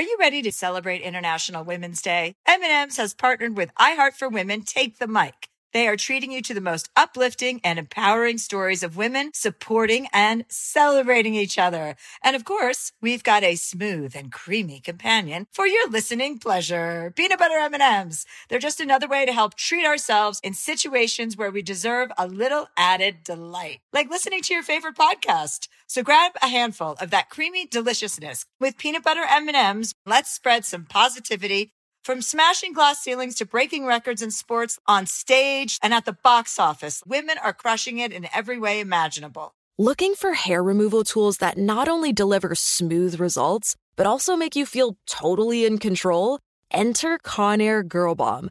Are 0.00 0.02
you 0.02 0.16
ready 0.18 0.40
to 0.40 0.50
celebrate 0.50 1.02
International 1.02 1.62
Women's 1.62 2.00
Day? 2.00 2.34
M&M's 2.46 2.96
has 2.96 3.12
partnered 3.12 3.54
with 3.54 3.74
iHeart 3.74 4.14
for 4.14 4.30
Women 4.30 4.62
Take 4.62 4.98
the 4.98 5.06
Mic. 5.06 5.50
They 5.74 5.86
are 5.86 5.96
treating 5.96 6.32
you 6.32 6.40
to 6.40 6.54
the 6.54 6.60
most 6.62 6.88
uplifting 6.96 7.60
and 7.62 7.78
empowering 7.78 8.38
stories 8.38 8.82
of 8.82 8.96
women 8.96 9.30
supporting 9.34 10.08
and 10.12 10.46
celebrating 10.48 11.34
each 11.34 11.58
other. 11.58 11.96
And 12.24 12.34
of 12.34 12.46
course, 12.46 12.92
we've 13.02 13.22
got 13.22 13.44
a 13.44 13.56
smooth 13.56 14.16
and 14.16 14.32
creamy 14.32 14.80
companion 14.80 15.46
for 15.52 15.66
your 15.66 15.88
listening 15.90 16.38
pleasure. 16.38 17.12
Peanut 17.14 17.38
butter 17.38 17.58
M&Ms. 17.58 18.24
They're 18.48 18.58
just 18.58 18.80
another 18.80 19.06
way 19.06 19.26
to 19.26 19.32
help 19.32 19.54
treat 19.54 19.84
ourselves 19.84 20.40
in 20.42 20.54
situations 20.54 21.36
where 21.36 21.50
we 21.50 21.60
deserve 21.60 22.10
a 22.16 22.26
little 22.26 22.68
added 22.74 23.22
delight, 23.22 23.80
like 23.92 24.10
listening 24.10 24.40
to 24.42 24.54
your 24.54 24.62
favorite 24.62 24.96
podcast. 24.96 25.68
So 25.90 26.04
grab 26.04 26.34
a 26.40 26.46
handful 26.46 26.92
of 27.00 27.10
that 27.10 27.30
creamy 27.30 27.66
deliciousness 27.66 28.46
with 28.60 28.78
peanut 28.78 29.02
butter 29.02 29.24
M&Ms. 29.28 29.92
Let's 30.06 30.30
spread 30.30 30.64
some 30.64 30.84
positivity 30.84 31.72
from 32.04 32.22
smashing 32.22 32.72
glass 32.72 33.02
ceilings 33.02 33.34
to 33.38 33.44
breaking 33.44 33.86
records 33.86 34.22
in 34.22 34.30
sports 34.30 34.78
on 34.86 35.06
stage 35.06 35.80
and 35.82 35.92
at 35.92 36.04
the 36.04 36.12
box 36.12 36.60
office, 36.60 37.02
women 37.08 37.38
are 37.42 37.52
crushing 37.52 37.98
it 37.98 38.12
in 38.12 38.28
every 38.32 38.56
way 38.56 38.78
imaginable. 38.78 39.50
Looking 39.80 40.14
for 40.14 40.34
hair 40.34 40.62
removal 40.62 41.02
tools 41.02 41.38
that 41.38 41.58
not 41.58 41.88
only 41.88 42.12
deliver 42.12 42.54
smooth 42.54 43.18
results, 43.18 43.74
but 43.96 44.06
also 44.06 44.36
make 44.36 44.54
you 44.54 44.66
feel 44.66 44.96
totally 45.08 45.64
in 45.64 45.78
control? 45.78 46.38
Enter 46.70 47.18
Conair 47.18 47.82
Girl 47.82 48.14
Bomb. 48.14 48.50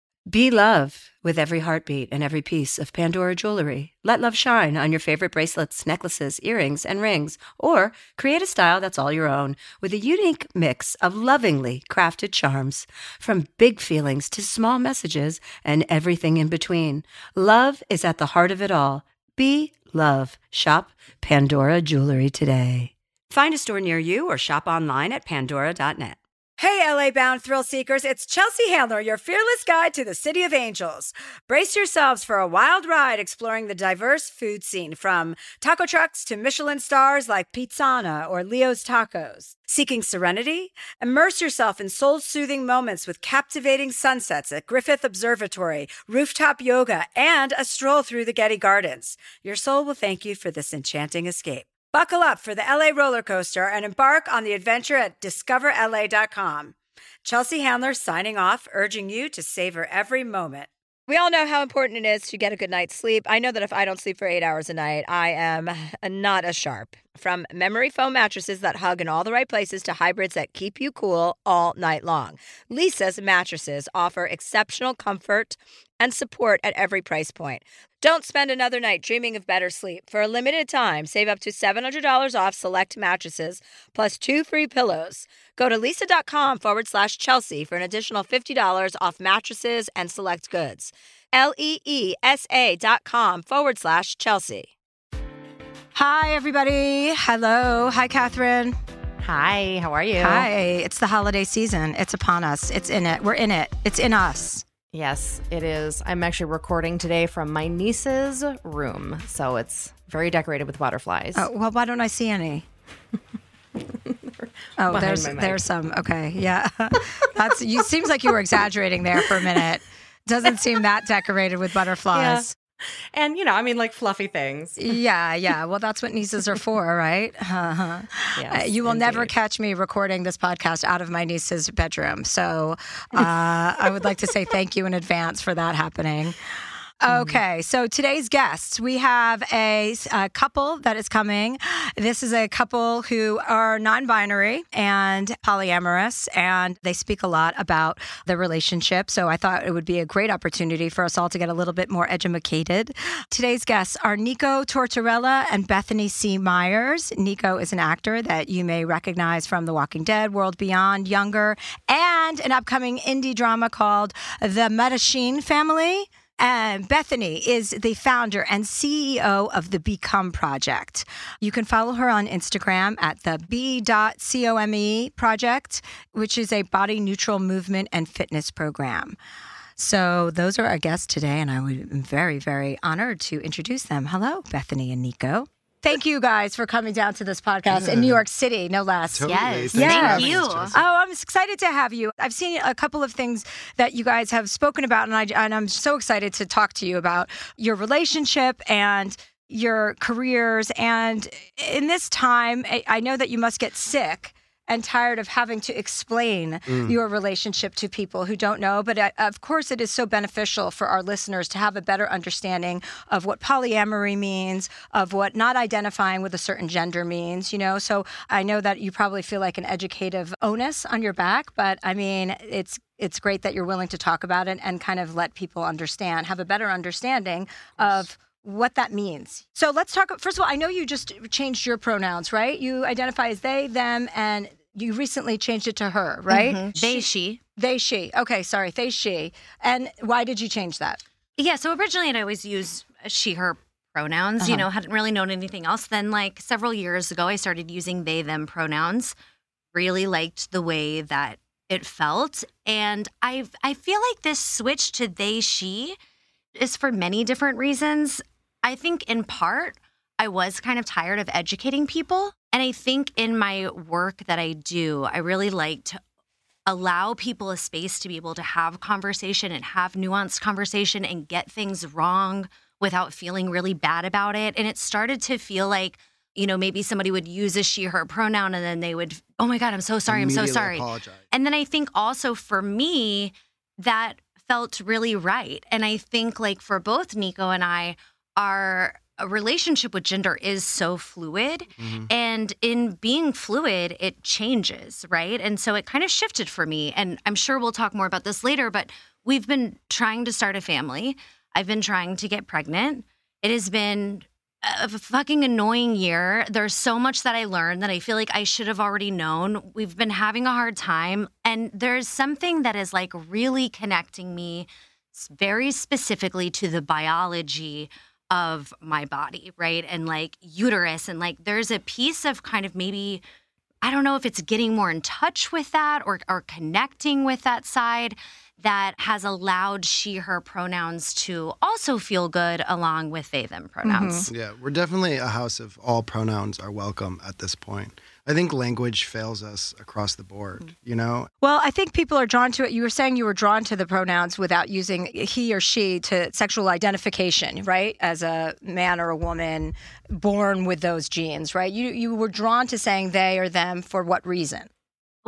Be 0.29 0.51
love 0.51 1.09
with 1.23 1.39
every 1.39 1.61
heartbeat 1.61 2.09
and 2.11 2.21
every 2.21 2.43
piece 2.43 2.77
of 2.77 2.93
Pandora 2.93 3.35
jewelry. 3.35 3.93
Let 4.03 4.21
love 4.21 4.35
shine 4.35 4.77
on 4.77 4.91
your 4.91 4.99
favorite 4.99 5.31
bracelets, 5.31 5.87
necklaces, 5.87 6.39
earrings, 6.41 6.85
and 6.85 7.01
rings, 7.01 7.39
or 7.57 7.91
create 8.19 8.43
a 8.43 8.45
style 8.45 8.79
that's 8.79 8.99
all 8.99 9.11
your 9.11 9.27
own 9.27 9.55
with 9.81 9.93
a 9.93 9.97
unique 9.97 10.45
mix 10.53 10.93
of 10.95 11.15
lovingly 11.15 11.81
crafted 11.89 12.31
charms. 12.31 12.85
From 13.19 13.47
big 13.57 13.79
feelings 13.79 14.29
to 14.31 14.43
small 14.43 14.77
messages 14.77 15.41
and 15.63 15.85
everything 15.89 16.37
in 16.37 16.49
between, 16.49 17.03
love 17.35 17.81
is 17.89 18.05
at 18.05 18.19
the 18.19 18.27
heart 18.27 18.51
of 18.51 18.61
it 18.61 18.69
all. 18.69 19.03
Be 19.35 19.73
love. 19.91 20.37
Shop 20.51 20.91
Pandora 21.21 21.81
Jewelry 21.81 22.29
today. 22.29 22.93
Find 23.31 23.55
a 23.55 23.57
store 23.57 23.81
near 23.81 23.97
you 23.97 24.27
or 24.27 24.37
shop 24.37 24.67
online 24.67 25.13
at 25.13 25.25
pandora.net. 25.25 26.20
Hey, 26.61 26.79
LA 26.87 27.09
bound 27.09 27.41
thrill 27.41 27.63
seekers, 27.63 28.05
it's 28.05 28.23
Chelsea 28.23 28.69
Handler, 28.69 29.01
your 29.01 29.17
fearless 29.17 29.63
guide 29.65 29.95
to 29.95 30.05
the 30.05 30.13
City 30.13 30.43
of 30.43 30.53
Angels. 30.53 31.11
Brace 31.47 31.75
yourselves 31.75 32.23
for 32.23 32.37
a 32.37 32.47
wild 32.47 32.85
ride 32.85 33.19
exploring 33.19 33.65
the 33.65 33.73
diverse 33.73 34.29
food 34.29 34.63
scene 34.63 34.93
from 34.93 35.35
taco 35.59 35.87
trucks 35.87 36.23
to 36.25 36.37
Michelin 36.37 36.79
stars 36.79 37.27
like 37.27 37.51
Pizzana 37.51 38.29
or 38.29 38.43
Leo's 38.43 38.83
Tacos. 38.83 39.55
Seeking 39.65 40.03
serenity? 40.03 40.71
Immerse 41.01 41.41
yourself 41.41 41.81
in 41.81 41.89
soul 41.89 42.19
soothing 42.19 42.63
moments 42.63 43.07
with 43.07 43.21
captivating 43.21 43.91
sunsets 43.91 44.51
at 44.51 44.67
Griffith 44.67 45.03
Observatory, 45.03 45.87
rooftop 46.07 46.61
yoga, 46.61 47.07
and 47.15 47.55
a 47.57 47.65
stroll 47.65 48.03
through 48.03 48.25
the 48.25 48.33
Getty 48.33 48.57
Gardens. 48.57 49.17
Your 49.41 49.55
soul 49.55 49.83
will 49.83 49.95
thank 49.95 50.25
you 50.25 50.35
for 50.35 50.51
this 50.51 50.75
enchanting 50.75 51.25
escape. 51.25 51.70
Buckle 51.93 52.21
up 52.21 52.39
for 52.39 52.55
the 52.55 52.61
LA 52.61 52.91
roller 52.95 53.21
coaster 53.21 53.67
and 53.67 53.83
embark 53.83 54.31
on 54.31 54.45
the 54.45 54.53
adventure 54.53 54.95
at 54.95 55.19
discoverla.com. 55.19 56.75
Chelsea 57.25 57.59
Handler 57.59 57.93
signing 57.93 58.37
off, 58.37 58.65
urging 58.71 59.09
you 59.09 59.27
to 59.27 59.43
savor 59.43 59.85
every 59.87 60.23
moment. 60.23 60.69
We 61.05 61.17
all 61.17 61.29
know 61.29 61.45
how 61.45 61.61
important 61.61 62.05
it 62.05 62.07
is 62.07 62.21
to 62.27 62.37
get 62.37 62.53
a 62.53 62.55
good 62.55 62.69
night's 62.69 62.95
sleep. 62.95 63.25
I 63.27 63.39
know 63.39 63.51
that 63.51 63.63
if 63.63 63.73
I 63.73 63.83
don't 63.83 63.99
sleep 63.99 64.17
for 64.17 64.25
eight 64.25 64.43
hours 64.43 64.69
a 64.69 64.73
night, 64.73 65.03
I 65.09 65.31
am 65.31 65.69
not 66.09 66.45
as 66.45 66.55
sharp. 66.55 66.95
From 67.17 67.45
memory 67.51 67.89
foam 67.89 68.13
mattresses 68.13 68.61
that 68.61 68.77
hug 68.77 69.01
in 69.01 69.09
all 69.09 69.25
the 69.25 69.33
right 69.33 69.49
places 69.49 69.83
to 69.83 69.93
hybrids 69.93 70.35
that 70.35 70.53
keep 70.53 70.79
you 70.79 70.93
cool 70.93 71.37
all 71.45 71.73
night 71.75 72.05
long, 72.05 72.39
Leesa's 72.69 73.19
mattresses 73.19 73.89
offer 73.93 74.25
exceptional 74.25 74.93
comfort 74.93 75.57
and 76.01 76.13
support 76.13 76.59
at 76.63 76.73
every 76.75 77.01
price 77.01 77.31
point. 77.31 77.63
Don't 78.01 78.25
spend 78.25 78.49
another 78.49 78.79
night 78.79 79.03
dreaming 79.03 79.35
of 79.35 79.45
better 79.45 79.69
sleep. 79.69 80.09
For 80.09 80.21
a 80.21 80.27
limited 80.27 80.67
time, 80.67 81.05
save 81.05 81.27
up 81.27 81.39
to 81.41 81.51
$700 81.51 82.33
off 82.35 82.55
select 82.55 82.97
mattresses 82.97 83.61
plus 83.93 84.17
two 84.17 84.43
free 84.43 84.65
pillows. 84.67 85.27
Go 85.55 85.69
to 85.69 85.77
leesa.com 85.77 86.57
forward 86.57 86.87
slash 86.87 87.19
Chelsea 87.19 87.63
for 87.63 87.75
an 87.75 87.83
additional 87.83 88.23
$50 88.23 88.95
off 88.99 89.19
mattresses 89.19 89.87
and 89.95 90.09
select 90.09 90.49
goods. 90.49 90.91
L 91.31 91.53
E 91.57 91.79
E 91.85 92.15
S 92.23 92.45
A 92.51 92.75
dot 92.75 93.03
com 93.05 93.41
forward 93.41 93.77
slash 93.77 94.17
Chelsea. 94.17 94.65
Hi, 95.93 96.33
everybody. 96.33 97.13
Hello. 97.15 97.89
Hi, 97.89 98.07
Catherine. 98.07 98.75
Hi, 99.21 99.79
how 99.81 99.93
are 99.93 100.03
you? 100.03 100.21
Hi. 100.21 100.49
It's 100.85 100.99
the 100.99 101.07
holiday 101.07 101.43
season. 101.43 101.95
It's 101.95 102.13
upon 102.13 102.43
us. 102.43 102.71
It's 102.71 102.89
in 102.89 103.05
it. 103.05 103.23
We're 103.23 103.35
in 103.35 103.51
it. 103.51 103.71
It's 103.85 103.99
in 103.99 104.11
us. 104.13 104.65
Yes, 104.93 105.39
it 105.49 105.63
is. 105.63 106.03
I'm 106.05 106.21
actually 106.21 106.47
recording 106.47 106.97
today 106.97 107.25
from 107.25 107.53
my 107.53 107.69
niece's 107.69 108.43
room, 108.63 109.19
so 109.25 109.55
it's 109.55 109.93
very 110.09 110.29
decorated 110.29 110.65
with 110.65 110.77
butterflies. 110.77 111.35
Oh, 111.37 111.49
well, 111.53 111.71
why 111.71 111.85
don't 111.85 112.01
I 112.01 112.07
see 112.07 112.27
any? 112.29 112.65
oh, 114.77 114.99
there's 114.99 115.23
there's 115.23 115.63
some. 115.63 115.93
Okay, 115.97 116.33
yeah. 116.35 116.67
That's 117.35 117.61
you. 117.61 117.83
Seems 117.83 118.09
like 118.09 118.25
you 118.25 118.33
were 118.33 118.39
exaggerating 118.41 119.03
there 119.03 119.21
for 119.21 119.37
a 119.37 119.41
minute. 119.41 119.81
Doesn't 120.27 120.59
seem 120.59 120.81
that 120.81 121.07
decorated 121.07 121.57
with 121.57 121.73
butterflies. 121.73 122.57
And 123.13 123.37
you 123.37 123.45
know, 123.45 123.53
I 123.53 123.61
mean, 123.61 123.77
like 123.77 123.93
fluffy 123.93 124.27
things. 124.27 124.77
Yeah, 124.81 125.33
yeah. 125.35 125.65
Well, 125.65 125.79
that's 125.79 126.01
what 126.01 126.13
nieces 126.13 126.47
are 126.47 126.55
for, 126.55 126.95
right? 126.95 127.33
Uh-huh. 127.41 128.01
Yes, 128.39 128.63
Uh, 128.63 128.65
you 128.65 128.83
will 128.83 128.93
never 128.95 129.25
catch 129.25 129.59
me 129.59 129.73
recording 129.73 130.23
this 130.23 130.37
podcast 130.37 130.83
out 130.83 131.01
of 131.01 131.09
my 131.09 131.23
niece's 131.25 131.69
bedroom. 131.69 132.23
So 132.23 132.75
uh, 133.13 133.75
I 133.79 133.89
would 133.91 134.03
like 134.03 134.17
to 134.19 134.27
say 134.27 134.45
thank 134.45 134.75
you 134.75 134.85
in 134.85 134.93
advance 134.93 135.41
for 135.41 135.53
that 135.55 135.75
happening. 135.75 136.33
Mm-hmm. 137.01 137.21
Okay, 137.21 137.61
so 137.63 137.87
today's 137.87 138.29
guests, 138.29 138.79
we 138.79 138.99
have 138.99 139.41
a, 139.51 139.95
a 140.11 140.29
couple 140.29 140.77
that 140.79 140.97
is 140.97 141.09
coming. 141.09 141.57
This 141.97 142.21
is 142.21 142.31
a 142.31 142.47
couple 142.47 143.01
who 143.01 143.39
are 143.47 143.79
non 143.79 144.05
binary 144.05 144.63
and 144.71 145.27
polyamorous, 145.43 146.27
and 146.35 146.77
they 146.83 146.93
speak 146.93 147.23
a 147.23 147.27
lot 147.27 147.55
about 147.57 147.99
the 148.27 148.37
relationship. 148.37 149.09
So 149.09 149.29
I 149.29 149.37
thought 149.37 149.65
it 149.65 149.71
would 149.71 149.85
be 149.85 149.99
a 149.99 150.05
great 150.05 150.29
opportunity 150.29 150.89
for 150.89 151.03
us 151.03 151.17
all 151.17 151.27
to 151.29 151.39
get 151.39 151.49
a 151.49 151.55
little 151.55 151.73
bit 151.73 151.89
more 151.89 152.07
educated. 152.11 152.91
Today's 153.31 153.65
guests 153.65 153.97
are 154.03 154.15
Nico 154.15 154.63
Tortorella 154.63 155.45
and 155.51 155.67
Bethany 155.67 156.07
C. 156.07 156.37
Meyers. 156.37 157.11
Nico 157.17 157.57
is 157.57 157.73
an 157.73 157.79
actor 157.79 158.21
that 158.21 158.47
you 158.47 158.63
may 158.63 158.85
recognize 158.85 159.47
from 159.47 159.65
The 159.65 159.73
Walking 159.73 160.03
Dead, 160.03 160.33
World 160.33 160.55
Beyond, 160.57 161.07
Younger, 161.07 161.57
and 161.89 162.39
an 162.41 162.51
upcoming 162.51 162.99
indie 162.99 163.33
drama 163.33 163.71
called 163.71 164.13
The 164.39 164.69
Mattachine 164.69 165.41
Family. 165.41 166.07
And 166.43 166.87
Bethany 166.87 167.47
is 167.47 167.69
the 167.69 167.93
founder 167.93 168.47
and 168.49 168.63
CEO 168.63 169.53
of 169.53 169.69
the 169.69 169.79
Become 169.79 170.31
Project. 170.31 171.05
You 171.39 171.51
can 171.51 171.65
follow 171.65 171.93
her 171.93 172.09
on 172.09 172.25
Instagram 172.25 172.95
at 172.99 173.21
the 173.21 173.39
B.come 173.47 175.11
project, 175.15 175.81
which 176.13 176.39
is 176.39 176.51
a 176.51 176.63
body 176.63 176.99
neutral 176.99 177.37
movement 177.37 177.89
and 177.91 178.09
fitness 178.09 178.49
program. 178.49 179.17
So 179.75 180.31
those 180.31 180.57
are 180.57 180.65
our 180.65 180.79
guests 180.79 181.05
today, 181.05 181.39
and 181.39 181.51
I 181.51 181.57
am 181.57 182.01
very, 182.01 182.39
very 182.39 182.75
honored 182.81 183.19
to 183.21 183.39
introduce 183.41 183.83
them. 183.83 184.07
Hello, 184.07 184.41
Bethany 184.49 184.91
and 184.91 185.03
Nico. 185.03 185.45
Thank 185.81 186.05
you 186.05 186.19
guys 186.19 186.55
for 186.55 186.67
coming 186.67 186.93
down 186.93 187.15
to 187.15 187.23
this 187.23 187.41
podcast 187.41 187.91
in 187.91 188.01
New 188.01 188.07
York 188.07 188.27
City, 188.27 188.69
no 188.69 188.83
less. 188.83 189.17
Totally. 189.17 189.33
Yes. 189.33 189.41
Thanks 189.53 189.71
for 189.73 189.79
Thank 189.79 189.91
having 189.93 190.25
you. 190.27 190.41
Oh, 190.43 190.69
I'm 190.75 191.11
excited 191.11 191.57
to 191.59 191.65
have 191.65 191.91
you. 191.91 192.11
I've 192.19 192.33
seen 192.33 192.61
a 192.63 192.75
couple 192.75 193.01
of 193.01 193.11
things 193.11 193.45
that 193.77 193.93
you 193.93 194.03
guys 194.03 194.29
have 194.29 194.49
spoken 194.49 194.83
about, 194.83 195.07
and, 195.07 195.15
I, 195.15 195.23
and 195.35 195.55
I'm 195.55 195.67
so 195.67 195.95
excited 195.95 196.33
to 196.35 196.45
talk 196.45 196.73
to 196.73 196.85
you 196.85 196.97
about 196.97 197.29
your 197.57 197.75
relationship 197.75 198.61
and 198.69 199.15
your 199.49 199.95
careers. 199.99 200.71
And 200.77 201.27
in 201.71 201.87
this 201.87 202.09
time, 202.09 202.63
I, 202.69 202.83
I 202.87 202.99
know 202.99 203.17
that 203.17 203.29
you 203.29 203.37
must 203.39 203.59
get 203.59 203.75
sick 203.75 204.33
and 204.67 204.83
tired 204.83 205.19
of 205.19 205.27
having 205.27 205.59
to 205.61 205.77
explain 205.77 206.59
your 206.89 207.07
relationship 207.07 207.75
to 207.75 207.89
people 207.89 208.25
who 208.25 208.35
don't 208.35 208.59
know. 208.59 208.81
But 208.83 208.97
uh, 208.97 209.11
of 209.17 209.41
course, 209.41 209.71
it 209.71 209.81
is 209.81 209.91
so 209.91 210.05
beneficial 210.05 210.71
for 210.71 210.87
our 210.87 211.03
listeners 211.03 211.47
to 211.49 211.57
have 211.57 211.75
a 211.75 211.81
better 211.81 212.09
understanding 212.09 212.81
of 213.09 213.25
what 213.25 213.39
polyamory 213.39 214.17
means, 214.17 214.69
of 214.91 215.13
what 215.13 215.35
not 215.35 215.55
identifying 215.55 216.21
with 216.21 216.33
a 216.33 216.37
certain 216.37 216.67
gender 216.67 217.03
means, 217.03 217.51
you 217.51 217.59
know. 217.59 217.79
So 217.79 218.05
I 218.29 218.43
know 218.43 218.61
that 218.61 218.79
you 218.79 218.91
probably 218.91 219.21
feel 219.21 219.39
like 219.39 219.57
an 219.57 219.65
educative 219.65 220.33
onus 220.41 220.85
on 220.85 221.01
your 221.01 221.13
back, 221.13 221.53
but 221.55 221.79
I 221.83 221.93
mean, 221.93 222.35
it's 222.41 222.79
it's 222.97 223.19
great 223.19 223.41
that 223.41 223.53
you're 223.53 223.65
willing 223.65 223.87
to 223.89 223.97
talk 223.97 224.23
about 224.23 224.47
it 224.47 224.59
and 224.63 224.79
kind 224.79 224.99
of 224.99 225.15
let 225.15 225.33
people 225.33 225.63
understand, 225.63 226.27
have 226.27 226.39
a 226.39 226.45
better 226.45 226.69
understanding 226.69 227.47
of 227.79 228.17
what 228.43 228.75
that 228.75 228.91
means. 228.91 229.45
So 229.53 229.69
let's 229.71 229.93
talk. 229.93 230.11
First 230.19 230.37
of 230.37 230.43
all, 230.43 230.49
I 230.49 230.55
know 230.55 230.67
you 230.67 230.85
just 230.85 231.13
changed 231.29 231.65
your 231.65 231.77
pronouns, 231.77 232.33
right? 232.33 232.57
You 232.59 232.85
identify 232.85 233.29
as 233.29 233.41
they, 233.41 233.67
them, 233.67 234.09
and 234.15 234.49
you 234.73 234.93
recently 234.93 235.37
changed 235.37 235.67
it 235.67 235.75
to 235.77 235.89
her, 235.91 236.19
right? 236.23 236.55
Mm-hmm. 236.55 236.69
They, 236.81 236.99
she. 237.01 237.41
They, 237.57 237.77
she. 237.77 238.11
Okay, 238.17 238.41
sorry, 238.43 238.71
they, 238.71 238.89
she. 238.89 239.33
And 239.61 239.91
why 240.01 240.23
did 240.23 240.39
you 240.39 240.47
change 240.49 240.79
that? 240.79 241.03
Yeah, 241.37 241.55
so 241.55 241.75
originally 241.75 242.09
I'd 242.09 242.15
always 242.15 242.45
use 242.45 242.85
she, 243.07 243.33
her 243.35 243.57
pronouns, 243.93 244.47
you 244.47 244.55
Uh-huh. 244.55 244.63
know, 244.63 244.69
hadn't 244.69 244.91
really 244.91 245.11
known 245.11 245.29
anything 245.29 245.65
else. 245.65 245.87
Then, 245.87 246.09
like 246.11 246.39
several 246.39 246.73
years 246.73 247.11
ago, 247.11 247.27
I 247.27 247.35
started 247.35 247.69
using 247.69 248.05
they, 248.05 248.21
them 248.21 248.47
pronouns. 248.47 249.15
Really 249.73 250.07
liked 250.07 250.51
the 250.51 250.61
way 250.61 251.01
that 251.01 251.37
it 251.69 251.85
felt. 251.85 252.43
And 252.65 253.07
I 253.21 253.45
I 253.63 253.73
feel 253.73 253.99
like 254.09 254.21
this 254.23 254.39
switch 254.39 254.91
to 254.93 255.07
they, 255.07 255.39
she 255.41 255.95
is 256.53 256.75
for 256.75 256.91
many 256.91 257.23
different 257.23 257.57
reasons. 257.57 258.21
I 258.63 258.75
think 258.75 259.03
in 259.03 259.23
part, 259.23 259.77
I 260.19 260.27
was 260.27 260.59
kind 260.59 260.77
of 260.77 260.85
tired 260.85 261.19
of 261.19 261.29
educating 261.33 261.87
people. 261.87 262.31
And 262.53 262.61
I 262.61 262.71
think 262.71 263.11
in 263.15 263.37
my 263.37 263.69
work 263.69 264.23
that 264.27 264.37
I 264.37 264.53
do, 264.53 265.03
I 265.03 265.17
really 265.17 265.49
like 265.49 265.83
to 265.85 266.01
allow 266.67 267.15
people 267.15 267.49
a 267.49 267.57
space 267.57 267.97
to 267.99 268.07
be 268.07 268.17
able 268.17 268.35
to 268.35 268.41
have 268.43 268.79
conversation 268.79 269.51
and 269.51 269.65
have 269.65 269.93
nuanced 269.93 270.41
conversation 270.41 271.03
and 271.03 271.27
get 271.27 271.49
things 271.49 271.91
wrong 271.91 272.47
without 272.79 273.13
feeling 273.13 273.49
really 273.49 273.73
bad 273.73 274.05
about 274.05 274.35
it. 274.35 274.53
And 274.57 274.67
it 274.67 274.77
started 274.77 275.21
to 275.23 275.37
feel 275.37 275.67
like, 275.67 275.97
you 276.35 276.45
know, 276.45 276.57
maybe 276.57 276.83
somebody 276.83 277.09
would 277.09 277.27
use 277.27 277.55
a 277.55 277.63
she, 277.63 277.85
her 277.85 278.05
pronoun 278.05 278.53
and 278.53 278.63
then 278.63 278.79
they 278.79 278.93
would, 278.93 279.15
oh 279.39 279.47
my 279.47 279.57
God, 279.57 279.73
I'm 279.73 279.81
so 279.81 279.97
sorry. 279.97 280.21
I'm 280.21 280.29
so 280.29 280.45
sorry. 280.45 280.77
Apologize. 280.77 281.13
And 281.31 281.45
then 281.45 281.53
I 281.53 281.63
think 281.63 281.89
also 281.95 282.35
for 282.35 282.61
me, 282.61 283.33
that 283.79 284.15
felt 284.47 284.81
really 284.81 285.15
right. 285.15 285.65
And 285.71 285.83
I 285.83 285.97
think 285.97 286.39
like 286.39 286.61
for 286.61 286.79
both 286.79 287.15
Nico 287.15 287.49
and 287.49 287.63
I, 287.63 287.95
our 288.37 288.95
uh, 289.19 289.27
relationship 289.27 289.93
with 289.93 290.03
gender 290.03 290.37
is 290.41 290.63
so 290.63 290.97
fluid. 290.97 291.67
And 292.09 292.53
in 292.61 292.93
being 292.93 293.33
fluid, 293.33 293.95
it 293.99 294.23
changes, 294.23 295.05
right? 295.09 295.39
And 295.39 295.59
so 295.59 295.75
it 295.75 295.85
kind 295.85 296.03
of 296.03 296.09
shifted 296.09 296.49
for 296.49 296.65
me. 296.65 296.93
And 296.93 297.19
I'm 297.25 297.35
sure 297.35 297.59
we'll 297.59 297.71
talk 297.71 297.93
more 297.93 298.05
about 298.05 298.23
this 298.23 298.43
later, 298.43 298.69
but 298.71 298.91
we've 299.25 299.47
been 299.47 299.77
trying 299.89 300.25
to 300.25 300.33
start 300.33 300.55
a 300.55 300.61
family. 300.61 301.17
I've 301.55 301.67
been 301.67 301.81
trying 301.81 302.15
to 302.17 302.27
get 302.27 302.47
pregnant. 302.47 303.05
It 303.43 303.51
has 303.51 303.69
been 303.69 304.23
a 304.63 304.87
fucking 304.87 305.43
annoying 305.43 305.95
year. 305.95 306.45
There's 306.49 306.75
so 306.75 306.99
much 306.99 307.23
that 307.23 307.35
I 307.35 307.45
learned 307.45 307.81
that 307.81 307.89
I 307.89 307.99
feel 307.99 308.15
like 308.15 308.29
I 308.33 308.43
should 308.43 308.67
have 308.67 308.79
already 308.79 309.09
known. 309.09 309.71
We've 309.73 309.97
been 309.97 310.11
having 310.11 310.45
a 310.45 310.51
hard 310.51 310.77
time. 310.77 311.27
And 311.43 311.71
there's 311.73 312.07
something 312.07 312.61
that 312.61 312.75
is 312.75 312.93
like 312.93 313.11
really 313.27 313.69
connecting 313.69 314.35
me 314.35 314.67
very 315.31 315.71
specifically 315.71 316.49
to 316.51 316.67
the 316.67 316.81
biology 316.81 317.89
of 318.31 318.73
my 318.79 319.05
body, 319.05 319.51
right? 319.57 319.85
And 319.87 320.07
like 320.07 320.37
uterus. 320.41 321.07
And 321.07 321.19
like 321.19 321.43
there's 321.43 321.69
a 321.69 321.79
piece 321.79 322.25
of 322.25 322.41
kind 322.41 322.65
of 322.65 322.73
maybe, 322.73 323.21
I 323.81 323.91
don't 323.91 324.03
know 324.03 324.15
if 324.15 324.25
it's 324.25 324.41
getting 324.41 324.73
more 324.73 324.89
in 324.89 325.01
touch 325.01 325.51
with 325.51 325.71
that 325.71 326.01
or, 326.05 326.19
or 326.27 326.41
connecting 326.47 327.25
with 327.25 327.41
that 327.43 327.65
side 327.65 328.15
that 328.57 328.93
has 328.99 329.23
allowed 329.23 329.85
she, 329.85 330.17
her 330.17 330.39
pronouns 330.39 331.13
to 331.15 331.53
also 331.61 331.97
feel 331.97 332.29
good 332.29 332.63
along 332.67 333.09
with 333.09 333.31
they, 333.31 333.45
them 333.47 333.67
pronouns. 333.67 334.27
Mm-hmm. 334.27 334.35
Yeah, 334.35 334.53
we're 334.61 334.69
definitely 334.69 335.17
a 335.17 335.27
house 335.27 335.59
of 335.59 335.77
all 335.83 336.03
pronouns 336.03 336.59
are 336.59 336.71
welcome 336.71 337.19
at 337.27 337.39
this 337.39 337.55
point. 337.55 337.99
I 338.31 338.33
think 338.33 338.53
language 338.53 339.03
fails 339.03 339.43
us 339.43 339.75
across 339.77 340.15
the 340.15 340.23
board, 340.23 340.61
mm. 340.61 340.75
you 340.83 340.95
know? 340.95 341.27
Well, 341.41 341.59
I 341.61 341.69
think 341.69 341.91
people 341.93 342.17
are 342.17 342.25
drawn 342.25 342.53
to 342.53 342.63
it. 342.63 342.71
You 342.71 342.81
were 342.81 342.89
saying 342.89 343.17
you 343.17 343.25
were 343.25 343.33
drawn 343.33 343.65
to 343.65 343.75
the 343.75 343.85
pronouns 343.85 344.37
without 344.37 344.69
using 344.69 345.07
he 345.07 345.53
or 345.53 345.59
she 345.59 345.99
to 346.01 346.31
sexual 346.33 346.69
identification, 346.69 347.63
right? 347.63 347.97
As 347.99 348.23
a 348.23 348.55
man 348.61 349.01
or 349.01 349.09
a 349.09 349.17
woman 349.17 349.73
born 350.09 350.63
with 350.63 350.79
those 350.79 351.09
genes, 351.09 351.53
right? 351.53 351.71
You 351.71 351.89
you 351.89 352.15
were 352.15 352.29
drawn 352.29 352.67
to 352.67 352.77
saying 352.77 353.11
they 353.11 353.37
or 353.37 353.49
them 353.49 353.81
for 353.81 354.01
what 354.01 354.25
reason? 354.25 354.69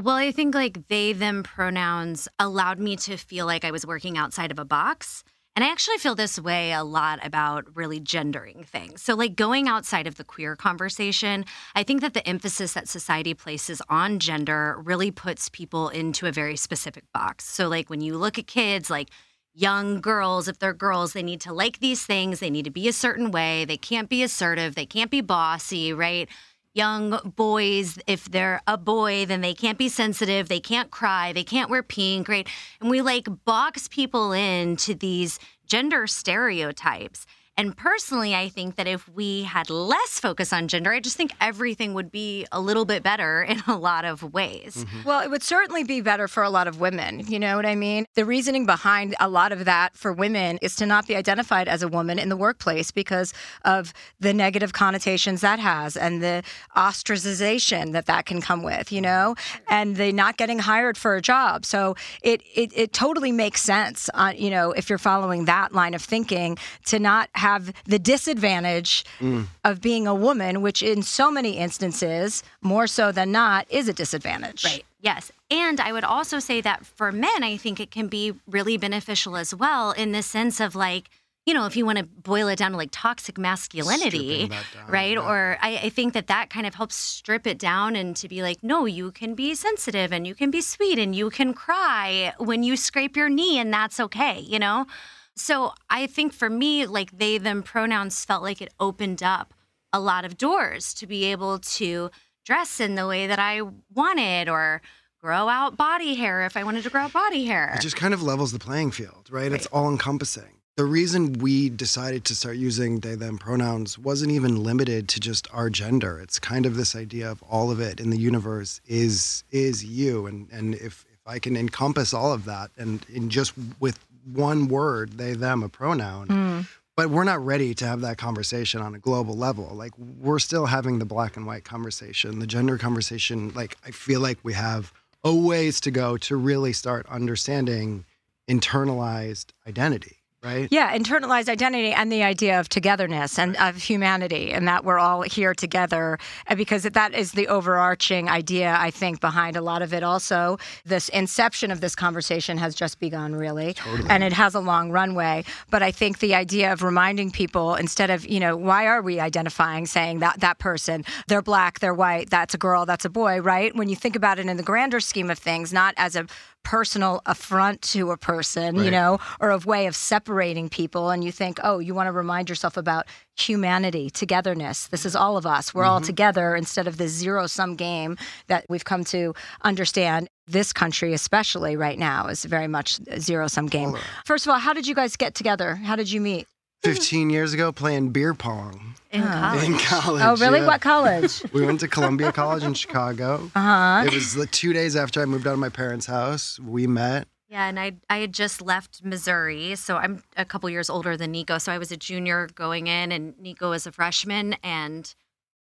Well, 0.02 0.16
I 0.16 0.32
think 0.32 0.56
like 0.56 0.88
they, 0.88 1.14
them 1.14 1.44
pronouns 1.44 2.28
allowed 2.40 2.80
me 2.80 2.96
to 2.96 3.18
feel 3.18 3.46
like 3.46 3.64
I 3.64 3.72
was 3.72 3.86
working 3.86 4.18
outside 4.18 4.50
of 4.50 4.58
a 4.58 4.66
box. 4.66 5.24
And 5.56 5.64
I 5.64 5.70
actually 5.70 5.98
feel 6.00 6.16
this 6.16 6.40
way 6.40 6.74
a 6.74 6.84
lot 6.84 7.24
about 7.24 7.66
really 7.76 8.00
gendering 8.00 8.64
things. 8.64 9.04
So, 9.04 9.14
like 9.14 9.36
going 9.36 9.68
outside 9.68 10.08
of 10.08 10.16
the 10.16 10.24
queer 10.24 10.56
conversation, 10.56 11.46
I 11.76 11.84
think 11.84 12.02
that 12.02 12.16
the 12.16 12.28
emphasis 12.28 12.74
that 12.74 12.90
society 12.90 13.36
places 13.36 13.80
on 13.88 14.18
gender 14.18 14.82
really 14.84 15.12
puts 15.12 15.50
people 15.50 15.90
into 15.90 16.26
a 16.26 16.32
very 16.32 16.56
specific 16.56 17.04
box. 17.14 17.46
So, 17.46 17.68
like 17.68 17.88
when 17.88 18.02
you 18.02 18.18
look 18.18 18.40
at 18.40 18.48
kids, 18.48 18.90
like 18.90 19.10
young 19.54 20.02
girls, 20.02 20.48
if 20.48 20.58
they're 20.58 20.74
girls, 20.74 21.14
they 21.14 21.22
need 21.22 21.42
to 21.42 21.54
like 21.54 21.80
these 21.80 22.04
things, 22.04 22.40
they 22.40 22.50
need 22.50 22.66
to 22.66 22.72
be 22.72 22.88
a 22.88 22.94
certain 22.94 23.30
way, 23.30 23.64
they 23.66 23.78
can't 23.78 24.10
be 24.10 24.24
assertive, 24.24 24.74
they 24.74 24.88
can't 24.88 25.12
be 25.12 25.22
bossy, 25.22 25.94
right? 25.94 26.28
Young 26.74 27.34
boys, 27.36 27.98
if 28.08 28.25
they're 28.25 28.62
a 28.68 28.78
boy, 28.78 29.25
then 29.25 29.42
they 29.42 29.54
can't 29.54 29.78
be 29.78 29.90
sensitive, 29.90 30.50
they 30.50 30.60
can't 30.60 30.92
cry, 30.92 31.31
they 31.31 31.44
can't 31.44 31.70
wear 31.70 31.84
pink, 31.84 32.28
right? 32.28 32.48
And 32.81 32.90
we 32.90 33.02
like 33.02 33.28
box 33.46 33.88
people 33.88 34.31
into 34.31 34.96
these 34.96 35.40
gender 35.68 36.08
stereotypes. 36.08 37.25
And 37.56 37.78
personally, 37.78 38.34
I 38.34 38.50
think 38.50 38.76
that 38.78 38.88
if 38.88 39.08
we 39.08 39.44
had 39.44 39.70
less 39.70 40.20
focus 40.20 40.52
on 40.52 40.68
gender, 40.68 40.92
I 40.92 41.00
just 41.00 41.16
think 41.16 41.34
everything 41.40 41.94
would 41.94 42.12
be 42.12 42.48
a 42.52 42.60
little 42.60 42.84
bit 42.84 43.04
better 43.04 43.44
in 43.48 43.62
a 43.68 43.78
lot 43.78 44.06
of 44.06 44.34
ways. 44.34 44.86
Well, 45.06 45.22
it 45.22 45.30
would 45.30 45.44
certainly 45.44 45.84
be 45.84 46.02
better 46.02 46.28
for 46.28 46.42
a 46.42 46.50
lot 46.50 46.68
of 46.68 46.80
women. 46.80 47.20
You 47.28 47.40
know 47.40 47.56
what 47.56 47.66
I 47.66 47.76
mean? 47.76 48.06
The 48.16 48.26
reasoning 48.26 48.66
behind 48.66 49.16
a 49.20 49.30
lot 49.30 49.52
of 49.52 49.66
that 49.66 49.96
for 49.96 50.12
women 50.12 50.58
is 50.62 50.76
to 50.78 50.86
not 50.88 51.08
be 51.08 51.16
identified 51.16 51.68
as 51.68 51.84
a 51.84 51.88
woman 51.88 52.18
in 52.18 52.30
the 52.30 52.38
workplace 52.38 52.90
because 52.90 53.34
of 53.66 53.94
the 54.20 54.34
negative 54.34 54.74
connotations 54.74 55.42
that 55.42 55.60
has 55.60 55.96
and 55.96 56.24
the 56.24 56.44
ostracization 56.76 57.92
that 57.92 58.08
that 58.08 58.26
can 58.26 58.42
come 58.42 58.64
with, 58.64 58.92
you 58.92 59.02
know, 59.02 59.36
and 59.70 59.96
the 59.96 60.12
not 60.12 60.38
getting 60.38 60.58
hired 60.58 60.98
for 60.98 61.16
a 61.16 61.22
job. 61.22 61.66
So 61.66 61.96
it 62.24 62.42
it, 62.56 62.72
it 62.76 62.94
totally 62.94 63.32
makes 63.32 63.62
sense, 63.62 64.10
uh, 64.16 64.34
you 64.36 64.50
know, 64.50 64.72
if 64.72 64.90
you're 64.90 64.98
following 64.98 65.46
that 65.46 65.74
line 65.74 65.94
of 65.94 66.02
thinking 66.02 66.58
to 66.86 66.98
not 66.98 67.30
have 67.34 67.43
the 67.86 68.00
disadvantage 68.00 69.06
mm. 69.19 69.45
of 69.63 69.81
being 69.81 70.07
a 70.07 70.16
woman, 70.16 70.62
which 70.62 70.81
in 70.81 71.04
so 71.04 71.31
many 71.31 71.57
instances, 71.57 72.44
more 72.62 72.88
so 72.88 73.12
than 73.12 73.31
not, 73.31 73.66
is 73.69 73.88
a 73.88 73.94
disadvantage. 73.94 74.63
Right. 74.63 74.86
Yes. 75.01 75.31
And 75.51 75.80
I 75.80 75.92
would 75.92 76.06
also 76.06 76.40
say 76.40 76.62
that 76.62 76.86
for 76.86 77.12
men, 77.12 77.44
I 77.44 77.57
think 77.57 77.80
it 77.80 77.92
can 77.92 78.07
be 78.07 78.34
really 78.48 78.78
beneficial 78.78 79.36
as 79.36 79.54
well 79.54 79.92
in 79.92 80.13
the 80.13 80.24
sense 80.24 80.60
of 80.60 80.75
like, 80.75 81.10
you 81.45 81.54
know, 81.54 81.66
if 81.66 81.75
you 81.75 81.86
want 81.86 81.98
to 81.98 82.06
boil 82.06 82.48
it 82.48 82.57
down 82.57 82.72
to 82.72 82.78
like 82.78 82.90
toxic 82.92 83.38
masculinity, 83.38 84.48
down, 84.48 84.63
right? 84.88 85.16
yeah. 85.16 85.30
Or 85.30 85.57
I, 85.62 85.78
I 85.83 85.90
think 85.90 86.14
that 86.14 86.28
that 86.28 86.50
kind 86.50 86.66
of 86.66 86.76
helps 86.76 86.95
strip 86.95 87.45
it 87.45 87.59
down 87.59 87.97
and 87.97 88.16
to 88.16 88.30
be 88.30 88.42
like, 88.42 88.64
no, 88.64 88.85
you 88.85 89.12
can 89.12 89.35
be 89.35 89.54
sensitive 89.54 90.14
and 90.14 90.26
you 90.26 90.35
can 90.35 90.52
be 90.52 90.62
sweet 90.62 90.97
and 90.97 91.14
you 91.14 91.30
can 91.30 91.54
cry 91.54 92.33
when 92.38 92.64
you 92.64 92.78
scrape 92.78 93.18
your 93.18 93.28
knee 93.28 93.59
and 93.59 93.73
that's 93.73 94.00
okay, 94.00 94.40
you 94.40 94.57
know? 94.57 94.88
So 95.35 95.73
I 95.90 96.07
think 96.07 96.33
for 96.33 96.49
me, 96.49 96.85
like 96.85 97.18
they, 97.18 97.37
them 97.37 97.63
pronouns 97.63 98.23
felt 98.23 98.44
like 98.44 98.61
it 98.61 98.73
opened 98.80 99.23
up 99.23 99.54
a 99.92 99.99
lot 99.99 100.25
of 100.25 100.37
doors 100.37 100.94
to 100.95 101.07
be 101.07 101.25
able 101.25 101.59
to 101.59 102.09
dress 102.45 102.80
in 102.80 102.95
the 102.95 103.07
way 103.07 103.28
that 103.28 103.40
I 103.40 103.61
wanted 103.94 104.49
or 104.49 104.81
grow 105.21 105.47
out 105.47 105.78
body 105.78 106.16
hair 106.16 106.45
if 106.45 106.57
I 106.57 106.63
wanted 106.63 106.83
to 106.83 106.90
grow 106.90 107.02
out 107.02 107.13
body 107.13 107.45
hair. 107.45 107.73
It 107.75 107.81
just 107.81 107.95
kind 107.95 108.13
of 108.13 108.21
levels 108.21 108.52
the 108.52 108.59
playing 108.59 108.92
field, 108.92 109.30
right? 109.31 109.52
It's 109.52 109.68
all 109.68 109.90
encompassing. 109.90 110.59
The 110.75 110.85
reason 110.85 111.33
we 111.33 111.69
decided 111.69 112.25
to 112.25 112.35
start 112.35 112.57
using 112.57 112.99
they, 112.99 113.13
them 113.13 113.37
pronouns 113.37 113.97
wasn't 113.97 114.31
even 114.31 114.63
limited 114.63 115.07
to 115.09 115.19
just 115.19 115.47
our 115.54 115.69
gender. 115.69 116.19
It's 116.19 116.40
kind 116.40 116.66
of 116.66 116.75
this 116.75 116.95
idea 116.95 117.30
of 117.30 117.44
all 117.44 117.69
of 117.69 117.80
it 117.80 117.99
in 117.99 118.09
the 118.09 118.18
universe 118.18 118.81
is 118.87 119.44
is 119.52 119.85
you. 119.85 120.25
And 120.25 120.49
and 120.52 120.73
if, 120.73 121.06
if 121.13 121.19
I 121.28 121.37
can 121.37 121.56
encompass 121.56 122.11
all 122.11 122.33
of 122.33 122.45
that 122.45 122.71
and 122.75 123.06
in 123.07 123.30
just 123.30 123.54
with 123.80 123.99
one 124.25 124.68
word, 124.68 125.18
they, 125.18 125.33
them, 125.33 125.63
a 125.63 125.69
pronoun, 125.69 126.27
hmm. 126.27 126.61
but 126.95 127.09
we're 127.09 127.23
not 127.23 127.44
ready 127.44 127.73
to 127.75 127.85
have 127.87 128.01
that 128.01 128.18
conversation 128.18 128.81
on 128.81 128.95
a 128.95 128.99
global 128.99 129.35
level. 129.35 129.69
Like 129.73 129.97
we're 129.97 130.39
still 130.39 130.65
having 130.65 130.99
the 130.99 131.06
black 131.06 131.37
and 131.37 131.45
white 131.45 131.63
conversation, 131.63 132.39
the 132.39 132.47
gender 132.47 132.77
conversation. 132.77 133.53
Like 133.53 133.77
I 133.85 133.92
feel 133.92 134.19
like 134.19 134.39
we 134.44 134.53
have 134.53 134.94
a 135.23 135.33
ways 135.33 135.80
to 135.81 135.92
go 135.92 136.18
to 136.18 136.35
really 136.35 136.73
start 136.73 137.06
understanding 137.09 138.06
internalized 138.49 139.47
identity, 139.68 140.18
right? 140.44 140.68
Yeah, 140.71 140.95
internalized 140.97 141.50
identity 141.50 141.92
and 141.92 142.12
the 142.12 142.23
idea 142.23 142.59
of 142.59 142.69
togetherness 142.69 143.40
and 143.40 143.56
of 143.57 143.78
humanity, 143.78 144.52
and 144.52 144.68
that 144.68 144.83
we're 144.83 145.00
all 145.00 145.21
here 145.21 145.54
together. 145.54 146.18
Uh, 146.47 146.56
because 146.56 146.83
that 146.83 147.14
is 147.14 147.31
the 147.31 147.47
overarching 147.47 148.30
idea, 148.30 148.76
I 148.78 148.92
think, 148.92 149.21
behind 149.21 149.56
a 149.56 149.62
lot 149.62 149.81
of 149.81 149.94
it. 149.94 150.04
Also, 150.04 150.57
this 150.85 151.09
inception 151.09 151.71
of 151.71 151.81
this 151.81 151.95
conversation 151.95 152.57
has 152.57 152.76
just 152.76 153.00
begun, 153.00 153.35
really, 153.35 153.76
and 154.09 154.23
it 154.23 154.33
has 154.33 154.56
a 154.56 154.59
long 154.59 154.92
runway. 154.92 155.44
But 155.69 155.83
I 155.83 155.92
think 155.92 156.19
the 156.19 156.35
idea 156.35 156.71
of 156.73 156.83
reminding 156.83 157.31
people 157.31 157.76
instead 157.76 158.09
of, 158.09 158.26
you 158.26 158.40
know, 158.40 158.56
why 158.56 158.85
are 158.88 159.02
we 159.02 159.19
identifying, 159.19 159.85
saying 159.85 160.19
that 160.19 160.40
that 160.42 160.59
person, 160.59 161.06
they're 161.28 161.42
black, 161.42 161.80
they're 161.80 161.94
white, 161.94 162.30
that's 162.30 162.54
a 162.54 162.57
girl, 162.57 162.85
that's 162.85 163.06
a 163.06 163.09
boy, 163.09 163.40
right? 163.42 163.76
When 163.76 163.90
you 163.90 163.95
think 163.95 164.16
about 164.16 164.40
it 164.40 164.47
in 164.47 164.57
the 164.57 164.64
grander 164.64 165.00
scheme 165.00 165.30
of 165.30 165.40
things, 165.40 165.71
not 165.73 165.94
as 165.97 166.16
a 166.16 166.26
personal 166.64 167.22
affront 167.26 167.82
to 167.82 168.12
a 168.12 168.18
person, 168.18 168.76
you 168.84 168.90
know, 168.92 169.20
or 169.40 169.52
a 169.52 169.58
way 169.60 169.86
of 169.86 169.96
separating 169.96 170.70
people. 170.70 171.10
And 171.10 171.24
you 171.24 171.32
think, 171.32 171.60
oh, 171.64 171.80
you 171.80 171.94
want 171.94 172.08
to 172.08 172.12
remind 172.12 172.50
yourself 172.50 172.78
about 172.78 173.06
humanity, 173.38 174.10
togetherness. 174.10 174.88
This 174.88 175.06
is 175.06 175.16
all 175.16 175.38
of 175.38 175.46
us. 175.46 175.74
We're 175.74 175.84
all 175.84 176.00
mm-hmm. 176.00 176.08
together 176.08 176.56
instead 176.56 176.88
of 176.88 176.98
the 176.98 177.08
zero 177.08 177.48
sum 177.48 177.76
game 177.76 178.18
that 178.48 178.66
we've 178.70 178.86
come 178.86 179.04
to 179.06 179.34
understand. 179.62 180.30
This 180.46 180.74
country, 180.74 181.14
especially 181.14 181.78
right 181.78 181.98
now, 181.98 182.28
is 182.28 182.44
very 182.44 182.68
much 182.68 183.00
a 183.08 183.20
zero 183.20 183.48
sum 183.48 183.68
game. 183.68 183.96
First 184.26 184.46
of 184.46 184.52
all, 184.52 184.60
how 184.60 184.74
did 184.74 184.86
you 184.86 184.94
guys 184.94 185.16
get 185.16 185.36
together? 185.36 185.76
How 185.76 185.96
did 185.96 186.12
you 186.12 186.20
meet? 186.20 186.48
15 186.83 187.30
years 187.30 187.54
ago, 187.54 187.71
playing 187.71 188.09
beer 188.09 188.33
pong 188.33 188.95
in 189.11 189.23
college. 189.23 189.63
in 189.63 189.78
college. 189.78 190.23
Oh, 190.25 190.35
really? 190.37 190.59
yeah. 190.59 190.68
What 190.68 190.81
college? 190.81 191.42
We 191.54 191.66
went 191.66 191.80
to 191.81 191.87
Columbia 191.87 192.31
College 192.31 192.63
in 192.63 192.73
Chicago. 192.73 193.49
Uh 193.56 193.59
huh. 193.59 194.04
It 194.07 194.13
was 194.13 194.33
the 194.33 194.45
two 194.47 194.73
days 194.73 194.95
after 194.95 195.21
I 195.21 195.25
moved 195.25 195.47
out 195.47 195.54
of 195.54 195.59
my 195.59 195.69
parents' 195.69 196.06
house. 196.06 196.59
We 196.59 196.87
met. 196.87 197.28
Yeah, 197.49 197.68
and 197.68 197.80
I 197.80 197.94
I 198.09 198.18
had 198.18 198.33
just 198.33 198.61
left 198.61 199.04
Missouri, 199.04 199.75
so 199.75 199.97
I'm 199.97 200.23
a 200.35 200.44
couple 200.44 200.69
years 200.69 200.90
older 200.90 201.16
than 201.16 201.31
Nico. 201.31 201.57
So 201.59 201.71
I 201.71 201.78
was 201.78 201.92
a 201.92 201.97
junior 201.97 202.47
going 202.56 202.87
in, 202.87 203.11
and 203.11 203.37
Nico 203.40 203.69
was 203.69 203.85
a 203.85 203.92
freshman, 203.92 204.54
and 204.63 205.13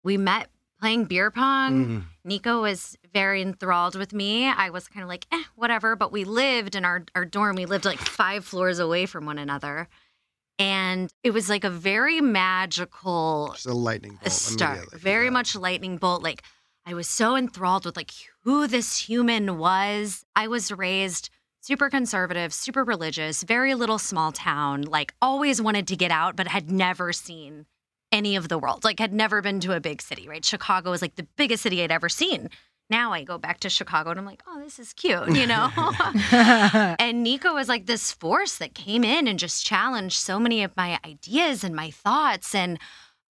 we 0.02 0.16
met 0.16 0.48
playing 0.80 1.04
beer 1.04 1.30
pong. 1.30 1.84
Mhm. 1.86 2.02
Nico 2.24 2.62
was 2.62 2.96
very 3.12 3.42
enthralled 3.42 3.94
with 3.94 4.12
me. 4.14 4.48
I 4.48 4.70
was 4.70 4.88
kind 4.88 5.02
of 5.04 5.08
like, 5.08 5.26
eh, 5.30 5.42
whatever. 5.54 5.94
But 5.94 6.10
we 6.12 6.24
lived 6.24 6.74
in 6.74 6.84
our 6.86 7.04
our 7.14 7.26
dorm. 7.26 7.56
We 7.56 7.66
lived 7.66 7.84
like 7.84 7.98
five 8.00 8.44
floors 8.46 8.78
away 8.78 9.04
from 9.04 9.26
one 9.26 9.36
another, 9.38 9.86
and 10.58 11.12
it 11.22 11.30
was 11.32 11.48
like 11.48 11.64
a 11.64 11.70
very 11.70 12.20
magical 12.20 13.50
Just 13.54 13.66
a 13.66 13.74
lightning 13.74 14.18
bolt. 14.22 14.32
start. 14.32 14.92
Very 14.92 15.24
Yeah. 15.26 15.30
much 15.30 15.54
lightning 15.56 15.96
bolt. 15.98 16.22
Like 16.22 16.42
I 16.86 16.94
was 16.94 17.08
so 17.08 17.36
enthralled 17.36 17.84
with 17.84 17.96
like 17.96 18.10
who 18.44 18.66
this 18.66 18.96
human 18.98 19.58
was. 19.58 20.24
I 20.34 20.48
was 20.48 20.72
raised 20.72 21.30
super 21.60 21.88
conservative, 21.88 22.52
super 22.52 22.82
religious, 22.82 23.42
very 23.44 23.74
little 23.74 23.98
small 23.98 24.32
town, 24.32 24.82
like 24.82 25.14
always 25.22 25.62
wanted 25.62 25.86
to 25.88 25.96
get 25.96 26.10
out, 26.10 26.34
but 26.34 26.48
had 26.48 26.70
never 26.70 27.12
seen 27.12 27.66
any 28.10 28.34
of 28.36 28.48
the 28.48 28.58
world. 28.58 28.82
Like 28.84 28.98
had 28.98 29.12
never 29.12 29.40
been 29.40 29.60
to 29.60 29.74
a 29.74 29.80
big 29.80 30.02
city, 30.02 30.28
right? 30.28 30.44
Chicago 30.44 30.90
was 30.90 31.00
like 31.02 31.14
the 31.14 31.26
biggest 31.36 31.62
city 31.62 31.82
I'd 31.82 31.92
ever 31.92 32.08
seen. 32.08 32.50
Now 32.92 33.14
I 33.14 33.24
go 33.24 33.38
back 33.38 33.60
to 33.60 33.70
Chicago 33.70 34.10
and 34.10 34.20
I'm 34.20 34.26
like, 34.26 34.42
oh, 34.46 34.60
this 34.60 34.78
is 34.78 34.92
cute, 34.92 35.34
you 35.34 35.46
know? 35.46 35.70
and 36.98 37.22
Nico 37.22 37.54
was 37.54 37.66
like 37.66 37.86
this 37.86 38.12
force 38.12 38.58
that 38.58 38.74
came 38.74 39.02
in 39.02 39.26
and 39.26 39.38
just 39.38 39.64
challenged 39.64 40.18
so 40.18 40.38
many 40.38 40.62
of 40.62 40.76
my 40.76 40.98
ideas 41.02 41.64
and 41.64 41.74
my 41.74 41.90
thoughts. 41.90 42.54
And 42.54 42.78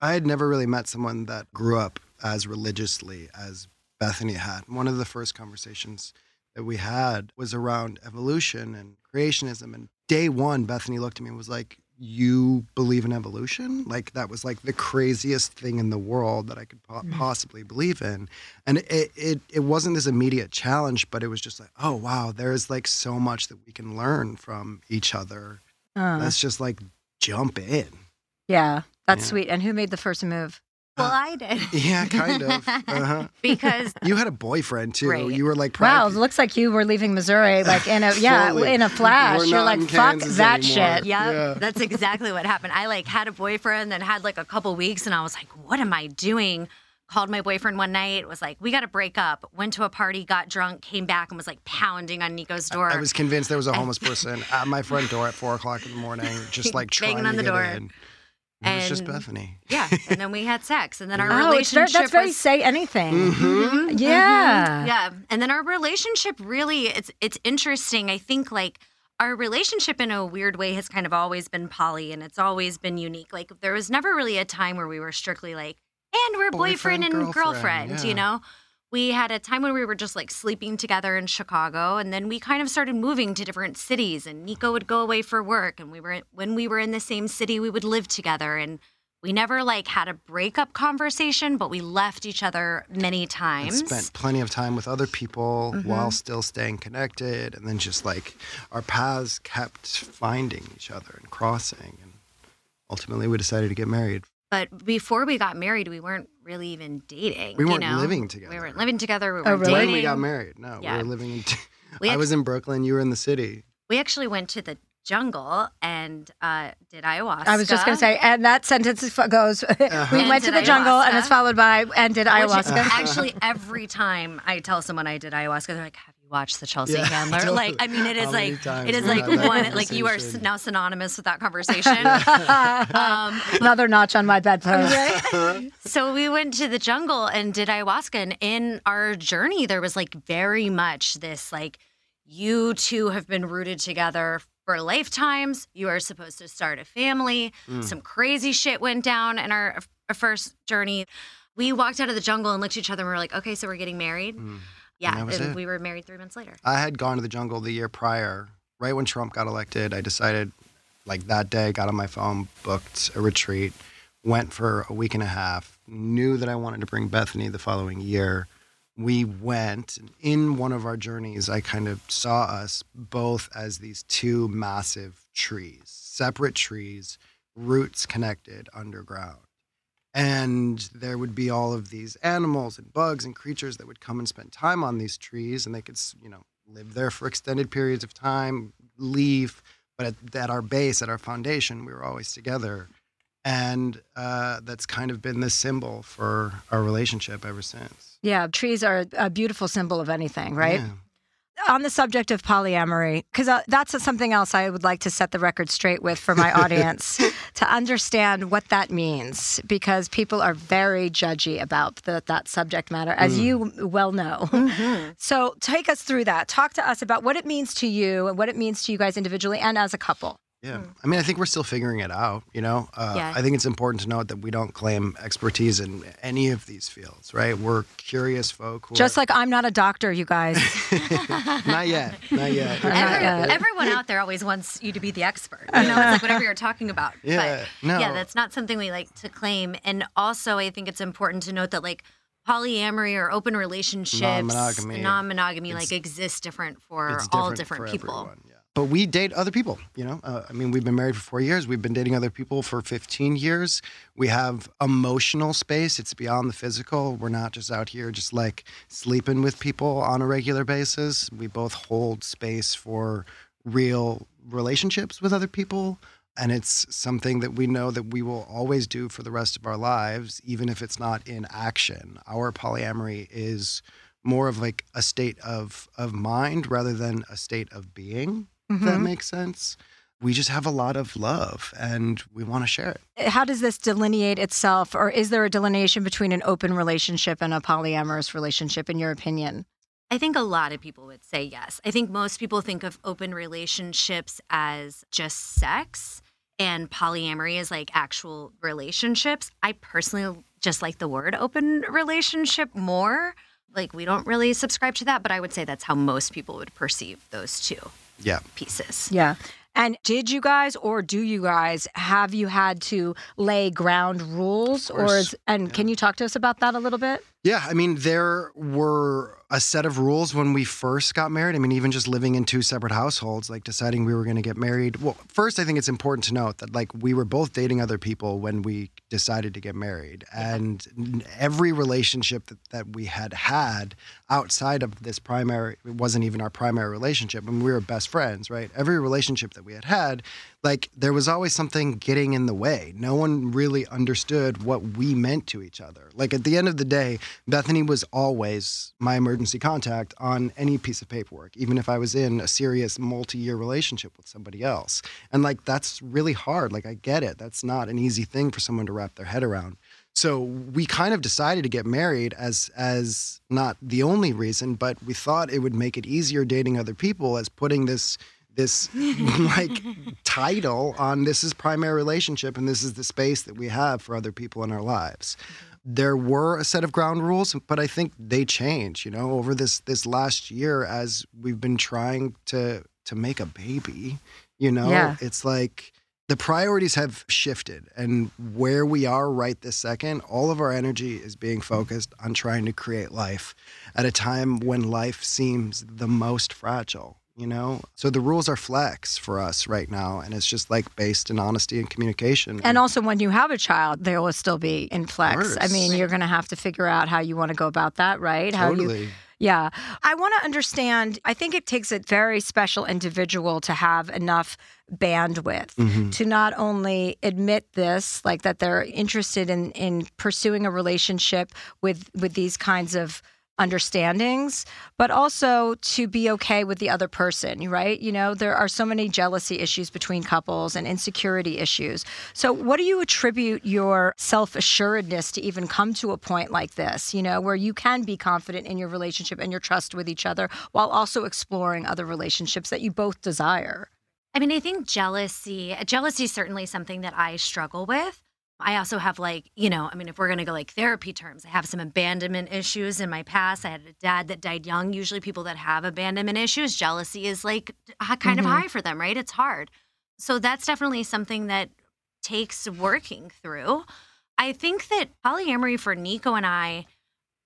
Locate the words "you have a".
403.21-403.59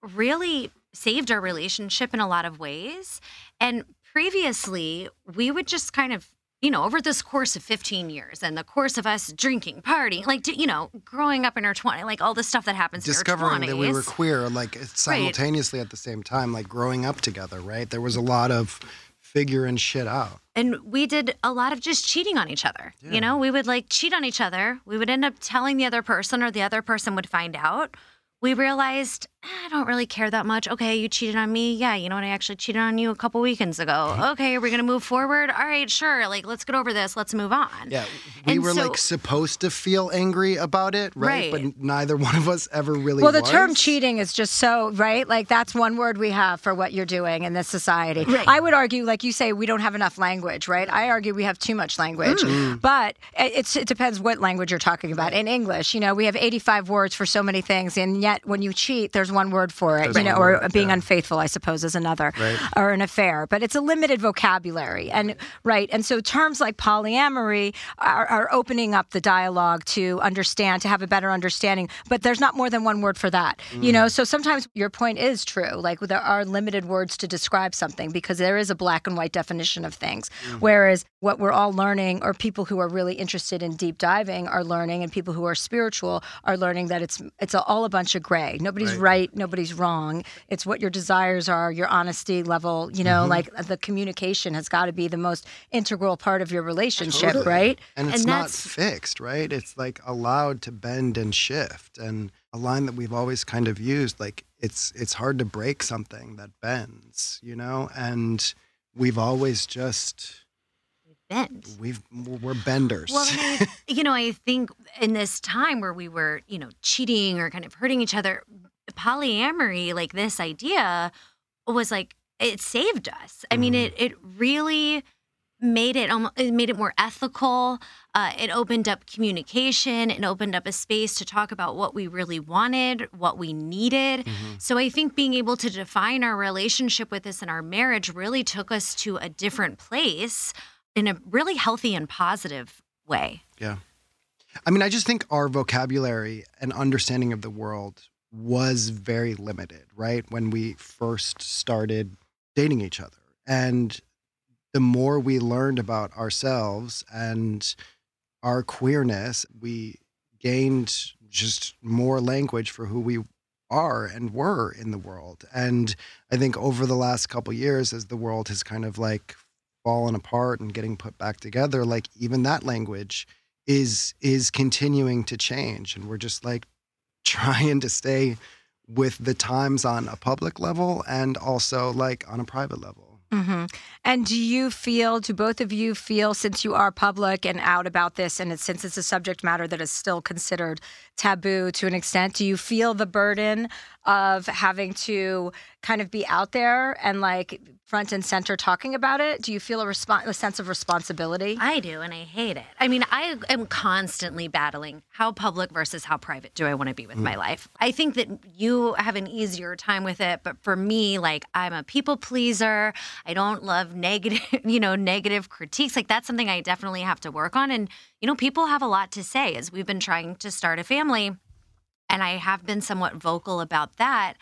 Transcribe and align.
really 0.03 0.71
saved 0.95 1.31
our 1.31 1.41
relationship 1.41 2.15
in 2.15 2.21
a 2.21 2.29
lot 2.29 2.45
of 2.45 2.59
ways. 2.59 3.21
And 3.61 3.85
previously, 4.13 5.09
we 5.35 5.51
would 5.51 5.67
just 5.67 5.93
kind 5.93 6.13
of, 6.13 6.29
you 6.63 6.71
know, 6.71 6.85
over 6.85 7.01
this 7.01 7.23
course 7.23 7.55
of 7.57 7.63
15 7.63 8.11
years 8.11 8.43
and 8.43 8.57
the 8.57 8.65
course 8.65 8.97
of 8.99 9.07
us 9.07 9.33
drinking, 9.33 9.83
partying, 9.83 10.27
like, 10.27 10.47
you 10.47 10.67
know, 10.67 10.91
growing 11.05 11.45
up 11.45 11.57
in 11.57 11.65
our 11.65 11.75
20s, 11.75 12.05
like 12.05 12.23
all 12.23 12.35
the 12.35 12.43
stuff 12.43 12.65
that 12.65 12.75
happens 12.75 13.05
discovering 13.05 13.63
in 13.63 13.69
our 13.69 13.69
20s. 13.69 13.71
that 13.71 13.77
we 13.77 13.93
were 13.93 14.03
queer 14.03 14.49
like 14.49 14.77
simultaneously 14.95 15.81
at 15.81 15.91
the 15.91 15.97
same 15.97 16.23
time 16.23 16.53
like 16.53 16.69
growing 16.69 17.05
up 17.05 17.21
together 17.21 17.61
right 17.61 17.91
there 17.91 18.01
was 18.01 18.17
a 18.17 18.21
lot 18.21 18.51
of 18.51 18.81
figuring 19.21 19.77
shit 19.77 20.07
out. 20.07 20.41
And 20.55 20.77
we 20.83 21.07
did 21.07 21.37
a 21.45 21.53
lot 21.53 21.75
of 21.75 21.81
just 21.81 22.07
cheating 22.09 22.39
on 22.39 22.49
each 22.49 22.65
other. 22.65 22.95
Yeah. 23.03 23.13
You 23.13 23.21
know, 23.21 23.37
we 23.37 23.51
would 23.51 23.67
like 23.67 23.87
cheat 23.91 24.15
on 24.15 24.25
each 24.25 24.41
other. 24.41 24.81
We 24.87 24.97
would 24.97 25.11
end 25.11 25.27
up 25.27 25.35
telling 25.41 25.77
the 25.77 25.85
other 25.85 26.01
person, 26.01 26.43
or 26.43 26.51
the 26.51 26.63
other 26.63 26.81
person 26.81 27.15
would 27.17 27.29
find 27.29 27.55
out. 27.55 27.95
We 28.41 28.55
realized, 28.55 29.27
"Eh, 29.36 29.36
I 29.65 29.69
don't 29.69 29.87
really 29.87 30.07
care 30.07 30.31
that 30.31 30.47
much. 30.47 30.69
Okay, 30.69 30.97
you 30.97 31.09
cheated 31.09 31.37
on 31.37 31.53
me. 31.53 31.75
Yeah, 31.75 31.95
you 31.95 32.09
know 32.09 32.15
what? 32.17 32.25
I 32.25 32.29
actually 32.29 32.57
cheated 32.57 32.81
on 32.81 32.99
you 32.99 33.11
a 33.11 33.15
couple 33.15 33.41
weekends 33.41 33.79
ago. 33.79 34.17
Okay, 34.33 34.57
are 34.57 34.61
we 34.61 34.71
going 34.71 34.79
to 34.79 34.85
move 34.87 35.03
forward? 35.03 35.51
All 35.51 35.65
right, 35.67 35.91
sure. 35.91 36.29
Like, 36.29 36.47
let's 36.47 36.65
get 36.65 36.75
over 36.77 36.93
this. 36.93 37.17
Let's 37.17 37.35
move 37.35 37.53
on. 37.53 37.69
Yeah, 37.89 38.05
we 38.47 38.55
And 38.55 38.63
were 38.63 38.73
so- 38.75 38.83
like 38.89 38.97
supposed 38.97 39.61
to 39.61 39.71
feel 39.71 40.11
angry 40.13 40.57
about 40.57 40.95
it, 40.95 41.13
right? 41.17 41.53
Right. 41.53 41.73
But 41.75 41.79
neither 41.83 42.17
one 42.17 42.35
of 42.37 42.49
us 42.49 42.69
ever 42.73 42.93
really. 42.95 43.23
Well, 43.23 43.33
the 43.33 43.43
term 43.43 43.75
cheating 43.75 44.19
is 44.19 44.33
just 44.33 44.55
so 44.55 44.91
right. 44.93 45.27
Like 45.29 45.49
that's 45.49 45.75
one 45.75 45.97
word 45.97 46.19
we 46.19 46.31
have 46.31 46.61
for 46.61 46.75
what 46.75 46.93
you're 46.93 47.07
doing 47.07 47.45
in 47.45 47.53
this 47.53 47.69
society. 47.69 48.25
I 48.47 48.61
would 48.61 48.75
argue, 48.75 49.05
like 49.05 49.23
you 49.25 49.33
say, 49.33 49.53
we 49.53 49.67
don't 49.67 49.81
have 49.81 49.95
enough 49.95 50.19
language, 50.19 50.69
right? 50.69 50.91
I 50.91 51.11
argue 51.11 51.35
we 51.35 51.45
have 51.45 51.59
too 51.59 51.75
much 51.75 51.99
language, 51.99 52.43
Mm. 52.43 52.81
but 52.81 53.17
it's 53.39 53.77
it 53.77 53.87
depends 53.89 54.21
what 54.21 54.39
language 54.41 54.71
you're 54.71 54.79
talking 54.79 55.13
about. 55.13 55.33
In 55.33 55.49
English, 55.49 55.95
you 55.95 56.01
know, 56.01 56.15
we 56.15 56.25
have 56.27 56.37
85 56.37 56.89
words 56.89 57.15
for 57.15 57.27
so 57.27 57.43
many 57.43 57.61
things, 57.61 57.97
and 57.99 58.21
yet 58.21 58.47
when 58.47 58.63
you 58.63 58.73
cheat, 58.73 59.13
there's 59.13 59.33
one 59.37 59.51
word 59.51 59.71
for 59.73 59.99
it. 60.01 60.17
You 60.17 60.25
know, 60.25 60.35
or 60.35 60.53
word, 60.61 60.73
being 60.73 60.89
yeah. 60.89 60.95
unfaithful, 60.99 61.39
I 61.39 61.47
suppose, 61.47 61.85
is 61.85 61.95
another, 61.95 62.33
Right. 62.39 62.59
or 62.77 62.91
an 62.91 63.03
affair. 63.03 63.47
But 63.47 63.63
it's 63.63 63.77
a 63.77 63.81
limited 63.81 64.21
vocabulary, 64.21 65.11
and 65.11 65.37
right, 65.63 65.89
and 65.93 66.05
so 66.05 66.21
terms 66.21 66.61
like 66.61 66.77
polyamory 66.77 67.75
are, 67.99 68.27
are 68.27 68.49
opening 68.53 68.95
up 68.95 69.11
the 69.11 69.21
dialogue 69.21 69.85
to 69.97 70.21
understand, 70.21 70.83
to 70.83 70.89
have 70.89 71.03
a 71.03 71.07
better 71.07 71.31
understanding. 71.31 71.89
But 72.09 72.23
there's 72.23 72.41
not 72.41 72.57
more 72.57 72.71
than 72.71 72.83
one 72.85 73.01
word 73.03 73.17
for 73.19 73.31
that, 73.31 73.61
you 73.81 73.93
know. 73.93 74.07
Mm. 74.07 74.11
So 74.11 74.25
sometimes 74.25 74.69
your 74.75 74.91
point 74.91 75.19
is 75.19 75.45
true. 75.45 75.75
Like 75.77 76.01
there 76.01 76.21
are 76.21 76.45
limited 76.45 76.87
words 76.87 77.17
to 77.19 77.29
describe 77.29 77.75
something 77.75 78.11
because 78.11 78.39
there 78.39 78.57
is 78.57 78.71
a 78.71 78.75
black 78.75 79.07
and 79.07 79.17
white 79.17 79.33
definition 79.33 79.85
of 79.85 79.95
things. 79.95 80.31
Mm-hmm. 80.31 80.59
Whereas 80.61 81.05
what 81.21 81.39
we're 81.39 81.53
all 81.53 81.73
learning, 81.73 82.23
or 82.23 82.33
people 82.35 82.65
who 82.65 82.79
are 82.79 82.89
really 82.89 83.15
interested 83.15 83.63
in 83.63 83.77
deep 83.77 83.99
diving 83.99 84.49
are 84.49 84.65
learning, 84.65 85.03
and 85.03 85.13
people 85.13 85.35
who 85.35 85.45
are 85.45 85.55
spiritual 85.55 86.23
are 86.45 86.57
learning 86.57 86.89
that 86.89 87.03
it's 87.03 87.23
it's 87.41 87.55
all 87.55 87.85
a 87.85 87.89
bunch 87.89 88.15
of 88.15 88.23
gray. 88.23 88.59
Nobody's 88.61 88.95
right, 88.95 89.26
nobody's 89.35 89.75
wrong. 89.75 90.25
It's 90.49 90.67
what 90.67 90.81
your 90.81 90.91
desires 90.91 91.49
are, 91.49 91.73
your 91.73 91.89
honesty 91.89 92.43
level. 92.43 92.91
You 92.93 93.05
know, 93.05 93.23
mm-hmm. 93.23 93.31
like 93.31 93.67
the 93.67 93.77
communication 93.77 94.55
has 94.55 94.69
got 94.69 94.87
to 94.87 94.93
be 94.93 95.09
the 95.09 95.17
most 95.17 95.47
integral 95.71 96.17
part 96.17 96.43
of 96.43 96.53
your 96.53 96.63
relationship, 96.63 97.33
Totally. 97.33 97.47
right? 97.47 97.79
And 97.97 98.09
it's 98.09 98.19
And 98.19 98.27
not 98.27 98.51
fixed, 98.51 99.21
right? 99.21 99.53
It's 99.53 99.77
like 99.77 100.01
allowed 100.07 100.63
to 100.63 100.73
bend 100.73 101.19
and 101.19 101.35
shift. 101.35 101.99
And 101.99 102.31
a 102.53 102.59
line 102.59 102.87
that 102.87 102.95
we've 102.95 103.13
always 103.13 103.45
kind 103.45 103.69
of 103.69 103.81
used, 103.81 104.21
like 104.21 104.45
it's 104.59 104.93
it's 104.95 105.15
hard 105.15 105.39
to 105.39 105.45
break 105.45 105.83
something 105.83 106.37
that 106.37 106.51
bends, 106.61 107.41
you 107.43 107.57
know? 107.57 107.91
And 107.97 108.55
we've 108.95 109.19
always 109.19 109.67
just 109.67 110.47
Bend. 111.29 111.67
we've 111.81 112.01
we're 112.41 112.55
benders. 112.55 113.11
Well, 113.13 113.27
I, 113.29 113.67
you 113.89 114.05
know, 114.05 114.13
I 114.13 114.31
think 114.31 114.71
in 115.01 115.13
this 115.13 115.41
time 115.41 115.81
where 115.81 115.93
we 115.93 116.09
were, 116.09 116.41
you 116.47 116.59
know, 116.59 116.69
cheating 116.83 117.41
or 117.41 117.51
kind 117.51 117.65
of 117.65 117.75
hurting 117.75 118.01
each 118.01 118.15
other, 118.15 118.45
polyamory, 118.93 119.95
like 119.95 120.13
this 120.13 120.41
idea, 120.41 121.13
was 121.67 121.91
like 121.91 122.15
it 122.39 122.61
saved 122.61 123.09
us. 123.09 123.45
I 123.51 123.57
mean, 123.57 123.75
it 123.75 123.95
it 123.97 124.13
really 124.23 125.03
made 125.59 125.97
it 125.97 126.11
almo- 126.11 126.33
it 126.37 126.53
made 126.53 126.69
it 126.69 126.77
more 126.77 126.93
ethical. 126.99 127.79
Uh, 128.15 128.33
it 128.39 128.55
opened 128.55 128.89
up 128.89 129.07
communication. 129.07 130.11
It 130.11 130.23
opened 130.25 130.55
up 130.55 130.67
a 130.67 130.73
space 130.73 131.15
to 131.17 131.25
talk 131.25 131.51
about 131.51 131.77
what 131.77 131.95
we 131.95 132.07
really 132.07 132.39
wanted, 132.39 133.09
what 133.17 133.39
we 133.39 133.53
needed. 133.53 134.27
So 134.59 134.77
I 134.77 134.91
think 134.91 135.15
being 135.15 135.35
able 135.35 135.57
to 135.57 135.71
define 135.71 136.23
our 136.23 136.37
relationship 136.37 137.11
with 137.11 137.23
this 137.23 137.43
and 137.43 137.51
our 137.51 137.63
marriage 137.63 138.13
really 138.13 138.45
took 138.45 138.71
us 138.71 138.95
to 138.97 139.17
a 139.17 139.29
different 139.29 139.79
place 139.79 140.53
in 140.95 141.09
a 141.09 141.17
really 141.29 141.55
healthy 141.57 141.95
and 141.95 142.09
positive 142.09 142.83
way. 143.07 143.43
Yeah. 143.59 143.77
I 144.67 144.71
mean, 144.71 144.83
I 144.83 144.89
just 144.89 145.07
think 145.07 145.27
our 145.31 145.49
vocabulary 145.49 146.45
and 146.61 146.73
understanding 146.73 147.33
of 147.33 147.43
the 147.43 147.51
world 147.51 148.09
was 148.33 148.91
very 148.91 149.35
limited, 149.35 149.85
right? 149.95 150.25
When 150.31 150.51
we 150.51 150.75
first 150.75 151.43
started 151.43 152.17
dating 152.55 152.81
each 152.81 153.01
other. 153.01 153.17
And 153.47 153.99
the 154.73 154.81
more 154.81 155.21
we 155.21 155.39
learned 155.39 155.79
about 155.79 156.17
ourselves 156.17 157.05
and 157.13 157.75
our 158.43 158.63
queerness, 158.63 159.47
we 159.61 159.97
gained 160.39 161.13
just 161.29 161.75
more 161.83 162.21
language 162.21 162.71
for 162.71 162.87
who 162.87 163.01
we 163.01 163.19
are 163.71 164.07
and 164.07 164.33
were 164.33 164.73
in 164.73 164.91
the 164.91 164.99
world. 164.99 165.45
And 165.55 165.95
I 166.31 166.37
think 166.37 166.57
over 166.57 166.87
the 166.87 166.95
last 166.95 167.29
couple 167.29 167.53
years, 167.53 167.93
as 167.93 168.07
the 168.07 168.17
world 168.17 168.49
has 168.49 168.63
kind 168.63 168.85
of 168.85 168.99
like 168.99 169.35
fallen 169.85 170.15
apart 170.15 170.61
and 170.61 170.75
getting 170.75 170.97
put 170.97 171.17
back 171.19 171.39
together, 171.39 171.85
like 171.85 172.09
even 172.19 172.43
that 172.45 172.63
language 172.63 173.27
is 173.67 174.15
is 174.21 174.51
continuing 174.51 175.25
to 175.25 175.37
change. 175.37 175.97
And 175.97 176.09
we're 176.09 176.17
just 176.19 176.45
like 176.45 176.67
trying 177.27 177.81
to 177.81 177.89
stay 177.89 178.37
with 178.89 179.19
the 179.19 179.35
times 179.35 179.85
on 179.85 180.09
a 180.09 180.17
public 180.17 180.61
level 180.61 181.05
and 181.09 181.37
also 181.37 181.93
like 181.93 182.25
on 182.33 182.41
a 182.41 182.45
private 182.45 182.81
level. 182.81 183.21
hmm 183.33 183.65
And 184.05 184.25
do 184.25 184.39
you 184.39 184.71
feel, 184.71 185.19
do 185.19 185.35
both 185.35 185.61
of 185.61 185.73
you 185.73 185.95
feel, 185.97 186.33
since 186.35 186.65
you 186.65 186.75
are 186.75 186.93
public 186.93 187.45
and 187.45 187.59
out 187.61 187.87
about 187.87 188.15
this, 188.15 188.39
and 188.39 188.59
since 188.61 188.85
it's 188.85 188.97
a 188.97 189.03
subject 189.03 189.43
matter 189.43 189.67
that 189.67 189.81
is 189.81 189.91
still 189.91 190.23
considered 190.23 190.81
taboo 191.17 191.73
to 191.73 191.87
an 191.89 191.95
extent, 191.95 192.35
do 192.35 192.45
you 192.47 192.57
feel 192.57 192.95
the 192.95 193.07
burden 193.07 193.69
of 194.07 194.47
having 194.47 194.95
to 194.95 195.53
kind 195.83 196.01
of 196.01 196.11
be 196.11 196.27
out 196.27 196.53
there 196.53 196.97
and 197.05 197.21
like 197.21 197.61
front 197.87 198.11
and 198.11 198.25
center 198.25 198.57
talking 198.57 198.95
about 198.95 199.21
it? 199.21 199.43
Do 199.43 199.53
you 199.53 199.61
feel 199.61 199.81
a, 199.81 199.85
respon 199.85 200.27
a 200.27 200.35
sense 200.35 200.59
of 200.59 200.69
responsibility? 200.69 201.57
I 201.61 201.79
do, 201.81 202.01
and 202.01 202.13
I 202.13 202.25
hate 202.25 202.57
it. 202.57 202.65
I 202.81 202.89
mean, 202.89 203.05
I 203.11 203.37
am 203.49 203.67
constantly 203.67 204.49
battling 204.49 205.03
how 205.11 205.33
public 205.33 205.71
versus 205.71 206.05
how 206.05 206.17
private 206.17 206.55
do 206.55 206.67
I 206.67 206.75
want 206.75 206.89
to 206.89 206.95
be 206.95 207.07
with 207.07 207.19
mm. 207.19 207.23
my 207.23 207.37
life. 207.37 207.69
I 207.81 207.93
think 207.93 208.15
that 208.15 208.29
you 208.57 208.95
have 208.95 209.15
an 209.15 209.29
easier 209.29 209.77
time 209.77 210.03
with 210.03 210.21
it, 210.21 210.41
but 210.43 210.59
for 210.63 210.75
me, 210.75 211.19
like 211.19 211.45
I'm 211.55 211.73
a 211.73 211.85
people 211.85 212.17
pleaser. 212.17 212.93
I 213.25 213.35
don't 213.35 213.63
love 213.63 213.95
negative, 213.95 214.41
you 214.65 214.81
know, 214.81 214.97
negative 214.97 215.49
critiques. 215.49 215.95
Like 215.95 216.09
that's 216.09 216.27
something 216.27 216.49
I 216.49 216.61
definitely 216.61 217.03
have 217.03 217.21
to 217.21 217.31
work 217.31 217.55
on. 217.55 217.71
And 217.71 217.89
you 218.21 218.27
know, 218.27 218.35
people 218.35 218.67
have 218.67 218.83
a 218.83 218.89
lot 218.89 219.13
to 219.13 219.23
say 219.23 219.55
as 219.55 219.71
we've 219.71 219.87
been 219.87 220.01
trying 220.01 220.37
to 220.37 220.51
start 220.51 220.81
a 220.81 220.85
family, 220.85 221.37
and 222.09 222.23
I 222.23 222.37
have 222.37 222.65
been 222.65 222.81
somewhat 222.81 223.15
vocal 223.15 223.61
about 223.61 223.97
that. 223.97 224.35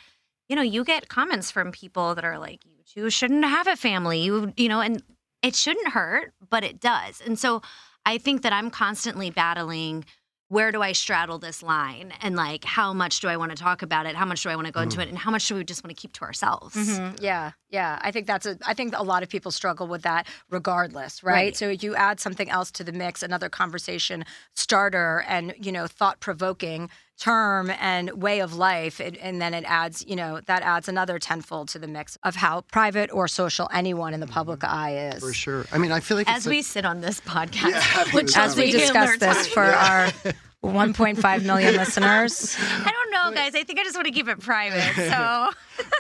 You 0.48 0.57
know, 0.57 0.62
you 0.62 0.85
get 0.85 1.09
comments 1.09 1.50
from 1.50 1.72
people 1.72 2.14
that 2.14 2.24
are 2.24 2.38
like, 2.38 2.64
"You 2.64 2.77
two 2.87 3.11
shouldn't 3.11 3.44
have 3.44 3.66
a 3.66 3.77
family." 3.77 4.20
You, 4.20 4.53
you 4.57 4.68
know, 4.68 4.81
and 4.81 5.03
it 5.42 5.55
shouldn't 5.55 5.88
hurt, 5.88 6.33
but 6.48 6.64
it 6.64 6.81
does. 6.81 7.20
And 7.20 7.38
so 7.38 7.62
I 8.07 8.18
think 8.18 8.42
that 8.42 8.53
I'm 8.53 8.70
constantly 8.70 9.31
battling 9.31 10.05
where 10.48 10.70
do 10.70 10.83
I 10.83 10.92
straddle 10.92 11.38
this 11.38 11.62
line 11.62 12.12
and 12.20 12.37
like 12.37 12.64
how 12.64 12.92
much 12.92 13.20
do 13.20 13.29
I 13.29 13.37
want 13.38 13.50
to 13.50 13.57
talk 13.57 13.81
about 13.83 14.05
it? 14.07 14.14
How 14.14 14.27
much 14.27 14.42
do 14.42 14.50
I 14.50 14.55
want 14.55 14.66
to 14.66 14.72
go 14.72 14.81
into 14.81 15.00
it? 15.00 15.09
And 15.09 15.16
how 15.16 15.31
much 15.31 15.48
do 15.48 15.55
we 15.55 15.64
just 15.64 15.83
want 15.83 15.96
to 15.96 16.00
keep 16.00 16.12
to 16.12 16.22
ourselves? 16.22 16.77
Mhm. 16.77 17.20
Yeah, 17.20 17.53
yeah. 17.70 17.98
I 18.03 18.11
think 18.11 18.27
that's 18.27 18.44
a. 18.46 18.59
I 18.64 18.74
think 18.74 18.94
a 18.96 19.03
lot 19.03 19.22
of 19.22 19.31
people 19.31 19.50
struggle 19.50 19.88
with 19.88 20.03
that, 20.03 20.27
regardless, 20.50 21.22
right? 21.22 21.33
Right. 21.33 21.57
So 21.57 21.70
you 21.70 21.96
add 21.96 22.20
something 22.20 22.50
else 22.50 22.70
to 22.72 22.85
the 22.85 22.92
mix, 22.92 23.22
another 23.22 23.48
conversation 23.48 24.24
starter, 24.55 25.24
and 25.27 25.55
you 25.59 25.72
know, 25.72 25.87
thought 25.87 26.20
provoking 26.20 26.90
term 27.18 27.70
and 27.81 28.11
way 28.22 28.40
of 28.40 28.55
life, 28.55 29.00
and, 29.00 29.16
and 29.18 29.40
then 29.40 29.55
it 29.55 29.64
adds, 29.66 30.05
you 30.07 30.16
know, 30.16 30.40
that 30.46 30.62
adds 30.62 30.88
another 30.88 31.18
tenfold 31.18 31.68
to 31.68 31.79
the 31.79 31.87
mix 31.87 32.18
of 32.22 32.35
how 32.35 32.62
private 32.62 33.12
or 33.12 33.29
social 33.29 33.68
anyone 33.72 34.14
in 34.14 34.20
the 34.20 34.27
mm-hmm. 34.27 34.35
public 34.35 34.64
eye 34.64 35.11
is. 35.14 35.20
For 35.20 35.33
sure. 35.33 35.64
I 35.72 35.79
mean, 35.79 35.92
I 35.92 36.00
feel 36.00 36.16
like 36.16 36.29
As 36.29 36.38
it's 36.38 36.46
we 36.46 36.57
like, 36.57 36.64
sit 36.64 36.85
on 36.85 37.00
this 37.00 37.20
podcast, 37.20 37.70
Yeah, 37.70 38.05
which 38.14 38.37
As 38.37 38.57
we 38.57 38.70
discuss 38.70 39.18
this 39.18 39.44
time. 39.44 39.53
for 39.53 39.62
our 39.62 40.07
1.5 40.64 41.44
million 41.44 41.77
listeners, 41.77 42.57
I 42.59 42.90
don't 42.90 43.11
know, 43.12 43.37
guys. 43.37 43.55
I 43.55 43.64
think 43.64 43.79
I 43.79 43.85
just 43.85 43.96
want 43.96 44.07
to 44.07 44.12
keep 44.12 44.29
it 44.29 44.40
private. 44.40 44.83
So 45.14 45.50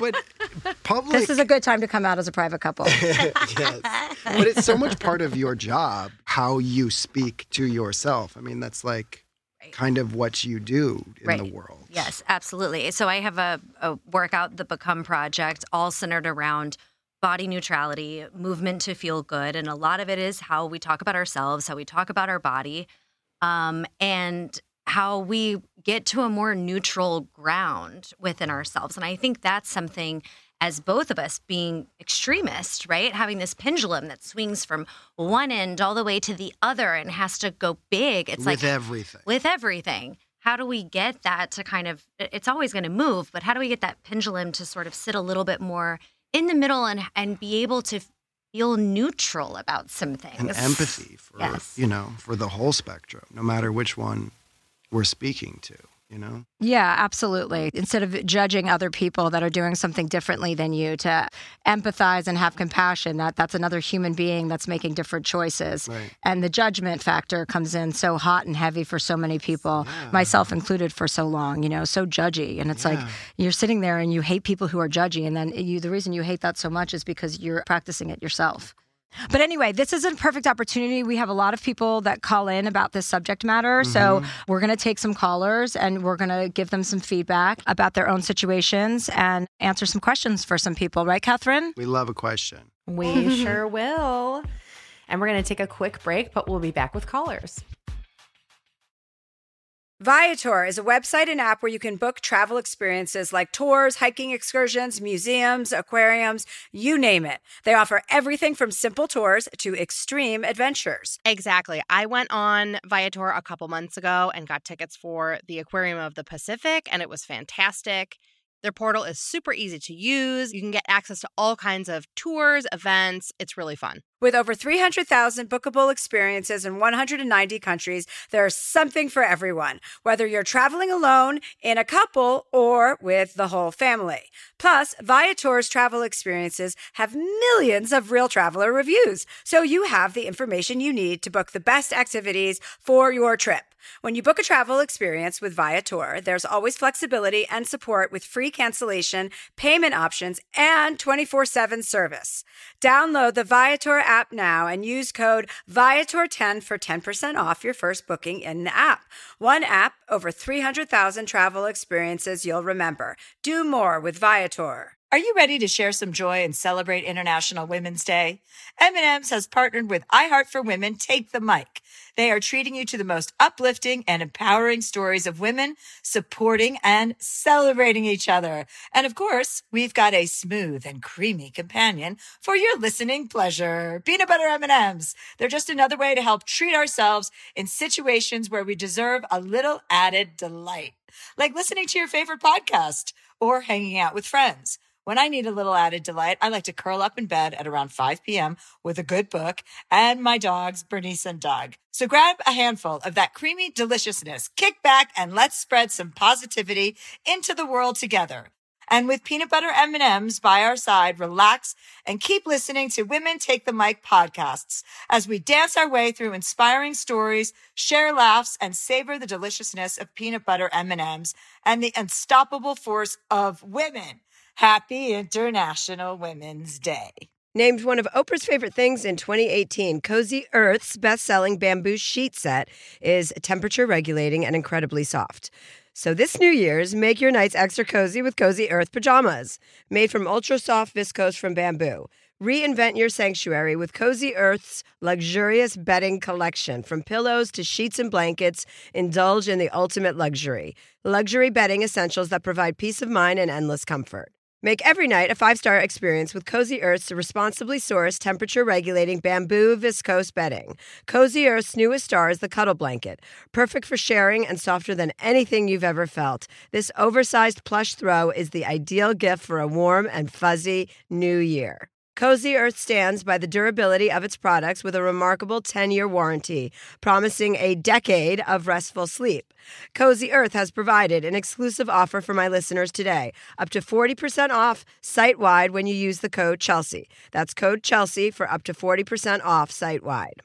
but 0.00 0.14
public 0.84 1.18
this 1.18 1.30
is 1.30 1.38
a 1.38 1.44
good 1.44 1.62
time 1.62 1.80
to 1.80 1.88
come 1.88 2.06
out 2.06 2.18
as 2.18 2.28
a 2.28 2.32
private 2.32 2.60
couple. 2.60 2.86
yes. 2.86 3.80
But 4.24 4.46
it's 4.46 4.64
so 4.64 4.78
much 4.78 4.98
part 5.00 5.20
of 5.20 5.36
your 5.36 5.54
job 5.54 6.12
how 6.24 6.58
you 6.58 6.90
speak 6.90 7.46
to 7.50 7.64
yourself. 7.64 8.36
I 8.36 8.40
mean, 8.40 8.60
that's 8.60 8.84
like 8.84 9.23
kind 9.72 9.98
of 9.98 10.14
what 10.14 10.44
you 10.44 10.60
do 10.60 11.04
in 11.20 11.36
the 11.38 11.44
world. 11.44 11.84
Yes, 11.90 12.22
absolutely. 12.28 12.90
So 12.90 13.08
I 13.08 13.20
have 13.20 13.38
a, 13.38 13.60
a 13.80 13.98
workout, 14.10 14.56
the 14.56 14.64
Become 14.64 15.04
Project, 15.04 15.64
all 15.72 15.90
centered 15.90 16.26
around 16.26 16.76
body 17.22 17.46
neutrality, 17.46 18.26
movement 18.34 18.82
to 18.82 18.94
feel 18.94 19.22
good. 19.22 19.56
And 19.56 19.66
a 19.68 19.74
lot 19.74 20.00
of 20.00 20.10
it 20.10 20.18
is 20.18 20.40
how 20.40 20.66
we 20.66 20.78
talk 20.78 21.00
about 21.00 21.16
ourselves, 21.16 21.68
how 21.68 21.76
we 21.76 21.84
talk 21.84 22.10
about 22.10 22.28
our 22.28 22.38
body, 22.38 22.86
um, 23.40 23.86
and 23.98 24.60
how 24.86 25.18
we 25.18 25.62
get 25.82 26.04
to 26.06 26.20
a 26.20 26.28
more 26.28 26.54
neutral 26.54 27.22
ground 27.32 28.10
within 28.20 28.50
ourselves. 28.50 28.96
And 28.96 29.04
I 29.04 29.16
think 29.16 29.40
that's 29.40 29.70
something 29.70 30.22
as 30.64 30.80
both 30.80 31.10
of 31.10 31.18
us 31.18 31.40
being 31.46 31.86
extremists, 32.00 32.88
right? 32.88 33.12
Having 33.12 33.36
this 33.38 33.52
pendulum 33.52 34.08
that 34.08 34.24
swings 34.24 34.64
from 34.64 34.86
one 35.16 35.52
end 35.52 35.78
all 35.78 35.94
the 35.94 36.02
way 36.02 36.18
to 36.18 36.32
the 36.32 36.54
other 36.62 36.94
and 36.94 37.10
has 37.10 37.38
to 37.40 37.50
go 37.50 37.76
big. 37.90 38.30
It's 38.30 38.38
with 38.38 38.46
like 38.46 38.56
with 38.62 38.64
everything. 38.64 39.20
with 39.26 39.44
everything. 39.44 40.16
How 40.38 40.56
do 40.56 40.64
we 40.64 40.82
get 40.82 41.20
that 41.22 41.50
to 41.52 41.64
kind 41.64 41.86
of, 41.86 42.04
it's 42.18 42.48
always 42.48 42.72
going 42.72 42.84
to 42.84 42.88
move, 42.88 43.30
but 43.30 43.42
how 43.42 43.52
do 43.52 43.60
we 43.60 43.68
get 43.68 43.82
that 43.82 44.02
pendulum 44.04 44.52
to 44.52 44.64
sort 44.64 44.86
of 44.86 44.94
sit 44.94 45.14
a 45.14 45.20
little 45.20 45.44
bit 45.44 45.60
more 45.60 46.00
in 46.32 46.46
the 46.46 46.54
middle 46.54 46.86
and, 46.86 47.02
and 47.14 47.38
be 47.38 47.62
able 47.62 47.82
to 47.82 48.00
feel 48.50 48.78
neutral 48.78 49.56
about 49.56 49.90
some 49.90 50.14
things. 50.14 50.36
And 50.38 50.48
empathy 50.50 51.16
for 51.16 51.40
Yes. 51.40 51.76
you 51.76 51.86
know, 51.86 52.12
for 52.18 52.36
the 52.36 52.48
whole 52.48 52.72
spectrum, 52.72 53.24
no 53.34 53.42
matter 53.42 53.70
which 53.70 53.98
one 53.98 54.30
we're 54.90 55.04
speaking 55.04 55.58
to, 55.62 55.76
you 56.14 56.20
know? 56.20 56.44
Yeah, 56.60 56.94
absolutely. 56.96 57.72
Instead 57.74 58.04
of 58.04 58.24
judging 58.24 58.70
other 58.70 58.88
people 58.88 59.30
that 59.30 59.42
are 59.42 59.50
doing 59.50 59.74
something 59.74 60.06
differently 60.06 60.54
than 60.54 60.72
you, 60.72 60.96
to 60.98 61.28
empathize 61.66 62.28
and 62.28 62.38
have 62.38 62.54
compassion. 62.54 63.16
That 63.16 63.34
that's 63.34 63.54
another 63.54 63.80
human 63.80 64.14
being 64.14 64.46
that's 64.46 64.68
making 64.68 64.94
different 64.94 65.26
choices. 65.26 65.88
Right. 65.88 66.10
And 66.22 66.42
the 66.42 66.48
judgment 66.48 67.02
factor 67.02 67.44
comes 67.44 67.74
in 67.74 67.92
so 67.92 68.16
hot 68.16 68.46
and 68.46 68.56
heavy 68.56 68.84
for 68.84 69.00
so 69.00 69.16
many 69.16 69.40
people, 69.40 69.86
myself 70.12 70.52
included, 70.52 70.92
for 70.92 71.08
so 71.08 71.26
long. 71.26 71.64
You 71.64 71.68
know, 71.68 71.84
so 71.84 72.06
judgy, 72.06 72.60
and 72.60 72.70
it's 72.70 72.84
like 72.84 73.00
you're 73.36 73.52
sitting 73.52 73.80
there 73.80 73.98
and 73.98 74.12
you 74.12 74.20
hate 74.20 74.44
people 74.44 74.68
who 74.68 74.78
are 74.78 74.88
judgy, 74.88 75.26
and 75.26 75.36
then 75.36 75.48
you 75.48 75.80
the 75.80 75.90
reason 75.90 76.12
you 76.12 76.22
hate 76.22 76.40
that 76.42 76.56
so 76.56 76.70
much 76.70 76.94
is 76.94 77.02
because 77.02 77.40
you're 77.40 77.64
practicing 77.66 78.08
it 78.10 78.22
yourself. 78.22 78.74
But 79.30 79.40
anyway, 79.40 79.72
this 79.72 79.92
is 79.92 80.04
a 80.04 80.14
perfect 80.14 80.46
opportunity. 80.46 81.02
We 81.02 81.16
have 81.16 81.28
a 81.28 81.34
lot 81.34 81.54
of 81.54 81.62
people 81.62 82.00
that 82.02 82.22
call 82.22 82.48
in 82.48 82.66
about 82.66 82.92
this 82.92 83.06
subject 83.06 83.44
matter. 83.44 83.84
So 83.84 84.20
mm-hmm. 84.20 84.52
we're 84.52 84.60
going 84.60 84.70
to 84.70 84.76
take 84.76 84.98
some 84.98 85.14
callers 85.14 85.76
and 85.76 86.02
we're 86.02 86.16
going 86.16 86.30
to 86.30 86.48
give 86.48 86.70
them 86.70 86.82
some 86.82 87.00
feedback 87.00 87.60
about 87.66 87.94
their 87.94 88.08
own 88.08 88.22
situations 88.22 89.08
and 89.14 89.46
answer 89.60 89.86
some 89.86 90.00
questions 90.00 90.44
for 90.44 90.58
some 90.58 90.74
people. 90.74 91.06
Right, 91.06 91.22
Catherine? 91.22 91.72
We 91.76 91.86
love 91.86 92.08
a 92.08 92.14
question. 92.14 92.60
We 92.86 93.36
sure 93.42 93.66
will. 93.66 94.42
And 95.08 95.20
we're 95.20 95.28
going 95.28 95.42
to 95.42 95.48
take 95.48 95.60
a 95.60 95.66
quick 95.66 96.02
break, 96.02 96.32
but 96.32 96.48
we'll 96.48 96.60
be 96.60 96.70
back 96.70 96.94
with 96.94 97.06
callers. 97.06 97.62
Viator 100.04 100.66
is 100.66 100.76
a 100.76 100.82
website 100.82 101.30
and 101.30 101.40
app 101.40 101.62
where 101.62 101.72
you 101.72 101.78
can 101.78 101.96
book 101.96 102.20
travel 102.20 102.58
experiences 102.58 103.32
like 103.32 103.52
tours, 103.52 103.96
hiking 103.96 104.32
excursions, 104.32 105.00
museums, 105.00 105.72
aquariums, 105.72 106.44
you 106.72 106.98
name 106.98 107.24
it. 107.24 107.40
They 107.64 107.72
offer 107.72 108.02
everything 108.10 108.54
from 108.54 108.70
simple 108.70 109.08
tours 109.08 109.48
to 109.60 109.74
extreme 109.74 110.44
adventures. 110.44 111.18
Exactly. 111.24 111.80
I 111.88 112.04
went 112.04 112.30
on 112.30 112.80
Viator 112.84 113.30
a 113.30 113.40
couple 113.40 113.66
months 113.68 113.96
ago 113.96 114.30
and 114.34 114.46
got 114.46 114.62
tickets 114.62 114.94
for 114.94 115.38
the 115.48 115.58
Aquarium 115.58 115.98
of 115.98 116.16
the 116.16 116.24
Pacific, 116.24 116.86
and 116.92 117.00
it 117.00 117.08
was 117.08 117.24
fantastic. 117.24 118.18
Their 118.62 118.72
portal 118.72 119.04
is 119.04 119.18
super 119.18 119.54
easy 119.54 119.78
to 119.78 119.94
use. 119.94 120.52
You 120.52 120.60
can 120.60 120.70
get 120.70 120.84
access 120.86 121.20
to 121.20 121.30
all 121.38 121.56
kinds 121.56 121.88
of 121.88 122.06
tours, 122.14 122.66
events. 122.72 123.32
It's 123.38 123.56
really 123.56 123.76
fun. 123.76 124.00
With 124.20 124.34
over 124.34 124.54
300,000 124.54 125.50
bookable 125.50 125.90
experiences 125.90 126.64
in 126.64 126.78
190 126.78 127.58
countries, 127.58 128.06
there's 128.30 128.56
something 128.56 129.08
for 129.08 129.24
everyone, 129.24 129.80
whether 130.02 130.26
you're 130.26 130.44
traveling 130.44 130.90
alone, 130.90 131.40
in 131.62 131.78
a 131.78 131.84
couple, 131.84 132.46
or 132.52 132.96
with 133.02 133.34
the 133.34 133.48
whole 133.48 133.70
family. 133.70 134.30
Plus, 134.58 134.94
Viator's 135.02 135.68
travel 135.68 136.02
experiences 136.02 136.76
have 136.94 137.14
millions 137.14 137.92
of 137.92 138.12
real 138.12 138.28
traveler 138.28 138.72
reviews, 138.72 139.26
so 139.42 139.62
you 139.62 139.84
have 139.84 140.14
the 140.14 140.26
information 140.26 140.80
you 140.80 140.92
need 140.92 141.20
to 141.22 141.30
book 141.30 141.52
the 141.52 141.60
best 141.60 141.92
activities 141.92 142.60
for 142.80 143.12
your 143.12 143.36
trip. 143.36 143.64
When 144.00 144.14
you 144.14 144.22
book 144.22 144.38
a 144.38 144.42
travel 144.42 144.80
experience 144.80 145.40
with 145.40 145.54
Viator, 145.54 146.20
there's 146.20 146.44
always 146.44 146.76
flexibility 146.76 147.46
and 147.50 147.66
support 147.66 148.10
with 148.10 148.24
free 148.24 148.50
cancellation, 148.50 149.30
payment 149.56 149.94
options, 149.94 150.40
and 150.56 150.98
24 150.98 151.44
7 151.44 151.82
service. 151.82 152.44
Download 152.80 153.34
the 153.34 153.44
Viator 153.44 153.98
app 153.98 154.13
now 154.32 154.66
and 154.66 154.84
use 154.84 155.12
code 155.12 155.48
Viator10 155.70 156.62
for 156.62 156.78
10% 156.78 157.36
off 157.36 157.64
your 157.64 157.74
first 157.74 158.06
booking 158.06 158.40
in 158.40 158.64
the 158.64 158.76
app. 158.76 159.04
One 159.38 159.64
app, 159.64 159.94
over 160.08 160.30
300,000 160.30 161.26
travel 161.26 161.64
experiences 161.64 162.46
you'll 162.46 162.62
remember. 162.64 163.16
Do 163.42 163.64
more 163.64 164.00
with 164.00 164.18
Viator. 164.18 164.93
Are 165.14 165.18
you 165.18 165.32
ready 165.36 165.60
to 165.60 165.68
share 165.68 165.92
some 165.92 166.12
joy 166.12 166.42
and 166.42 166.56
celebrate 166.56 167.04
International 167.04 167.68
Women's 167.68 168.02
Day? 168.02 168.42
M&M's 168.80 169.30
has 169.30 169.46
partnered 169.46 169.88
with 169.88 170.08
iHeart 170.08 170.46
for 170.46 170.60
Women 170.60 170.96
Take 170.96 171.30
the 171.30 171.38
Mic. 171.38 171.82
They 172.16 172.32
are 172.32 172.40
treating 172.40 172.74
you 172.74 172.84
to 172.86 172.98
the 172.98 173.04
most 173.04 173.32
uplifting 173.38 174.02
and 174.08 174.22
empowering 174.22 174.80
stories 174.80 175.28
of 175.28 175.38
women 175.38 175.76
supporting 176.02 176.78
and 176.82 177.14
celebrating 177.20 178.04
each 178.04 178.28
other. 178.28 178.66
And 178.92 179.06
of 179.06 179.14
course, 179.14 179.62
we've 179.70 179.94
got 179.94 180.14
a 180.14 180.26
smooth 180.26 180.84
and 180.84 181.00
creamy 181.00 181.50
companion 181.50 182.16
for 182.40 182.56
your 182.56 182.76
listening 182.76 183.28
pleasure. 183.28 184.02
Peanut 184.04 184.26
butter 184.26 184.48
M&M's. 184.48 185.14
They're 185.38 185.46
just 185.46 185.70
another 185.70 185.96
way 185.96 186.16
to 186.16 186.22
help 186.22 186.42
treat 186.42 186.74
ourselves 186.74 187.30
in 187.54 187.68
situations 187.68 188.50
where 188.50 188.64
we 188.64 188.74
deserve 188.74 189.24
a 189.30 189.40
little 189.40 189.80
added 189.88 190.36
delight. 190.36 190.94
Like 191.38 191.54
listening 191.54 191.86
to 191.86 191.98
your 192.00 192.08
favorite 192.08 192.40
podcast 192.40 193.12
or 193.38 193.60
hanging 193.60 193.96
out 193.96 194.12
with 194.12 194.26
friends. 194.26 194.80
When 195.04 195.18
I 195.18 195.28
need 195.28 195.46
a 195.46 195.50
little 195.50 195.74
added 195.74 196.02
delight, 196.02 196.38
I 196.40 196.48
like 196.48 196.62
to 196.64 196.72
curl 196.72 197.02
up 197.02 197.18
in 197.18 197.26
bed 197.26 197.52
at 197.52 197.66
around 197.66 197.92
5 197.92 198.22
p.m. 198.22 198.56
with 198.82 198.98
a 198.98 199.02
good 199.02 199.28
book 199.28 199.62
and 199.90 200.22
my 200.22 200.38
dogs, 200.38 200.82
Bernice 200.82 201.26
and 201.26 201.38
Doug. 201.38 201.74
So 201.90 202.06
grab 202.06 202.36
a 202.46 202.52
handful 202.52 203.00
of 203.04 203.14
that 203.14 203.34
creamy 203.34 203.70
deliciousness, 203.70 204.48
kick 204.56 204.82
back, 204.82 205.10
and 205.14 205.34
let's 205.34 205.58
spread 205.58 205.90
some 205.90 206.10
positivity 206.10 206.96
into 207.26 207.52
the 207.52 207.66
world 207.66 207.96
together. 207.96 208.46
And 208.88 209.06
with 209.06 209.24
peanut 209.24 209.50
butter 209.50 209.70
M&Ms 209.74 210.40
by 210.40 210.62
our 210.62 210.76
side, 210.76 211.20
relax 211.20 211.74
and 212.06 212.20
keep 212.20 212.46
listening 212.46 212.88
to 212.90 213.02
Women 213.02 213.38
Take 213.38 213.66
the 213.66 213.72
Mic 213.74 214.02
podcasts 214.02 214.82
as 215.10 215.28
we 215.28 215.38
dance 215.38 215.76
our 215.76 215.88
way 215.88 216.12
through 216.12 216.32
inspiring 216.32 216.94
stories, 216.94 217.52
share 217.74 218.12
laughs, 218.12 218.56
and 218.58 218.74
savor 218.74 219.18
the 219.18 219.26
deliciousness 219.26 219.98
of 219.98 220.14
peanut 220.14 220.46
butter 220.46 220.70
M&Ms 220.72 221.34
and 221.64 221.82
the 221.82 221.92
unstoppable 221.94 222.74
force 222.74 223.18
of 223.30 223.62
women. 223.62 224.20
Happy 224.58 225.12
International 225.12 226.16
Women's 226.16 226.78
Day. 226.78 227.10
Named 227.56 227.84
one 227.84 227.98
of 227.98 228.06
Oprah's 228.14 228.44
favorite 228.44 228.72
things 228.72 229.04
in 229.04 229.16
2018, 229.16 230.00
Cozy 230.00 230.46
Earth's 230.52 230.96
best 230.96 231.24
selling 231.24 231.58
bamboo 231.58 231.96
sheet 231.96 232.36
set 232.36 232.68
is 233.00 233.32
temperature 233.42 233.84
regulating 233.84 234.46
and 234.46 234.54
incredibly 234.54 235.02
soft. 235.02 235.50
So 235.92 236.14
this 236.14 236.38
New 236.38 236.50
Year's, 236.50 236.94
make 236.94 237.20
your 237.20 237.32
nights 237.32 237.56
extra 237.56 237.84
cozy 237.84 238.22
with 238.22 238.36
Cozy 238.36 238.70
Earth 238.70 238.92
pajamas. 238.92 239.58
Made 239.90 240.12
from 240.12 240.26
ultra 240.26 240.60
soft 240.60 240.94
viscose 240.94 241.36
from 241.36 241.54
bamboo. 241.54 242.06
Reinvent 242.40 242.96
your 242.96 243.08
sanctuary 243.08 243.74
with 243.74 243.92
Cozy 243.92 244.36
Earth's 244.36 244.84
luxurious 245.00 245.76
bedding 245.76 246.20
collection. 246.20 246.84
From 246.84 247.02
pillows 247.02 247.50
to 247.52 247.64
sheets 247.64 247.98
and 247.98 248.10
blankets, 248.10 248.66
indulge 248.94 249.48
in 249.48 249.58
the 249.58 249.70
ultimate 249.70 250.16
luxury. 250.16 250.76
Luxury 251.02 251.50
bedding 251.50 251.82
essentials 251.82 252.28
that 252.28 252.44
provide 252.44 252.78
peace 252.78 253.02
of 253.02 253.08
mind 253.10 253.40
and 253.40 253.50
endless 253.50 253.84
comfort. 253.84 254.30
Make 254.64 254.80
every 254.86 255.06
night 255.06 255.30
a 255.30 255.34
five 255.34 255.58
star 255.58 255.76
experience 255.76 256.32
with 256.32 256.46
Cozy 256.46 256.80
Earth's 256.80 257.12
responsibly 257.12 257.78
sourced, 257.78 258.18
temperature 258.18 258.64
regulating 258.64 259.20
bamboo 259.20 259.76
viscose 259.76 260.32
bedding. 260.32 260.78
Cozy 261.06 261.46
Earth's 261.46 261.76
newest 261.76 262.06
star 262.06 262.30
is 262.30 262.38
the 262.38 262.48
Cuddle 262.48 262.72
Blanket, 262.72 263.20
perfect 263.52 263.84
for 263.84 263.98
sharing 263.98 264.46
and 264.46 264.58
softer 264.58 264.94
than 264.94 265.12
anything 265.20 265.68
you've 265.68 265.84
ever 265.84 266.06
felt. 266.06 266.46
This 266.70 266.90
oversized 266.96 267.64
plush 267.64 267.94
throw 267.94 268.30
is 268.30 268.50
the 268.50 268.64
ideal 268.64 269.12
gift 269.12 269.44
for 269.44 269.60
a 269.60 269.68
warm 269.68 270.08
and 270.10 270.32
fuzzy 270.32 270.88
new 271.10 271.36
year. 271.36 271.90
Cozy 272.16 272.54
Earth 272.54 272.78
stands 272.78 273.24
by 273.24 273.38
the 273.38 273.46
durability 273.48 274.08
of 274.08 274.22
its 274.22 274.36
products 274.36 274.84
with 274.84 274.94
a 274.94 275.02
remarkable 275.02 275.60
10 275.60 275.90
year 275.90 276.06
warranty, 276.06 276.72
promising 277.00 277.56
a 277.56 277.74
decade 277.74 278.40
of 278.46 278.68
restful 278.68 279.08
sleep. 279.08 279.52
Cozy 279.96 280.30
Earth 280.30 280.52
has 280.52 280.70
provided 280.70 281.24
an 281.24 281.34
exclusive 281.34 281.90
offer 281.90 282.20
for 282.20 282.32
my 282.32 282.46
listeners 282.46 282.92
today 282.92 283.32
up 283.58 283.68
to 283.70 283.80
40% 283.80 284.50
off 284.50 284.84
site 285.00 285.40
wide 285.40 285.72
when 285.72 285.88
you 285.88 285.94
use 285.94 286.20
the 286.20 286.30
code 286.30 286.60
Chelsea. 286.60 287.08
That's 287.32 287.52
code 287.52 287.82
Chelsea 287.82 288.30
for 288.30 288.48
up 288.48 288.62
to 288.64 288.74
40% 288.74 289.40
off 289.42 289.72
site 289.72 290.04
wide. 290.04 290.40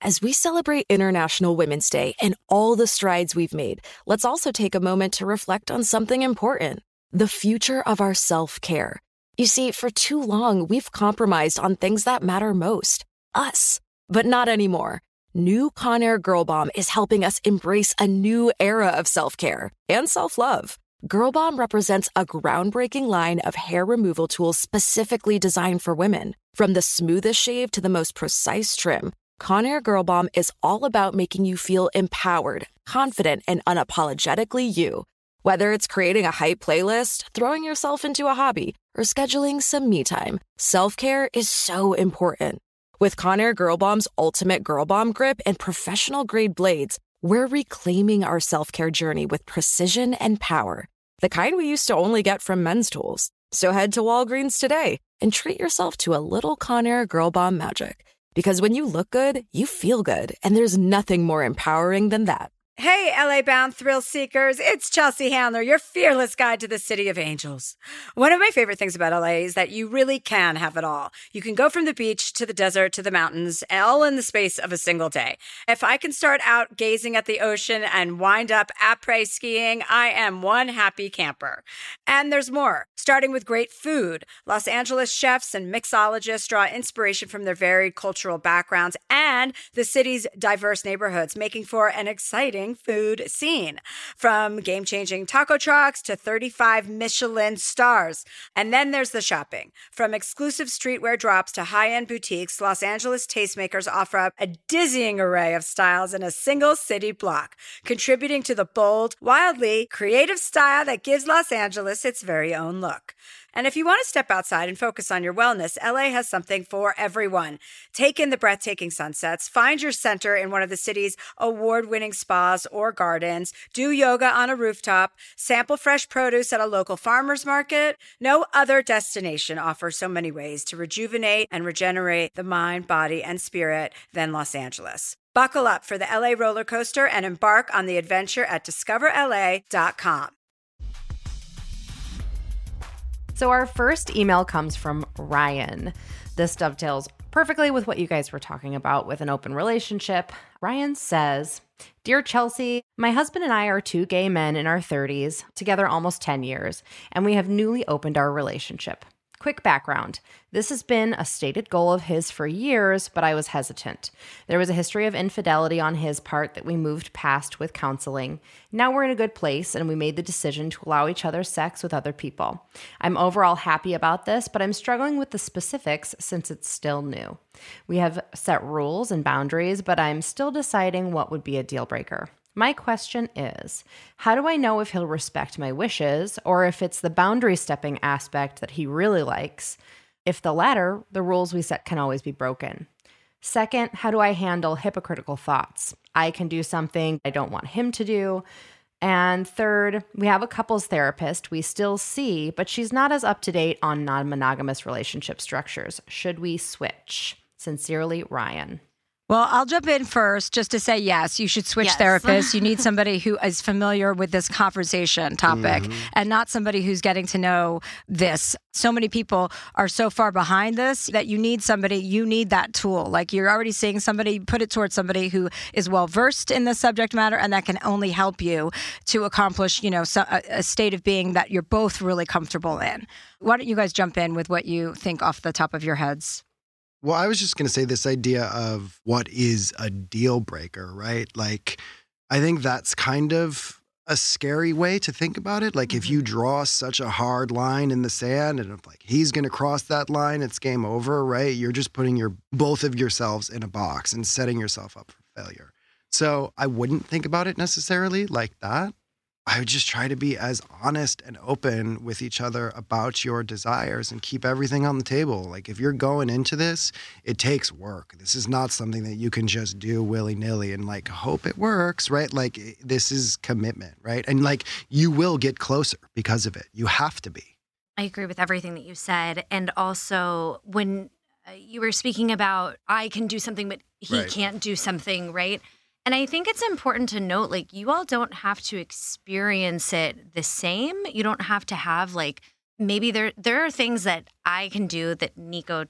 As 0.00 0.20
we 0.20 0.32
celebrate 0.32 0.86
International 0.88 1.54
Women's 1.54 1.88
Day 1.88 2.14
and 2.20 2.34
all 2.48 2.74
the 2.74 2.88
strides 2.88 3.36
we've 3.36 3.54
made, 3.54 3.82
let's 4.06 4.24
also 4.24 4.50
take 4.50 4.74
a 4.74 4.80
moment 4.80 5.12
to 5.14 5.26
reflect 5.26 5.70
on 5.70 5.84
something 5.84 6.22
important 6.22 6.82
the 7.12 7.28
future 7.28 7.82
of 7.82 8.00
our 8.00 8.14
self 8.14 8.60
care. 8.60 9.00
You 9.38 9.46
see, 9.46 9.70
for 9.70 9.88
too 9.88 10.20
long, 10.20 10.66
we've 10.66 10.92
compromised 10.92 11.58
on 11.58 11.76
things 11.76 12.04
that 12.04 12.22
matter 12.22 12.52
most 12.52 13.04
us. 13.34 13.80
But 14.08 14.26
not 14.26 14.48
anymore. 14.48 15.00
New 15.34 15.70
Conair 15.70 16.20
Girl 16.20 16.44
Bomb 16.44 16.70
is 16.74 16.90
helping 16.90 17.24
us 17.24 17.40
embrace 17.44 17.94
a 17.98 18.06
new 18.06 18.52
era 18.60 18.88
of 18.88 19.06
self 19.06 19.36
care 19.36 19.72
and 19.88 20.08
self 20.08 20.36
love. 20.36 20.78
Girl 21.08 21.32
Bomb 21.32 21.58
represents 21.58 22.10
a 22.14 22.26
groundbreaking 22.26 23.06
line 23.06 23.40
of 23.40 23.54
hair 23.54 23.84
removal 23.84 24.28
tools 24.28 24.58
specifically 24.58 25.38
designed 25.38 25.82
for 25.82 25.94
women. 25.94 26.36
From 26.54 26.74
the 26.74 26.82
smoothest 26.82 27.40
shave 27.40 27.70
to 27.70 27.80
the 27.80 27.88
most 27.88 28.14
precise 28.14 28.76
trim, 28.76 29.12
Conair 29.40 29.82
Girl 29.82 30.04
Bomb 30.04 30.28
is 30.34 30.52
all 30.62 30.84
about 30.84 31.14
making 31.14 31.46
you 31.46 31.56
feel 31.56 31.88
empowered, 31.94 32.66
confident, 32.84 33.42
and 33.48 33.64
unapologetically 33.64 34.76
you. 34.76 35.04
Whether 35.44 35.72
it's 35.72 35.88
creating 35.88 36.24
a 36.24 36.30
hype 36.30 36.60
playlist, 36.60 37.24
throwing 37.34 37.64
yourself 37.64 38.04
into 38.04 38.28
a 38.28 38.34
hobby, 38.34 38.76
or 38.96 39.02
scheduling 39.02 39.60
some 39.60 39.88
me 39.88 40.04
time, 40.04 40.38
self 40.56 40.96
care 40.96 41.28
is 41.32 41.48
so 41.48 41.94
important. 41.94 42.60
With 43.00 43.16
Conair 43.16 43.52
Girl 43.52 43.76
Bomb's 43.76 44.06
ultimate 44.16 44.62
Girl 44.62 44.84
Bomb 44.84 45.12
grip 45.12 45.40
and 45.44 45.58
professional 45.58 46.24
grade 46.24 46.54
blades, 46.54 47.00
we're 47.22 47.48
reclaiming 47.48 48.22
our 48.22 48.38
self 48.38 48.70
care 48.70 48.90
journey 48.92 49.26
with 49.26 49.44
precision 49.44 50.14
and 50.14 50.38
power. 50.38 50.88
The 51.20 51.28
kind 51.28 51.56
we 51.56 51.68
used 51.68 51.88
to 51.88 51.96
only 51.96 52.22
get 52.22 52.40
from 52.40 52.62
men's 52.62 52.88
tools. 52.88 53.32
So 53.50 53.72
head 53.72 53.92
to 53.94 54.00
Walgreens 54.00 54.60
today 54.60 55.00
and 55.20 55.32
treat 55.32 55.58
yourself 55.58 55.96
to 55.98 56.14
a 56.14 56.22
little 56.22 56.56
Conair 56.56 57.08
Girl 57.08 57.32
Bomb 57.32 57.58
magic. 57.58 58.06
Because 58.34 58.60
when 58.60 58.76
you 58.76 58.86
look 58.86 59.10
good, 59.10 59.44
you 59.52 59.66
feel 59.66 60.04
good, 60.04 60.36
and 60.44 60.56
there's 60.56 60.78
nothing 60.78 61.24
more 61.24 61.42
empowering 61.42 62.10
than 62.10 62.26
that. 62.26 62.52
Hey, 62.82 63.14
LA 63.16 63.42
bound 63.42 63.76
thrill 63.76 64.00
seekers, 64.00 64.58
it's 64.58 64.90
Chelsea 64.90 65.30
Handler, 65.30 65.62
your 65.62 65.78
fearless 65.78 66.34
guide 66.34 66.58
to 66.58 66.66
the 66.66 66.80
City 66.80 67.08
of 67.08 67.16
Angels. 67.16 67.76
One 68.16 68.32
of 68.32 68.40
my 68.40 68.50
favorite 68.52 68.76
things 68.76 68.96
about 68.96 69.12
LA 69.12 69.44
is 69.44 69.54
that 69.54 69.70
you 69.70 69.86
really 69.86 70.18
can 70.18 70.56
have 70.56 70.76
it 70.76 70.82
all. 70.82 71.12
You 71.30 71.42
can 71.42 71.54
go 71.54 71.70
from 71.70 71.84
the 71.84 71.94
beach 71.94 72.32
to 72.32 72.44
the 72.44 72.52
desert 72.52 72.92
to 72.94 73.02
the 73.02 73.12
mountains, 73.12 73.62
all 73.70 74.02
in 74.02 74.16
the 74.16 74.20
space 74.22 74.58
of 74.58 74.72
a 74.72 74.76
single 74.76 75.08
day. 75.10 75.38
If 75.68 75.84
I 75.84 75.96
can 75.96 76.10
start 76.10 76.40
out 76.44 76.76
gazing 76.76 77.14
at 77.14 77.26
the 77.26 77.38
ocean 77.38 77.84
and 77.84 78.18
wind 78.18 78.50
up 78.50 78.72
après 78.82 79.28
skiing, 79.28 79.84
I 79.88 80.08
am 80.08 80.42
one 80.42 80.66
happy 80.66 81.08
camper. 81.08 81.62
And 82.04 82.32
there's 82.32 82.50
more. 82.50 82.88
Starting 82.96 83.30
with 83.30 83.46
great 83.46 83.70
food, 83.70 84.24
Los 84.44 84.66
Angeles 84.66 85.12
chefs 85.12 85.54
and 85.54 85.72
mixologists 85.72 86.48
draw 86.48 86.66
inspiration 86.66 87.28
from 87.28 87.44
their 87.44 87.54
varied 87.54 87.94
cultural 87.94 88.38
backgrounds 88.38 88.96
and 89.08 89.52
the 89.74 89.84
city's 89.84 90.26
diverse 90.36 90.84
neighborhoods, 90.84 91.36
making 91.36 91.64
for 91.64 91.88
an 91.88 92.08
exciting 92.08 92.71
food 92.74 93.24
scene. 93.26 93.78
From 94.16 94.60
game 94.60 94.84
changing 94.84 95.26
taco 95.26 95.58
trucks 95.58 96.02
to 96.02 96.16
35 96.16 96.88
Michelin 96.88 97.56
stars. 97.56 98.24
And 98.54 98.72
then 98.72 98.90
there's 98.90 99.10
the 99.10 99.20
shopping. 99.20 99.72
From 99.90 100.14
exclusive 100.14 100.68
streetwear 100.68 101.18
drops 101.18 101.52
to 101.52 101.64
high 101.64 101.90
end 101.90 102.08
boutiques, 102.08 102.60
Los 102.60 102.82
Angeles 102.82 103.26
tastemakers 103.26 103.90
offer 103.90 104.18
up 104.18 104.34
a 104.38 104.48
dizzying 104.68 105.20
array 105.20 105.54
of 105.54 105.64
styles 105.64 106.14
in 106.14 106.22
a 106.22 106.30
single 106.30 106.76
city 106.76 107.12
block, 107.12 107.56
contributing 107.84 108.42
to 108.42 108.54
the 108.54 108.64
bold, 108.64 109.16
wildly 109.20 109.86
creative 109.90 110.38
style 110.38 110.84
that 110.84 111.04
gives 111.04 111.26
Los 111.26 111.52
Angeles 111.52 112.04
its 112.04 112.22
very 112.22 112.54
own 112.54 112.80
look. 112.80 113.14
And 113.54 113.66
if 113.66 113.76
you 113.76 113.84
want 113.84 114.00
to 114.02 114.08
step 114.08 114.30
outside 114.30 114.68
and 114.68 114.78
focus 114.78 115.10
on 115.10 115.22
your 115.22 115.34
wellness, 115.34 115.76
LA 115.82 116.10
has 116.10 116.28
something 116.28 116.64
for 116.64 116.94
everyone. 116.96 117.58
Take 117.92 118.18
in 118.18 118.30
the 118.30 118.36
breathtaking 118.36 118.90
sunsets, 118.90 119.48
find 119.48 119.82
your 119.82 119.92
center 119.92 120.34
in 120.34 120.50
one 120.50 120.62
of 120.62 120.70
the 120.70 120.76
city's 120.76 121.16
award 121.38 121.88
winning 121.88 122.12
spas 122.12 122.66
or 122.66 122.92
gardens, 122.92 123.52
do 123.72 123.90
yoga 123.90 124.26
on 124.26 124.50
a 124.50 124.56
rooftop, 124.56 125.12
sample 125.36 125.76
fresh 125.76 126.08
produce 126.08 126.52
at 126.52 126.60
a 126.60 126.66
local 126.66 126.96
farmer's 126.96 127.44
market. 127.44 127.96
No 128.20 128.46
other 128.54 128.82
destination 128.82 129.58
offers 129.58 129.96
so 129.96 130.08
many 130.08 130.30
ways 130.30 130.64
to 130.64 130.76
rejuvenate 130.76 131.48
and 131.50 131.64
regenerate 131.64 132.34
the 132.34 132.44
mind, 132.44 132.86
body, 132.86 133.22
and 133.22 133.40
spirit 133.40 133.92
than 134.12 134.32
Los 134.32 134.54
Angeles. 134.54 135.16
Buckle 135.34 135.66
up 135.66 135.84
for 135.84 135.96
the 135.96 136.06
LA 136.12 136.34
roller 136.38 136.64
coaster 136.64 137.06
and 137.06 137.24
embark 137.24 137.74
on 137.74 137.86
the 137.86 137.96
adventure 137.96 138.44
at 138.44 138.64
discoverla.com. 138.64 140.30
So, 143.42 143.50
our 143.50 143.66
first 143.66 144.14
email 144.14 144.44
comes 144.44 144.76
from 144.76 145.04
Ryan. 145.18 145.92
This 146.36 146.54
dovetails 146.54 147.08
perfectly 147.32 147.72
with 147.72 147.88
what 147.88 147.98
you 147.98 148.06
guys 148.06 148.30
were 148.30 148.38
talking 148.38 148.76
about 148.76 149.08
with 149.08 149.20
an 149.20 149.28
open 149.28 149.52
relationship. 149.52 150.30
Ryan 150.60 150.94
says, 150.94 151.60
Dear 152.04 152.22
Chelsea, 152.22 152.82
my 152.96 153.10
husband 153.10 153.42
and 153.42 153.52
I 153.52 153.66
are 153.66 153.80
two 153.80 154.06
gay 154.06 154.28
men 154.28 154.54
in 154.54 154.68
our 154.68 154.78
30s, 154.78 155.42
together 155.56 155.88
almost 155.88 156.22
10 156.22 156.44
years, 156.44 156.84
and 157.10 157.24
we 157.24 157.34
have 157.34 157.48
newly 157.48 157.84
opened 157.88 158.16
our 158.16 158.32
relationship. 158.32 159.04
Quick 159.42 159.64
background 159.64 160.20
this 160.52 160.68
has 160.68 160.84
been 160.84 161.14
a 161.14 161.24
stated 161.24 161.68
goal 161.68 161.92
of 161.92 162.02
his 162.02 162.30
for 162.30 162.46
years, 162.46 163.08
but 163.08 163.24
I 163.24 163.34
was 163.34 163.48
hesitant. 163.48 164.12
There 164.46 164.58
was 164.58 164.70
a 164.70 164.72
history 164.72 165.04
of 165.04 165.16
infidelity 165.16 165.80
on 165.80 165.96
his 165.96 166.20
part 166.20 166.54
that 166.54 166.64
we 166.64 166.76
moved 166.76 167.12
past 167.12 167.58
with 167.58 167.72
counseling. 167.72 168.38
Now 168.70 168.92
we're 168.92 169.02
in 169.02 169.10
a 169.10 169.16
good 169.16 169.34
place, 169.34 169.74
and 169.74 169.88
we 169.88 169.96
made 169.96 170.14
the 170.14 170.22
decision 170.22 170.70
to 170.70 170.78
allow 170.86 171.08
each 171.08 171.24
other 171.24 171.42
sex 171.42 171.82
with 171.82 171.92
other 171.92 172.12
people. 172.12 172.64
I'm 173.00 173.16
overall 173.16 173.56
happy 173.56 173.94
about 173.94 174.26
this, 174.26 174.46
but 174.46 174.62
I'm 174.62 174.72
struggling 174.72 175.18
with 175.18 175.30
the 175.30 175.38
specifics 175.38 176.14
since 176.20 176.48
it's 176.48 176.68
still 176.68 177.02
new. 177.02 177.36
We 177.88 177.96
have 177.96 178.24
set 178.36 178.62
rules 178.62 179.10
and 179.10 179.24
boundaries, 179.24 179.82
but 179.82 179.98
I'm 179.98 180.22
still 180.22 180.52
deciding 180.52 181.10
what 181.10 181.32
would 181.32 181.42
be 181.42 181.56
a 181.56 181.64
deal 181.64 181.84
breaker. 181.84 182.28
My 182.54 182.72
question 182.74 183.30
is 183.34 183.84
How 184.18 184.34
do 184.34 184.46
I 184.46 184.56
know 184.56 184.80
if 184.80 184.90
he'll 184.90 185.06
respect 185.06 185.58
my 185.58 185.72
wishes 185.72 186.38
or 186.44 186.66
if 186.66 186.82
it's 186.82 187.00
the 187.00 187.10
boundary 187.10 187.56
stepping 187.56 187.98
aspect 188.02 188.60
that 188.60 188.72
he 188.72 188.86
really 188.86 189.22
likes? 189.22 189.78
If 190.26 190.42
the 190.42 190.52
latter, 190.52 191.02
the 191.10 191.22
rules 191.22 191.54
we 191.54 191.62
set 191.62 191.84
can 191.84 191.98
always 191.98 192.22
be 192.22 192.30
broken. 192.30 192.86
Second, 193.40 193.90
how 193.92 194.10
do 194.10 194.20
I 194.20 194.32
handle 194.32 194.76
hypocritical 194.76 195.36
thoughts? 195.36 195.96
I 196.14 196.30
can 196.30 196.46
do 196.46 196.62
something 196.62 197.20
I 197.24 197.30
don't 197.30 197.50
want 197.50 197.68
him 197.68 197.90
to 197.92 198.04
do. 198.04 198.44
And 199.00 199.48
third, 199.48 200.04
we 200.14 200.28
have 200.28 200.42
a 200.42 200.46
couples 200.46 200.86
therapist 200.86 201.50
we 201.50 201.60
still 201.60 201.98
see, 201.98 202.50
but 202.50 202.68
she's 202.68 202.92
not 202.92 203.10
as 203.10 203.24
up 203.24 203.40
to 203.42 203.52
date 203.52 203.78
on 203.82 204.04
non 204.04 204.28
monogamous 204.28 204.86
relationship 204.86 205.40
structures. 205.40 206.00
Should 206.06 206.38
we 206.38 206.56
switch? 206.56 207.42
Sincerely, 207.56 208.22
Ryan. 208.30 208.80
Well, 209.28 209.46
I'll 209.50 209.64
jump 209.64 209.88
in 209.88 210.04
first 210.04 210.52
just 210.52 210.70
to 210.72 210.80
say 210.80 210.98
yes, 210.98 211.40
you 211.40 211.48
should 211.48 211.66
switch 211.66 211.86
Yes. 211.86 211.96
therapists. 211.96 212.52
You 212.52 212.60
need 212.60 212.80
somebody 212.88 213.18
who 213.18 213.38
is 213.38 213.62
familiar 213.62 214.12
with 214.12 214.30
this 214.30 214.48
conversation 214.48 215.36
topic 215.36 215.84
mm-hmm. 215.84 216.08
and 216.12 216.28
not 216.28 216.50
somebody 216.50 216.82
who's 216.82 217.00
getting 217.00 217.26
to 217.28 217.38
know 217.38 217.80
this. 218.08 218.56
So 218.74 218.92
many 218.92 219.08
people 219.08 219.50
are 219.76 219.88
so 219.88 220.10
far 220.10 220.32
behind 220.32 220.76
this 220.76 221.06
that 221.06 221.26
you 221.28 221.38
need 221.38 221.62
somebody, 221.62 221.96
you 221.96 222.26
need 222.26 222.50
that 222.50 222.74
tool. 222.74 223.06
Like 223.06 223.32
you're 223.32 223.48
already 223.48 223.72
seeing 223.72 224.00
somebody, 224.00 224.38
put 224.38 224.60
it 224.60 224.70
towards 224.70 224.94
somebody 224.94 225.28
who 225.28 225.48
is 225.72 225.88
well 225.88 226.06
versed 226.08 226.50
in 226.50 226.64
the 226.64 226.74
subject 226.74 227.14
matter 227.14 227.36
and 227.36 227.52
that 227.52 227.64
can 227.64 227.78
only 227.84 228.10
help 228.10 228.42
you 228.42 228.70
to 229.06 229.24
accomplish, 229.24 229.82
you 229.82 229.90
know, 229.90 230.04
so, 230.04 230.24
a, 230.30 230.42
a 230.50 230.62
state 230.62 230.92
of 230.94 231.02
being 231.04 231.32
that 231.32 231.50
you're 231.50 231.62
both 231.62 232.02
really 232.02 232.26
comfortable 232.26 232.80
in. 232.80 233.06
Why 233.38 233.56
don't 233.56 233.66
you 233.68 233.76
guys 233.76 233.92
jump 233.92 234.18
in 234.18 234.34
with 234.34 234.50
what 234.50 234.66
you 234.66 234.94
think 234.94 235.22
off 235.22 235.40
the 235.40 235.52
top 235.52 235.72
of 235.72 235.82
your 235.84 235.94
heads? 235.94 236.44
Well, 237.02 237.16
I 237.16 237.26
was 237.26 237.40
just 237.40 237.56
going 237.56 237.66
to 237.66 237.72
say 237.72 237.84
this 237.84 238.06
idea 238.06 238.44
of 238.44 239.00
what 239.02 239.28
is 239.28 239.74
a 239.78 239.90
deal 239.90 240.38
breaker, 240.38 240.94
right? 240.94 241.26
Like, 241.36 241.80
I 242.30 242.38
think 242.38 242.62
that's 242.62 242.94
kind 242.94 243.32
of 243.32 243.80
a 244.06 244.16
scary 244.16 244.72
way 244.72 245.00
to 245.00 245.12
think 245.12 245.36
about 245.36 245.64
it. 245.64 245.74
Like, 245.74 245.94
if 245.94 246.08
you 246.08 246.18
mm-hmm. 246.18 246.32
draw 246.32 246.64
such 246.64 247.00
a 247.00 247.08
hard 247.08 247.50
line 247.50 247.90
in 247.90 248.02
the 248.02 248.10
sand 248.10 248.60
and 248.60 248.72
if 248.72 248.86
like 248.86 249.02
he's 249.02 249.32
going 249.32 249.44
to 249.44 249.50
cross 249.50 249.82
that 249.82 250.10
line, 250.10 250.42
it's 250.42 250.60
game 250.60 250.84
over, 250.84 251.24
right? 251.24 251.54
You're 251.54 251.72
just 251.72 251.92
putting 251.92 252.16
your 252.16 252.36
both 252.52 252.84
of 252.84 252.96
yourselves 252.96 253.50
in 253.50 253.64
a 253.64 253.68
box 253.68 254.12
and 254.12 254.24
setting 254.24 254.60
yourself 254.60 254.96
up 254.96 255.10
for 255.10 255.42
failure. 255.42 255.72
So, 256.10 256.52
I 256.56 256.68
wouldn't 256.68 257.06
think 257.06 257.26
about 257.26 257.48
it 257.48 257.58
necessarily 257.58 258.26
like 258.26 258.52
that. 258.60 258.94
I 259.44 259.58
would 259.58 259.66
just 259.68 259.88
try 259.88 260.06
to 260.06 260.14
be 260.14 260.38
as 260.38 260.62
honest 260.82 261.20
and 261.26 261.36
open 261.44 262.04
with 262.04 262.22
each 262.22 262.40
other 262.40 262.72
about 262.76 263.24
your 263.24 263.42
desires 263.42 264.12
and 264.12 264.22
keep 264.22 264.44
everything 264.44 264.86
on 264.86 264.98
the 264.98 265.04
table. 265.04 265.42
Like 265.42 265.68
if 265.68 265.80
you're 265.80 265.92
going 265.92 266.30
into 266.30 266.54
this, 266.54 266.92
it 267.24 267.38
takes 267.38 267.72
work. 267.72 268.14
This 268.18 268.36
is 268.36 268.46
not 268.46 268.70
something 268.70 269.02
that 269.02 269.16
you 269.16 269.30
can 269.30 269.48
just 269.48 269.80
do 269.80 270.00
willy 270.00 270.36
nilly 270.36 270.72
and 270.72 270.86
like 270.86 271.08
hope 271.08 271.44
it 271.44 271.58
works, 271.58 272.08
right? 272.08 272.32
Like 272.32 272.78
this 272.80 273.10
is 273.10 273.36
commitment, 273.36 273.94
right? 274.00 274.24
And 274.28 274.44
like 274.44 274.62
you 274.88 275.10
will 275.10 275.38
get 275.38 275.58
closer 275.58 275.98
because 276.14 276.46
of 276.46 276.54
it. 276.54 276.66
You 276.72 276.86
have 276.86 277.20
to 277.22 277.30
be. 277.30 277.42
I 277.98 278.04
agree 278.04 278.26
with 278.26 278.38
everything 278.38 278.74
that 278.74 278.84
you 278.84 278.94
said. 278.94 279.44
And 279.50 279.72
also, 279.76 280.60
when 280.64 281.10
uh, 281.46 281.52
you 281.52 281.80
were 281.80 281.92
speaking 281.92 282.30
about, 282.30 282.76
I 282.86 283.08
can 283.08 283.26
do 283.26 283.40
something, 283.40 283.68
but 283.68 283.80
he 283.98 284.18
Right. 284.18 284.30
can't 284.30 284.60
do 284.60 284.76
something, 284.76 285.32
right? 285.32 285.60
And 286.04 286.14
I 286.14 286.26
think 286.26 286.48
it's 286.48 286.62
important 286.62 287.08
to 287.10 287.20
note 287.20 287.50
like, 287.50 287.72
you 287.72 287.90
all 287.90 288.04
don't 288.04 288.34
have 288.34 288.60
to 288.62 288.76
experience 288.76 289.92
it 289.92 290.34
the 290.34 290.42
same. 290.42 290.96
You 291.12 291.22
don't 291.22 291.42
have 291.42 291.64
to 291.66 291.76
have, 291.76 292.14
like, 292.14 292.40
maybe 292.78 293.10
there, 293.12 293.32
there 293.36 293.64
are 293.64 293.70
things 293.70 294.02
that 294.04 294.28
I 294.44 294.68
can 294.70 294.86
do 294.86 295.14
that 295.14 295.36
Nico 295.36 295.84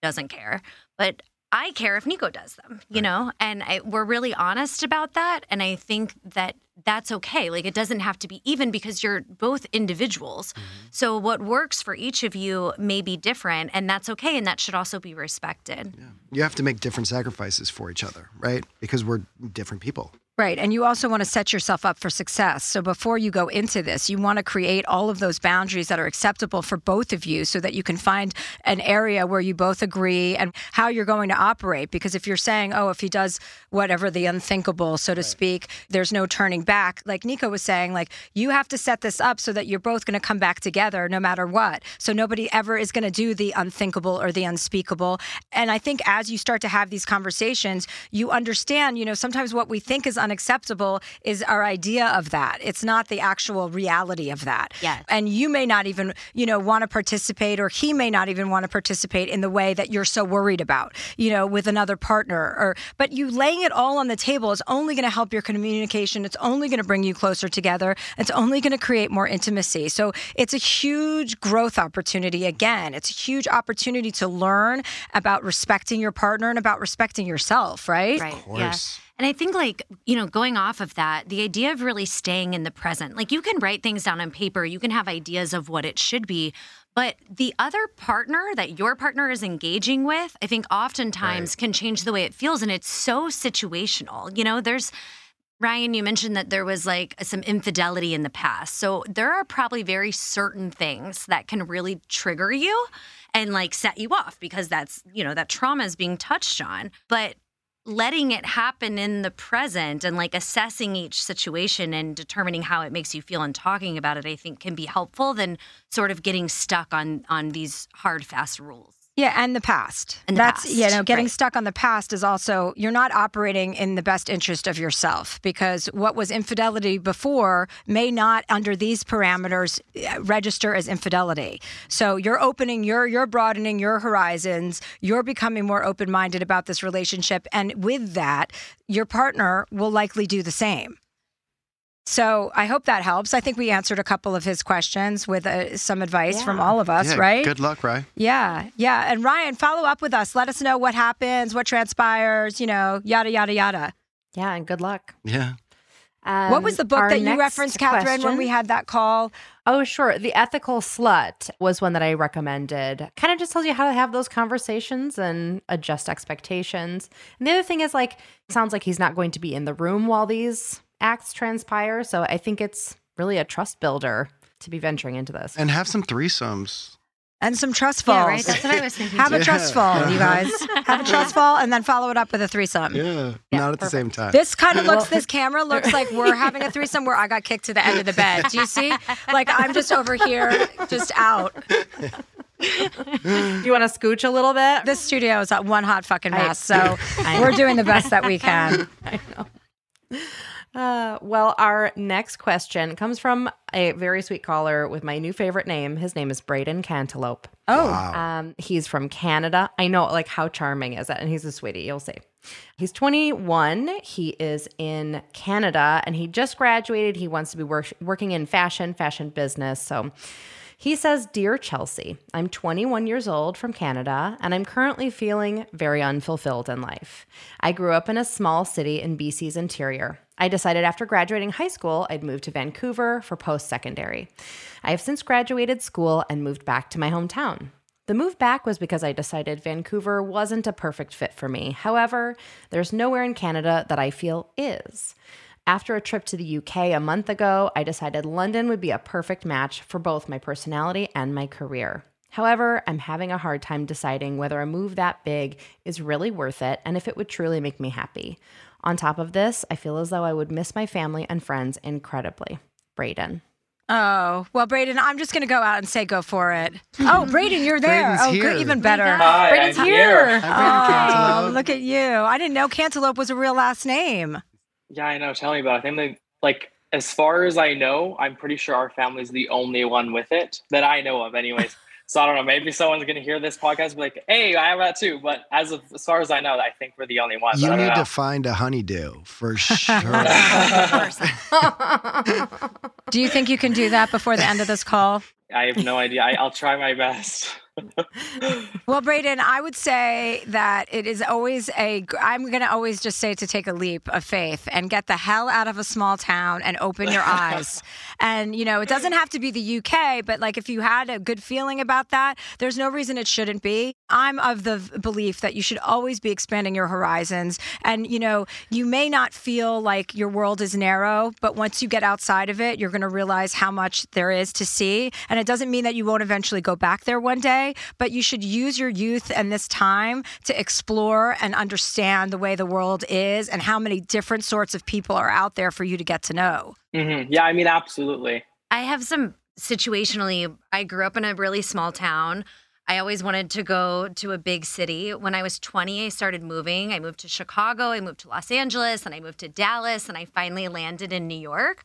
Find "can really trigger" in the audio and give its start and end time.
101.48-102.52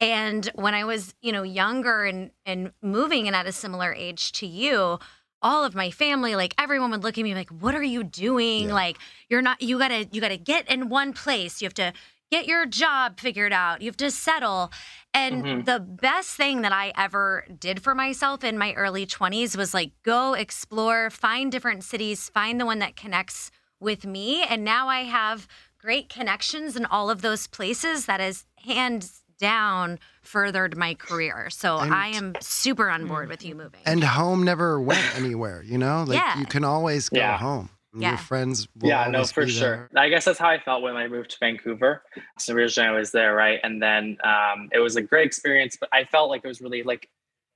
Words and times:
And 0.00 0.50
when 0.54 0.74
I 0.74 0.84
was, 0.84 1.14
you 1.22 1.32
know, 1.32 1.42
younger 1.42 2.04
and 2.04 2.30
and 2.44 2.72
moving 2.82 3.26
and 3.26 3.34
at 3.34 3.46
a 3.46 3.52
similar 3.52 3.92
age 3.92 4.32
to 4.32 4.46
you, 4.46 4.98
all 5.44 5.64
of 5.64 5.74
my 5.74 5.90
family, 5.90 6.34
like 6.36 6.54
everyone 6.58 6.90
would 6.92 7.04
look 7.04 7.18
at 7.18 7.24
me 7.24 7.34
like, 7.34 7.50
"What 7.50 7.74
are 7.76 7.82
you 7.84 8.02
doing? 8.02 8.68
Yeah. 8.68 8.74
Like 8.74 8.98
you're 9.28 9.42
not 9.42 9.62
you 9.62 9.78
got 9.78 9.88
to 9.88 10.08
you 10.10 10.20
got 10.20 10.28
to 10.30 10.38
get 10.38 10.68
in 10.70 10.88
one 10.88 11.12
place. 11.12 11.62
You 11.62 11.66
have 11.66 11.74
to 11.74 11.92
get 12.32 12.46
your 12.46 12.66
job 12.66 13.20
figured 13.20 13.52
out. 13.52 13.82
You 13.82 13.88
have 13.88 13.96
to 13.98 14.10
settle." 14.10 14.72
And 15.12 15.44
Mhm. 15.44 15.64
the 15.66 15.78
best 15.80 16.30
thing 16.30 16.62
that 16.62 16.72
I 16.72 16.92
ever 16.96 17.46
did 17.58 17.82
for 17.82 17.94
myself 17.94 18.42
in 18.42 18.58
my 18.58 18.72
early 18.74 19.06
20s 19.06 19.56
was 19.56 19.74
like 19.74 19.92
go 20.02 20.34
explore, 20.34 21.10
find 21.10 21.52
different 21.52 21.84
cities, 21.84 22.28
find 22.30 22.60
the 22.60 22.66
one 22.66 22.80
that 22.80 22.96
connects 22.96 23.50
with 23.80 24.04
me. 24.04 24.42
And 24.42 24.64
now 24.64 24.88
I 24.88 25.02
have 25.04 25.46
great 25.78 26.08
connections 26.08 26.76
in 26.76 26.86
all 26.86 27.10
of 27.10 27.22
those 27.22 27.46
places 27.46 28.06
that 28.06 28.20
is 28.20 28.46
hands 28.64 29.22
down 29.38 29.98
furthered 30.24 30.76
my 30.76 30.94
career. 30.94 31.48
So 31.50 31.78
And- 31.78 31.94
I 31.94 32.08
am 32.08 32.34
super 32.40 32.90
on 32.90 33.06
board 33.06 33.28
with 33.28 33.44
you 33.44 33.54
moving. 33.54 33.80
And 33.86 34.02
home 34.02 34.42
never 34.42 34.80
went 34.80 35.16
anywhere, 35.16 35.62
you 35.62 35.78
know? 35.78 36.04
Like 36.06 36.18
Yeah. 36.18 36.38
you 36.38 36.46
can 36.46 36.64
always 36.64 37.08
go 37.08 37.18
Yeah. 37.18 37.38
home. 37.38 37.70
Yeah. 37.96 38.10
Your 38.10 38.18
friends 38.18 38.66
will 38.76 38.88
yeah, 38.88 39.06
no, 39.08 39.18
always 39.18 39.30
for 39.30 39.44
be 39.44 39.52
sure. 39.52 39.88
I 39.96 40.08
guess 40.08 40.24
that's 40.24 40.38
how 40.38 40.48
I 40.48 40.58
felt 40.58 40.82
when 40.82 40.96
I 40.96 41.06
moved 41.06 41.30
to 41.30 41.36
Vancouver. 41.38 42.02
So 42.40 42.52
originally 42.52 42.88
I 42.88 42.92
was 42.98 43.12
there, 43.12 43.34
right? 43.36 43.60
And 43.62 43.80
then 43.80 44.18
um, 44.24 44.68
it 44.72 44.80
was 44.80 44.96
a 44.96 45.02
great 45.02 45.26
experience, 45.26 45.76
but 45.78 45.88
I 45.92 46.04
felt 46.04 46.28
like 46.28 46.44
it 46.44 46.48
was 46.48 46.60
really 46.60 46.82
like, 46.82 47.08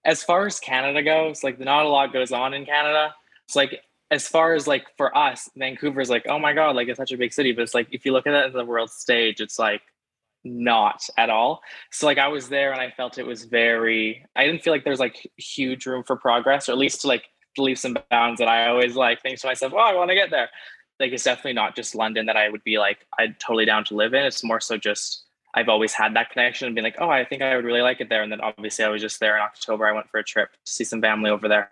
as 0.05 0.23
far 0.23 0.47
as 0.47 0.61
Canada 0.61 1.03
goes, 1.03 1.43
like 1.43 1.59
not 1.59 1.87
a 1.87 1.89
lot 1.89 2.13
goes 2.13 2.31
on 2.31 2.55
in 2.55 2.65
Canada. 2.65 3.13
It's 3.49 3.57
like, 3.57 3.83
as 4.13 4.29
far 4.29 4.55
as 4.55 4.67
like 4.69 4.87
for 4.97 5.15
us, 5.19 5.51
Vancouver's 5.57 6.09
like, 6.09 6.25
oh 6.29 6.39
my 6.39 6.53
God, 6.53 6.77
like 6.77 6.87
it's 6.89 6.99
such 6.99 7.11
a 7.13 7.19
big 7.19 7.33
city. 7.33 7.51
But 7.53 7.63
it's 7.63 7.75
like, 7.75 7.89
if 7.91 8.07
you 8.07 8.13
look 8.13 8.27
at 8.29 8.33
it 8.33 8.47
at 8.47 8.53
the 8.53 8.65
world 8.65 8.91
stage, 8.91 9.41
it's 9.41 9.59
like 9.59 9.83
not 10.49 11.05
at 11.17 11.31
all. 11.31 11.63
So 11.91 12.07
like 12.07 12.19
I 12.19 12.29
was 12.29 12.49
there 12.49 12.73
and 12.73 12.81
I 12.81 12.91
felt 12.91 13.19
it 13.19 13.27
was 13.27 13.45
very, 13.45 14.25
I 14.37 14.47
didn't 14.47 14.63
feel 14.63 14.73
like 14.73 14.85
there's 14.85 15.01
like 15.01 15.31
huge 15.37 15.87
room 15.87 16.05
for 16.05 16.17
progress, 16.17 16.69
or 16.69 16.73
at 16.73 16.79
least 16.79 17.03
to 17.03 17.09
like 17.09 17.25
leave 17.57 17.79
some 17.79 17.97
bounds 18.11 18.39
that 18.39 18.49
I 18.49 18.69
always 18.69 18.97
like 18.97 19.23
think 19.23 19.39
to 19.41 19.47
myself, 19.47 19.73
oh, 19.75 19.79
I 19.79 19.95
want 19.95 20.11
to 20.11 20.15
get 20.15 20.31
there. 20.31 20.49
Like 21.01 21.13
it's 21.13 21.25
definitely 21.25 21.53
not 21.53 21.77
just 21.77 21.95
London 21.95 22.27
that 22.27 22.37
I 22.37 22.49
would 22.49 22.65
be 22.65 22.79
like, 22.79 23.07
I'm 23.19 23.37
totally 23.39 23.65
down 23.65 23.85
to 23.87 23.95
live 23.95 24.15
in. 24.15 24.25
It's 24.25 24.45
more 24.45 24.61
so 24.61 24.77
just 24.77 25.25
I've 25.55 25.69
always 25.69 25.93
had 25.93 26.15
that 26.15 26.31
connection 26.31 26.67
and 26.67 26.75
been 26.75 26.85
like, 26.85 26.97
oh, 27.01 27.09
I 27.09 27.25
think 27.25 27.43
I 27.43 27.57
would 27.57 27.65
really 27.65 27.81
like 27.81 28.01
it 28.01 28.09
there. 28.09 28.23
And 28.23 28.31
then 28.31 28.41
obviously 28.41 28.85
I 28.85 28.89
was 28.89 29.03
just 29.03 29.21
there 29.21 29.37
in 29.37 29.43
October. 29.43 29.87
I 29.87 29.93
went 29.93 30.11
for 30.11 30.19
a 30.19 30.25
trip 30.25 30.53
to 30.53 30.73
see 30.73 30.85
some 30.85 31.01
family 31.01 31.31
over 31.31 31.49
there. 31.49 31.71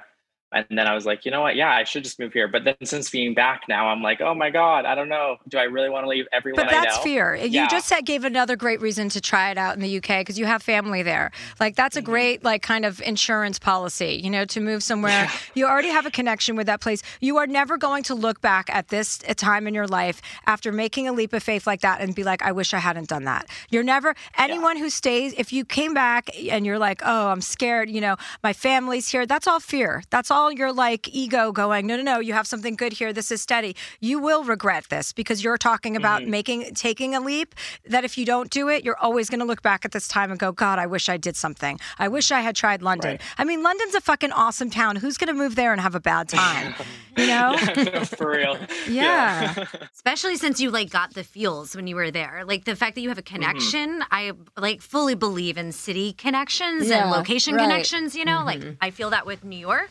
And 0.52 0.64
then 0.70 0.86
I 0.86 0.94
was 0.94 1.04
like, 1.04 1.24
you 1.24 1.30
know 1.32 1.40
what? 1.40 1.56
Yeah, 1.56 1.70
I 1.70 1.82
should 1.84 2.04
just 2.04 2.20
move 2.20 2.32
here. 2.32 2.46
But 2.48 2.64
then 2.64 2.76
since 2.84 3.10
being 3.10 3.34
back 3.34 3.62
now, 3.68 3.88
I'm 3.88 4.00
like, 4.00 4.20
oh 4.20 4.34
my 4.34 4.48
God, 4.50 4.84
I 4.84 4.94
don't 4.94 5.08
know. 5.08 5.36
Do 5.48 5.58
I 5.58 5.64
really 5.64 5.90
want 5.90 6.04
to 6.04 6.08
leave 6.08 6.26
everyone 6.32 6.64
But 6.64 6.70
that's 6.70 6.96
fear. 6.98 7.34
You 7.34 7.66
just 7.68 7.88
said 7.88 8.02
gave 8.06 8.24
another 8.24 8.54
great 8.56 8.80
reason 8.80 9.08
to 9.10 9.20
try 9.20 9.50
it 9.50 9.58
out 9.58 9.74
in 9.74 9.80
the 9.80 9.96
UK 9.98 10.20
because 10.20 10.38
you 10.38 10.46
have 10.46 10.62
family 10.62 11.02
there. 11.02 11.32
Like 11.60 11.74
that's 11.74 11.96
a 11.96 12.00
Mm-hmm. 12.00 12.12
great 12.12 12.44
like 12.44 12.62
kind 12.62 12.84
of 12.84 13.00
insurance 13.02 13.58
policy, 13.58 14.20
you 14.22 14.30
know, 14.30 14.44
to 14.46 14.60
move 14.60 14.82
somewhere. 14.82 15.28
You 15.54 15.66
already 15.66 15.88
have 15.88 16.06
a 16.06 16.10
connection 16.10 16.54
with 16.54 16.66
that 16.68 16.80
place. 16.80 17.02
You 17.20 17.38
are 17.38 17.46
never 17.48 17.76
going 17.76 18.04
to 18.04 18.14
look 18.14 18.40
back 18.40 18.70
at 18.70 18.88
this 18.88 19.20
uh, 19.28 19.34
time 19.34 19.66
in 19.66 19.74
your 19.74 19.88
life 19.88 20.22
after 20.46 20.70
making 20.70 21.08
a 21.08 21.12
leap 21.12 21.32
of 21.32 21.42
faith 21.42 21.66
like 21.66 21.80
that 21.80 22.00
and 22.00 22.14
be 22.14 22.22
like, 22.22 22.42
I 22.42 22.52
wish 22.52 22.72
I 22.74 22.78
hadn't 22.78 23.08
done 23.08 23.24
that. 23.24 23.46
You're 23.70 23.82
never 23.82 24.14
anyone 24.38 24.76
who 24.76 24.90
stays. 24.90 25.34
If 25.36 25.52
you 25.52 25.64
came 25.64 25.94
back 25.94 26.30
and 26.50 26.64
you're 26.64 26.78
like, 26.78 27.02
oh, 27.04 27.28
I'm 27.28 27.40
scared, 27.40 27.90
you 27.90 28.00
know, 28.00 28.16
my 28.44 28.52
family's 28.52 29.08
here. 29.08 29.26
That's 29.26 29.46
all 29.48 29.58
fear. 29.60 30.02
That's 30.10 30.30
all 30.30 30.35
your 30.54 30.72
like 30.72 31.08
ego 31.14 31.50
going. 31.52 31.86
No, 31.86 31.96
no, 31.96 32.02
no. 32.02 32.18
You 32.20 32.32
have 32.34 32.46
something 32.46 32.76
good 32.76 32.92
here. 32.92 33.12
This 33.12 33.30
is 33.30 33.40
steady. 33.42 33.74
You 34.00 34.18
will 34.18 34.44
regret 34.44 34.84
this 34.90 35.12
because 35.12 35.42
you're 35.42 35.58
talking 35.58 35.96
about 35.96 36.22
Mm-hmm. 36.22 36.30
making 36.30 36.74
taking 36.74 37.14
a 37.14 37.20
leap 37.20 37.54
that 37.88 38.04
if 38.04 38.16
you 38.18 38.24
don't 38.24 38.50
do 38.50 38.68
it, 38.68 38.84
you're 38.84 38.98
always 38.98 39.28
going 39.30 39.40
to 39.40 39.46
look 39.46 39.62
back 39.62 39.84
at 39.84 39.92
this 39.92 40.06
time 40.08 40.30
and 40.30 40.38
go, 40.40 40.52
God, 40.52 40.78
I 40.78 40.86
wish 40.86 41.08
I 41.08 41.16
did 41.16 41.36
something. 41.36 41.78
I 41.98 42.08
wish 42.08 42.30
I 42.30 42.40
had 42.40 42.54
tried 42.56 42.80
London. 42.82 43.12
Right. 43.12 43.20
I 43.38 43.44
mean, 43.44 43.62
London's 43.62 43.94
a 43.94 44.00
fucking 44.00 44.32
awesome 44.32 44.70
town. 44.70 44.96
Who's 44.96 45.16
going 45.18 45.28
to 45.28 45.34
move 45.34 45.54
there 45.56 45.72
and 45.72 45.80
have 45.80 45.94
a 45.94 46.00
bad 46.00 46.28
time? 46.28 46.74
You 47.18 47.28
know? 47.28 47.56
no, 47.76 48.04
for 48.04 48.30
real. 48.32 48.58
Yeah. 48.90 49.64
especially 49.94 50.36
since 50.36 50.60
you 50.60 50.70
like 50.70 50.90
got 50.90 51.14
the 51.14 51.24
feels 51.24 51.74
when 51.74 51.86
you 51.86 51.96
were 51.96 52.10
there 52.10 52.42
like 52.44 52.64
the 52.66 52.76
fact 52.76 52.94
that 52.94 53.00
you 53.00 53.08
have 53.08 53.16
a 53.16 53.22
Mm-hmm. 53.22 53.34
connection 53.42 54.04
i 54.10 54.32
like 54.58 54.82
fully 54.82 55.14
believe 55.14 55.56
in 55.56 55.72
city 55.72 56.12
connections 56.12 56.88
Yeah, 56.90 57.02
and 57.04 57.10
location 57.10 57.54
right. 57.54 57.62
connections 57.62 58.14
you 58.14 58.26
know 58.26 58.42
like 58.44 58.62
i 58.82 58.90
feel 58.90 59.08
that 59.10 59.24
with 59.24 59.44
new 59.44 59.58
york 59.58 59.88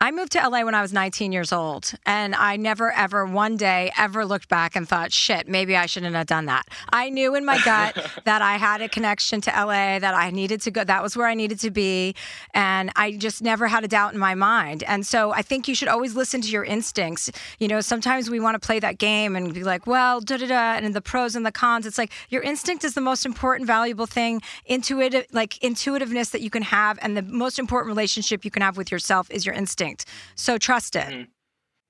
I 0.00 0.10
moved 0.10 0.32
to 0.32 0.46
LA 0.46 0.62
when 0.64 0.74
I 0.74 0.82
was 0.82 0.92
19 0.92 1.32
years 1.32 1.50
old, 1.50 1.94
and 2.04 2.34
I 2.34 2.56
never, 2.56 2.92
ever, 2.92 3.24
one 3.24 3.56
day, 3.56 3.90
ever 3.96 4.26
looked 4.26 4.50
back 4.50 4.76
and 4.76 4.86
thought, 4.86 5.12
shit, 5.12 5.48
maybe 5.48 5.76
I 5.76 5.86
shouldn't 5.86 6.14
have 6.14 6.26
done 6.26 6.44
that. 6.44 6.64
I 6.92 7.08
knew 7.08 7.34
in 7.34 7.46
my 7.46 7.58
gut 7.64 7.96
that 8.24 8.42
I 8.42 8.58
had 8.58 8.82
a 8.82 8.88
connection 8.88 9.40
to 9.42 9.50
LA, 9.50 9.98
that 10.00 10.14
I 10.14 10.30
needed 10.30 10.60
to 10.62 10.70
go, 10.70 10.84
that 10.84 11.02
was 11.02 11.16
where 11.16 11.26
I 11.26 11.32
needed 11.32 11.58
to 11.60 11.70
be. 11.70 12.14
And 12.52 12.90
I 12.96 13.12
just 13.12 13.40
never 13.40 13.66
had 13.66 13.82
a 13.82 13.88
doubt 13.88 14.12
in 14.12 14.18
my 14.18 14.34
mind. 14.34 14.82
And 14.82 15.06
so 15.06 15.32
I 15.32 15.40
think 15.40 15.68
you 15.68 15.74
should 15.74 15.88
always 15.88 16.14
listen 16.14 16.42
to 16.42 16.50
your 16.50 16.64
instincts. 16.64 17.30
You 17.58 17.68
know, 17.68 17.80
sometimes 17.80 18.28
we 18.28 18.40
want 18.40 18.60
to 18.60 18.66
play 18.66 18.80
that 18.80 18.98
game 18.98 19.36
and 19.36 19.54
be 19.54 19.64
like, 19.64 19.86
well, 19.86 20.20
da 20.20 20.36
da 20.36 20.46
da, 20.48 20.72
and 20.74 20.92
the 20.92 21.00
pros 21.00 21.34
and 21.34 21.46
the 21.46 21.52
cons. 21.52 21.86
It's 21.86 21.98
like 21.98 22.12
your 22.28 22.42
instinct 22.42 22.84
is 22.84 22.92
the 22.92 23.00
most 23.00 23.24
important, 23.24 23.66
valuable 23.66 24.06
thing, 24.06 24.42
intuitive, 24.66 25.24
like 25.32 25.56
intuitiveness 25.62 26.28
that 26.30 26.42
you 26.42 26.50
can 26.50 26.62
have. 26.62 26.98
And 27.00 27.16
the 27.16 27.22
most 27.22 27.58
important 27.58 27.88
relationship 27.88 28.44
you 28.44 28.50
can 28.50 28.60
have 28.60 28.76
with 28.76 28.92
yourself 28.92 29.30
is 29.30 29.46
your 29.46 29.54
instinct. 29.54 29.93
So 30.34 30.58
trust 30.58 30.96
it. 30.96 31.08
Mhm. 31.08 31.28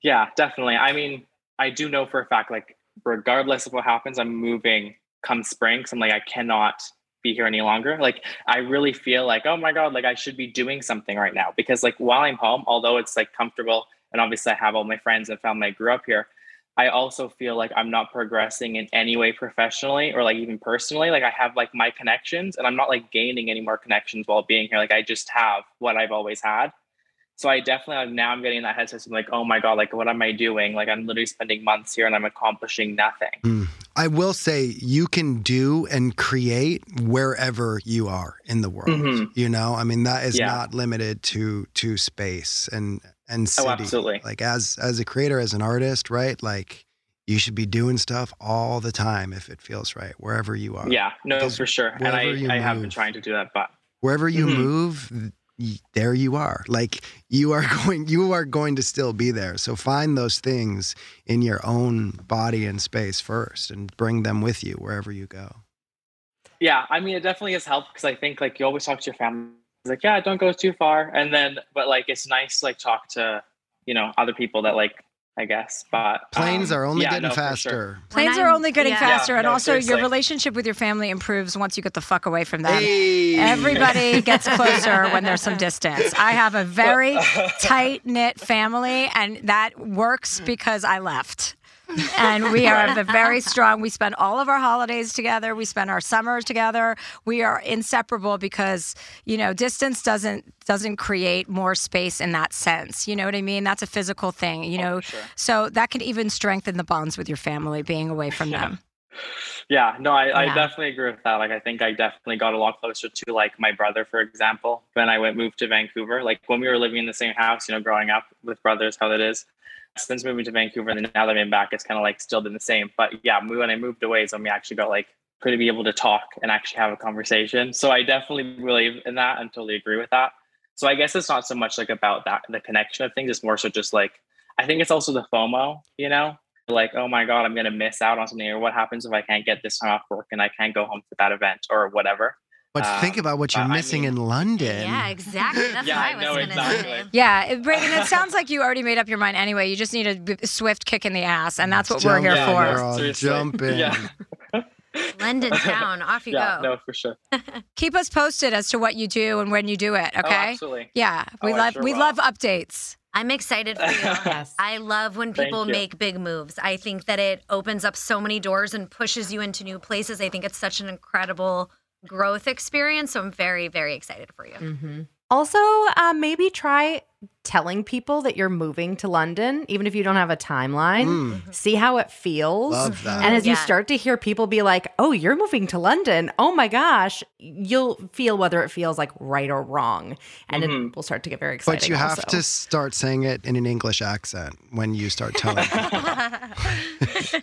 Yeah, 0.03 0.29
definitely. 0.37 0.77
I 0.77 0.93
mean, 0.93 1.27
I 1.59 1.71
do 1.71 1.89
know 1.89 2.07
for 2.07 2.21
a 2.21 2.27
fact, 2.27 2.51
like, 2.51 2.77
regardless 3.05 3.67
of 3.67 3.73
what 3.73 3.85
happens, 3.85 4.19
I'm 4.19 4.35
moving 4.35 4.97
come 5.25 5.43
spring. 5.43 5.87
So 5.87 5.95
I'm 5.95 6.01
like, 6.01 6.13
I 6.13 6.21
cannot 6.21 6.83
be 7.23 7.35
here 7.35 7.47
any 7.47 7.63
longer. 7.63 7.97
Like, 7.99 8.23
I 8.47 8.59
really 8.59 8.93
feel 8.93 9.27
like, 9.27 9.47
oh 9.47 9.57
my 9.57 9.73
God, 9.73 9.95
like 9.95 10.05
I 10.05 10.15
should 10.15 10.37
be 10.37 10.47
doing 10.47 10.83
something 10.83 11.17
right 11.17 11.35
now. 11.35 11.53
Because 11.57 11.83
like 11.83 11.95
while 11.99 12.21
I'm 12.21 12.37
home, 12.37 12.65
although 12.67 12.99
it's 12.99 13.17
like 13.17 13.33
comfortable 13.33 13.87
and 14.13 14.21
obviously 14.21 14.53
I 14.53 14.57
have 14.57 14.75
all 14.75 14.85
my 14.85 14.99
friends 14.99 15.31
and 15.31 15.41
family 15.41 15.69
I 15.69 15.71
grew 15.71 15.93
up 15.93 16.03
here, 16.07 16.29
I 16.77 16.89
also 16.89 17.29
feel 17.29 17.57
like 17.57 17.71
I'm 17.77 17.91
not 17.91 18.13
progressing 18.13 18.77
in 18.77 18.89
any 18.93 19.17
way 19.17 19.33
professionally 19.33 20.13
or 20.13 20.23
like 20.25 20.37
even 20.37 20.59
personally. 20.59 21.11
Like 21.11 21.23
I 21.23 21.31
have 21.31 21.57
like 21.57 21.75
my 21.75 21.91
connections 21.91 22.57
and 22.57 22.67
I'm 22.67 22.77
not 22.77 22.89
like 22.89 23.11
gaining 23.13 23.49
any 23.49 23.61
more 23.61 23.79
connections 23.79 24.27
while 24.27 24.43
being 24.43 24.69
here. 24.69 24.79
Like 24.79 24.93
I 24.93 25.01
just 25.03 25.31
have 25.31 25.63
what 25.79 25.97
I've 25.97 26.13
always 26.13 26.43
had. 26.43 26.73
So 27.37 27.49
I 27.49 27.61
definitely 27.61 28.15
now 28.15 28.31
I'm 28.31 28.43
getting 28.43 28.63
that 28.63 28.77
headset. 28.77 29.05
I'm 29.07 29.13
like, 29.13 29.29
oh 29.33 29.45
my 29.45 29.59
god, 29.61 29.75
like 29.77 29.93
what 29.93 30.09
am 30.09 30.23
I 30.23 30.33
doing? 30.33 30.75
Like 30.75 30.89
I'm 30.89 31.07
literally 31.07 31.27
spending 31.27 31.65
months 31.65 31.95
here 31.95 32.07
and 32.07 32.15
I'm 32.15 32.25
accomplishing 32.25 32.95
nothing. 32.95 33.67
I 33.97 34.09
will 34.09 34.33
say 34.33 34.65
you 34.65 35.07
can 35.07 35.43
do 35.43 35.87
and 35.87 36.17
create 36.17 36.83
wherever 37.01 37.81
you 37.85 38.09
are 38.09 38.37
in 38.45 38.61
the 38.61 38.71
world. 38.71 39.01
Mhm. 39.01 39.31
You 39.37 39.49
know, 39.49 39.75
I 39.75 39.85
mean 39.85 40.05
that 40.05 40.25
is 40.25 40.39
Yeah. 40.39 40.47
not 40.47 40.75
limited 40.75 41.23
to 41.25 41.67
to 41.75 41.97
space 41.97 42.69
and 42.73 43.01
and 43.29 43.49
city. 43.49 43.69
Oh, 43.69 43.73
absolutely. 43.73 44.21
Like 44.25 44.41
as 44.43 44.79
as 44.81 44.99
a 45.01 45.05
creator, 45.05 45.39
as 45.41 45.55
an 45.55 45.63
artist, 45.63 46.11
right? 46.11 46.41
Like 46.43 46.87
you 47.27 47.39
should 47.39 47.55
be 47.55 47.67
doing 47.67 47.97
stuff 47.99 48.33
all 48.41 48.81
the 48.81 48.93
time 48.93 49.33
if 49.33 49.49
it 49.49 49.61
feels 49.61 49.97
right, 49.97 50.13
wherever 50.19 50.55
you 50.55 50.77
are. 50.77 50.89
Yeah, 50.91 51.13
no, 51.25 51.37
Because 51.37 51.57
for 51.57 51.65
sure. 51.67 51.89
And 51.89 52.09
I, 52.09 52.55
I 52.55 52.59
have 52.61 52.81
been 52.83 52.91
trying 52.91 53.15
to 53.15 53.21
do 53.21 53.33
that, 53.33 53.51
but 53.55 53.71
Wherever 54.03 54.29
you 54.29 54.45
Mhm. 54.47 54.55
move, 54.55 55.33
there 55.93 56.15
you 56.15 56.37
are. 56.37 56.65
Like 56.69 57.01
you 57.29 57.53
are 57.53 57.65
going 57.85 58.09
you 58.09 58.33
are 58.33 58.45
going 58.45 58.77
to 58.77 58.83
still 58.83 59.13
be 59.13 59.31
there. 59.31 59.57
So 59.59 59.77
find 59.77 60.17
those 60.17 60.39
things 60.39 60.95
in 61.27 61.43
your 61.43 61.65
own 61.67 62.13
body 62.27 62.67
and 62.67 62.81
space 62.81 63.21
first 63.21 63.71
and 63.71 63.95
bring 63.97 64.23
them 64.23 64.41
with 64.41 64.65
you 64.65 64.75
wherever 64.75 65.13
you 65.13 65.27
go. 65.27 65.57
yeah, 66.61 66.87
I 66.91 67.01
mean, 67.01 67.17
it 67.17 67.23
definitely 67.23 67.53
has 67.55 67.65
helped 67.65 67.93
because 67.93 68.05
I 68.05 68.15
think 68.15 68.41
like 68.41 68.59
you 68.59 68.67
always 68.67 68.85
talk 68.85 69.01
to 69.01 69.07
your 69.07 69.15
family, 69.15 69.51
it's 69.85 69.91
like, 69.91 70.03
yeah, 70.03 70.21
don't 70.21 70.39
go 70.41 70.53
too 70.53 70.73
far, 70.73 71.11
and 71.15 71.33
then 71.33 71.59
but 71.75 71.89
like 71.89 72.07
it's 72.09 72.27
nice 72.27 72.63
like 72.63 72.79
talk 72.79 73.09
to 73.11 73.43
you 73.87 73.95
know 73.95 74.13
other 74.17 74.33
people 74.33 74.63
that 74.63 74.77
like 74.77 75.05
I 75.37 75.47
guess, 75.47 75.85
but 75.91 76.31
Planes 76.31 76.71
um, 76.71 76.79
are 76.79 76.85
only 76.85 77.03
yeah, 77.03 77.11
getting 77.11 77.29
no, 77.29 77.31
for 77.31 77.35
sure. 77.35 77.49
faster. 77.49 77.99
Planes 78.11 78.39
are 78.39 78.49
only 78.49 78.71
getting 78.71 78.93
yeah. 78.93 79.01
faster, 79.01 79.33
Yeah, 79.33 79.41
and 79.41 79.47
no, 79.47 79.53
also 79.53 79.75
your 79.75 79.97
relationship 79.97 80.55
with 80.55 80.65
your 80.65 80.77
family 80.77 81.11
improves 81.11 81.57
once 81.57 81.77
you 81.77 81.83
get 81.83 81.95
the 81.95 82.01
fuck 82.01 82.27
away 82.27 82.45
from 82.45 82.63
them. 82.63 82.81
Hey. 82.81 83.37
Everybody 83.37 84.21
gets 84.23 84.47
closer 84.47 85.09
when 85.09 85.25
there's 85.25 85.43
some 85.43 85.57
distance. 85.57 86.15
I 86.17 86.33
have 86.33 86.55
a 86.55 86.63
very 86.63 87.19
tight 87.61 88.07
knit 88.07 88.39
family, 88.39 89.11
and 89.13 89.41
that 89.49 89.77
works 89.79 90.41
because 90.41 90.85
I 90.85 91.01
left. 91.01 91.57
And 92.19 92.51
we 92.53 92.67
are 92.67 93.03
very 93.05 93.41
strong. 93.41 93.81
We 93.81 93.91
spend 93.91 94.15
all 94.17 94.41
of 94.41 94.49
our 94.49 94.59
holidays 94.59 95.13
together. 95.13 95.55
We 95.55 95.65
spend 95.65 95.91
our 95.91 96.01
summers 96.01 96.45
together. 96.45 96.97
We 97.25 97.43
are 97.43 97.61
inseparable 97.61 98.39
because 98.39 98.95
you 99.25 99.37
know 99.37 99.53
distance 99.53 100.03
doesn't 100.03 100.53
doesn't 100.65 100.97
create 100.97 101.49
more 101.49 101.75
space 101.75 102.21
in 102.21 102.33
that 102.33 102.53
sense. 102.53 103.07
You 103.07 103.17
know 103.17 103.25
what 103.25 103.35
I 103.35 103.43
mean? 103.43 103.65
That's 103.65 103.83
a 103.83 103.87
physical 103.87 104.33
thing. 104.33 104.65
You 104.65 104.79
oh, 104.79 104.83
know, 104.83 105.01
sure. 105.01 105.21
so 105.37 105.69
that 105.71 105.91
can 105.91 106.03
even 106.03 106.31
strengthen 106.31 106.77
the 106.77 106.85
bonds 106.85 107.19
with 107.19 107.29
your 107.29 107.37
family 107.37 107.83
being 107.83 108.11
away 108.11 108.31
from 108.31 108.51
Yeah. 108.51 108.61
them. 108.61 108.79
Yeah, 109.69 109.97
no, 109.99 110.13
I, 110.13 110.43
I 110.43 110.55
definitely 110.55 110.89
agree 110.89 111.11
with 111.11 111.23
that. 111.25 111.37
Like, 111.37 111.51
I 111.51 111.59
think 111.59 111.81
I 111.81 111.93
definitely 111.93 112.37
got 112.37 112.53
a 112.53 112.59
lot 112.59 112.81
closer 112.81 113.09
to 113.09 113.33
like 113.33 113.59
my 113.59 113.73
brother, 113.73 114.05
for 114.05 114.21
example, 114.21 114.83
when 114.93 115.09
I 115.09 115.19
went 115.19 115.37
moved 115.37 115.59
to 115.61 115.69
Vancouver. 115.69 116.23
Like 116.23 116.41
when 116.47 116.61
we 116.61 116.69
were 116.69 116.79
living 116.79 116.99
in 116.99 117.07
the 117.07 117.15
same 117.15 117.33
house, 117.35 117.69
you 117.69 117.75
know, 117.75 117.81
growing 117.81 118.11
up 118.11 118.25
with 118.43 118.63
brothers, 118.63 118.99
how 119.01 119.09
that 119.09 119.21
is. 119.21 119.47
Since 119.97 120.25
moving 120.25 120.45
to 120.45 120.51
Vancouver, 120.51 120.91
and 120.91 121.05
then 121.05 121.13
now 121.15 121.27
that 121.27 121.39
I'm 121.39 121.51
back, 121.51 121.69
it's 121.73 121.85
kind 121.85 121.99
of 121.99 122.03
like 122.03 122.21
still 122.21 122.41
been 122.41 122.53
the 122.53 122.61
same. 122.61 122.91
But 122.97 123.13
yeah, 123.23 123.41
when 123.47 123.71
I 123.71 123.77
moved 123.77 124.03
away, 124.03 124.27
when 124.31 124.43
we 124.43 124.49
actually 124.49 124.77
got 124.77 124.89
like 124.89 125.07
to 125.45 125.57
be 125.59 125.69
able 125.69 125.85
to 125.85 125.93
talk 125.93 126.23
and 126.43 126.51
actually 126.51 126.79
have 126.79 126.93
a 126.93 126.97
conversation. 126.97 127.73
So 127.73 127.91
I 127.91 128.03
definitely 128.03 128.55
believe 128.55 129.03
in 129.05 129.15
that 129.17 129.41
and 129.41 129.53
totally 129.53 129.77
agree 129.77 129.99
with 129.99 130.11
that. 130.11 130.33
So 130.75 130.89
I 130.89 130.95
guess 130.95 131.15
it's 131.15 131.29
not 131.29 131.47
so 131.47 131.55
much 131.55 131.79
like 131.79 131.91
about 131.91 132.25
that 132.25 132.43
the 132.49 132.61
connection 132.61 133.05
of 133.05 133.13
things. 133.15 133.31
It's 133.31 133.45
more 133.45 133.57
so 133.57 133.69
just 133.69 133.93
like 133.93 134.13
I 134.59 134.67
think 134.67 134.81
it's 134.81 134.91
also 134.91 135.13
the 135.13 135.27
FOMO, 135.33 135.81
you 135.97 136.09
know, 136.09 136.37
like 136.69 136.93
oh 136.95 137.09
my 137.09 137.25
god, 137.25 137.45
I'm 137.45 137.55
gonna 137.55 137.71
miss 137.71 138.03
out 138.03 138.19
on 138.19 138.27
something, 138.27 138.49
or 138.49 138.59
what 138.59 138.73
happens 138.73 139.05
if 139.05 139.13
I 139.13 139.23
can't 139.23 139.45
get 139.45 139.63
this 139.63 139.79
time 139.79 139.91
off 139.91 140.03
work 140.11 140.27
and 140.33 140.43
I 140.43 140.49
can't 140.49 140.75
go 140.75 140.87
home 140.87 141.03
to 141.09 141.17
that 141.19 141.33
event 141.33 141.67
or 141.71 141.89
whatever. 141.89 142.37
But 142.75 142.85
Um, 142.85 143.01
think 143.01 143.17
about 143.19 143.39
what 143.39 143.55
you're 143.55 143.65
but 143.65 143.71
I 143.71 143.77
missing 143.77 144.01
mean- 144.03 144.11
in 144.11 144.17
London. 144.17 144.83
Yeah, 144.83 145.07
exactly. 145.07 145.69
That's 145.71 145.87
Yeah, 145.87 145.95
what 145.97 146.05
I 146.07 146.11
I 146.11 146.15
was 146.17 146.25
know 146.25 146.33
gonna 146.35 146.43
exactly. 146.47 146.83
say. 146.91 147.05
Yeah, 147.13 147.45
it, 147.45 147.63
Braden, 147.63 147.93
it 147.93 148.07
sounds 148.07 148.35
like 148.35 148.51
you 148.51 148.63
already 148.63 148.83
made 148.83 148.99
up 148.99 149.09
your 149.09 149.17
mind 149.19 149.37
anyway. 149.37 149.71
You 149.71 149.77
just 149.77 149.93
need 149.93 150.09
a 150.09 150.17
b- 150.17 150.37
swift 150.45 150.85
kick 150.85 151.07
in 151.07 151.13
the 151.13 151.23
ass, 151.23 151.61
and 151.61 151.73
that's 151.73 151.89
what 151.89 152.05
we're 152.05 152.19
here 152.21 152.35
Jump 152.35 152.49
in, 152.49 152.55
Yeah, 152.57 152.73
for. 152.73 152.77
girl, 152.77 152.95
Seriously. 152.97 153.29
Jump 153.29 153.63
in. 153.63 153.79
Yeah. 153.79 154.09
London 155.21 155.51
town, 155.53 156.03
off 156.03 156.27
you 156.27 156.33
yeah, 156.35 156.57
go. 156.57 156.63
no, 156.63 156.77
for 156.85 156.93
sure. 156.93 157.17
Keep 157.77 157.95
us 157.95 158.09
posted 158.09 158.53
as 158.53 158.69
to 158.71 158.79
what 158.81 158.97
you 158.97 159.07
do 159.07 159.39
and 159.39 159.53
when 159.53 159.69
you 159.69 159.77
do 159.77 159.95
it. 159.95 160.11
Oh, 160.17 160.21
Okay. 160.21 160.35
absolutely. 160.35 160.91
yeah, 160.95 161.25
we 161.45 161.53
Oh, 161.53 161.57
love 161.57 161.73
sure 161.75 161.83
we 161.83 161.93
will. 161.93 162.01
love 162.01 162.17
updates. 162.17 162.97
I'm 163.13 163.31
excited 163.31 163.79
for 163.79 163.87
you. 163.87 163.91
Yes. 164.27 164.53
I 164.59 164.79
love 164.79 165.17
when 165.17 165.33
people 165.33 165.65
make 165.65 165.97
big 165.99 166.19
moves. 166.19 166.59
I 166.61 166.77
think 166.77 167.05
that 167.05 167.21
it 167.21 167.45
opens 167.49 167.85
up 167.85 167.95
so 167.97 168.21
many 168.21 168.41
doors 168.41 168.75
and 168.75 168.91
pushes 168.91 169.33
you 169.33 169.41
into 169.41 169.63
new 169.63 169.79
places. 169.79 170.21
I 170.21 170.29
think 170.29 170.45
it's 170.45 170.59
such 170.59 170.81
an 170.81 170.89
incredible 170.89 171.71
growth 172.07 172.47
experience. 172.47 173.13
So 173.13 173.21
I'm 173.21 173.31
very, 173.31 173.69
very 173.69 173.95
excited 173.95 174.31
for 174.35 174.47
you. 174.47 174.55
hmm 174.55 175.03
Also, 175.31 175.59
uh, 175.97 176.13
maybe 176.15 176.51
try 176.51 177.03
telling 177.43 177.85
people 177.85 178.23
that 178.23 178.37
you're 178.39 178.49
moving 178.49 178.97
to 178.97 179.07
London, 179.09 179.65
even 179.69 179.87
if 179.87 179.95
you 179.95 180.03
don't 180.03 180.17
have 180.17 180.31
a 180.31 180.37
timeline. 180.37 181.07
Mm, 181.07 181.55
See 181.55 181.75
how 181.75 181.99
it 181.99 182.11
feels. 182.11 182.73
love 182.73 183.03
that. 183.05 183.23
And 183.23 183.37
as 183.37 183.47
you 183.47 183.55
start 183.55 183.87
to 183.89 183.97
hear 183.99 184.17
people 184.17 184.47
be 184.47 184.63
like, 184.63 184.93
oh, 184.99 185.13
you're 185.13 185.37
moving 185.37 185.67
to 185.69 185.79
London. 185.79 186.33
Oh 186.39 186.55
my 186.55 186.69
gosh. 186.69 187.23
You'll 187.39 187.97
feel 188.13 188.39
whether 188.39 188.63
it 188.63 188.71
feels 188.71 188.97
like 188.97 189.13
right 189.21 189.51
or 189.51 189.63
wrong. 189.63 190.17
And 190.49 190.65
it 190.65 190.71
Mhm. 190.71 190.97
will 190.97 191.03
start 191.03 191.23
to 191.25 191.31
get 191.31 191.39
very 191.39 191.55
exciting. 191.57 191.81
but 191.81 191.89
you 191.91 191.97
have 191.97 192.11
also. 192.19 192.23
to 192.29 192.43
start 192.43 192.95
saying 192.95 193.25
it 193.25 193.45
in 193.45 193.57
an 193.57 193.67
English 193.67 194.01
accent 194.01 194.59
when 194.71 194.95
you 194.95 195.11
start 195.11 195.35
telling. 195.35 195.67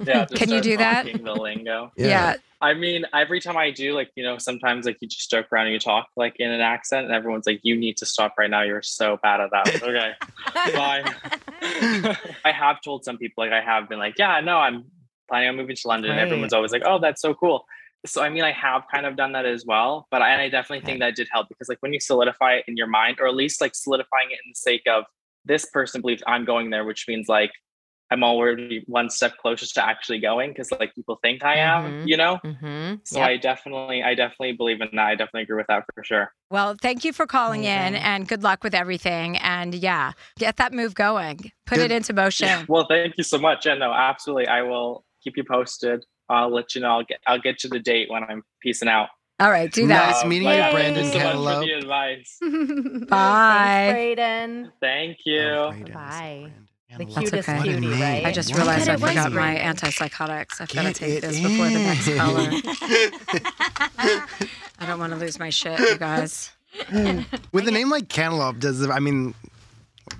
Yeah, 0.06 0.26
Can 0.26 0.50
you 0.50 0.62
do 0.62 0.78
that? 0.78 1.06
The 1.06 1.34
lingo. 1.34 1.92
Yeah. 1.96 2.36
I 2.64 2.74
mean, 2.76 3.06
every 3.14 3.40
time 3.40 3.58
I 3.58 3.72
do, 3.72 3.94
like, 3.94 4.12
you 4.16 4.24
know, 4.24 4.38
sometimes 4.38 4.86
like 4.86 4.98
you 5.02 5.08
just 5.08 5.30
joke 5.32 5.48
around 5.52 5.66
and 5.66 5.74
you 5.74 5.80
talk 5.80 6.08
like 6.16 6.36
in 6.38 6.50
an 6.52 6.62
accent, 6.62 7.06
and 7.06 7.14
everyone's 7.14 7.48
like, 7.48 7.60
you 7.64 7.76
need 7.76 7.98
to 7.98 8.06
stop 8.06 8.36
right 8.38 8.50
now. 8.50 8.62
You're 8.62 8.84
so 8.84 9.18
bad 9.24 9.42
at 9.42 9.50
that. 9.52 9.71
Okay, 9.82 10.12
bye. 10.76 11.04
I 12.46 12.52
have 12.52 12.82
told 12.82 13.04
some 13.06 13.18
people, 13.18 13.44
like, 13.44 13.54
I 13.54 13.62
have 13.62 13.88
been 13.90 14.00
like, 14.00 14.16
yeah, 14.18 14.40
no, 14.42 14.58
I'm 14.58 14.86
planning 15.30 15.50
on 15.50 15.56
moving 15.56 15.76
to 15.76 15.88
London. 15.88 16.12
And 16.12 16.18
Right. 16.18 16.24
everyone's 16.24 16.54
always 16.54 16.72
like, 16.72 16.84
oh, 16.86 17.00
that's 17.00 17.22
so 17.22 17.34
cool. 17.34 17.66
So, 18.06 18.24
I 18.24 18.30
mean, 18.30 18.44
I 18.44 18.52
have 18.52 18.84
kind 18.92 19.06
of 19.06 19.16
done 19.16 19.32
that 19.34 19.46
as 19.46 19.64
well, 19.66 20.08
but 20.10 20.22
I, 20.24 20.32
and 20.32 20.42
I 20.42 20.50
definitely 20.50 20.84
think 20.84 21.00
that 21.02 21.16
did 21.16 21.28
help 21.32 21.48
because, 21.50 21.70
like, 21.70 21.78
when 21.82 21.94
you 21.94 22.00
solidify 22.00 22.54
it 22.56 22.66
in 22.68 22.76
your 22.76 22.88
mind, 22.88 23.18
or 23.20 23.28
at 23.28 23.36
least 23.36 23.62
like 23.62 23.76
solidifying 23.76 24.32
it 24.32 24.40
in 24.44 24.50
the 24.52 24.56
sake 24.56 24.82
of 24.90 25.04
this 25.46 25.66
person 25.66 26.02
believes 26.02 26.24
I'm 26.26 26.44
going 26.44 26.72
there, 26.72 26.84
which 26.84 27.06
means 27.08 27.28
like 27.30 27.52
I'm 28.12 28.24
already 28.24 28.84
one 28.88 29.10
step 29.10 29.38
closer 29.38 29.66
to 29.66 29.86
actually 29.86 30.20
going 30.20 30.50
because 30.52 30.70
like 30.74 30.94
people 30.94 31.18
think 31.24 31.44
I 31.44 31.56
am, 31.58 31.84
Mhm. 31.84 32.08
you 32.08 32.18
know? 32.18 32.38
hmm 32.44 32.96
So 33.06 33.22
I 33.22 33.38
definitely, 33.38 34.04
I 34.04 34.16
definitely 34.16 34.52
believe 34.52 34.82
in 34.82 34.90
that. 34.94 35.06
I 35.08 35.16
definitely 35.16 35.44
agree 35.44 35.58
with 35.58 35.68
that 35.68 35.86
for 35.96 36.04
sure. 36.04 36.34
Well, 36.50 36.76
thank 36.82 37.06
you 37.06 37.14
for 37.14 37.26
calling 37.26 37.64
in, 37.64 37.96
and 37.96 38.28
good 38.28 38.44
luck 38.44 38.64
with 38.64 38.76
everything. 38.76 39.38
And 39.38 39.74
yeah, 39.74 40.12
get 40.38 40.58
that 40.58 40.74
move 40.74 40.94
going. 40.94 41.52
Put 41.66 41.78
Good. 41.78 41.92
it 41.92 41.92
into 41.92 42.14
motion. 42.14 42.66
Well, 42.68 42.86
thank 42.86 43.18
you 43.18 43.24
so 43.24 43.38
much. 43.38 43.66
Yeah, 43.66 43.76
no, 43.76 43.94
absolutely. 43.94 44.48
I 44.48 44.62
will 44.62 45.06
keep 45.24 45.38
you 45.38 45.44
posted. 45.46 46.04
I'll 46.30 46.50
let 46.54 46.76
you 46.76 46.82
know. 46.82 46.90
I'll 46.90 47.04
get, 47.04 47.20
I'll 47.28 47.40
get 47.40 47.64
you 47.64 47.70
the 47.70 47.80
date 47.80 48.10
when 48.12 48.24
I'm 48.24 48.44
peacing 48.62 48.90
out. 48.90 49.10
All 49.40 49.50
right, 49.50 49.72
do 49.72 49.88
that. 49.88 50.12
Nice 50.12 50.26
meeting 50.26 50.48
but 50.48 50.58
you, 50.58 50.72
Brandon 50.72 51.04
Thank 51.04 51.16
you 51.16 51.20
so 51.22 51.42
much 51.44 51.60
for 51.60 51.66
the 51.66 51.72
advice. 51.74 52.38
Bye. 53.10 54.16
Brayden. 54.18 54.72
Thank 54.80 55.18
you. 55.26 55.42
Oh, 55.42 55.72
Brayden 55.72 55.94
Bye. 55.94 56.52
Brandon 56.98 57.08
The 57.16 57.22
cutest 57.22 57.50
okay. 57.50 57.62
Cutie, 57.64 57.88
right? 57.88 58.26
I 58.26 58.32
just 58.32 58.54
realized 58.56 58.90
I 58.90 58.96
But 58.98 59.04
it 59.04 59.08
forgot 59.10 59.32
my 59.32 59.56
antipsychotics. 59.56 60.62
I've 60.62 60.70
got 60.74 60.84
to 60.84 60.94
take 60.94 61.18
it 61.18 61.22
this 61.22 61.40
before 61.40 61.66
the 61.70 61.80
next 61.80 62.08
in. 62.08 62.18
caller. 62.18 62.50
I 64.80 64.86
don't 64.88 65.00
want 65.00 65.14
to 65.14 65.20
lose 65.20 65.40
my 65.40 65.50
shit, 65.50 65.80
you 65.80 65.98
guys. 65.98 66.52
With 67.52 67.68
a 67.68 67.72
name 67.72 67.90
like 67.90 68.10
Cantaloupe, 68.10 68.60
does 68.60 68.82
it, 68.82 68.90
I 68.90 69.00
mean, 69.00 69.34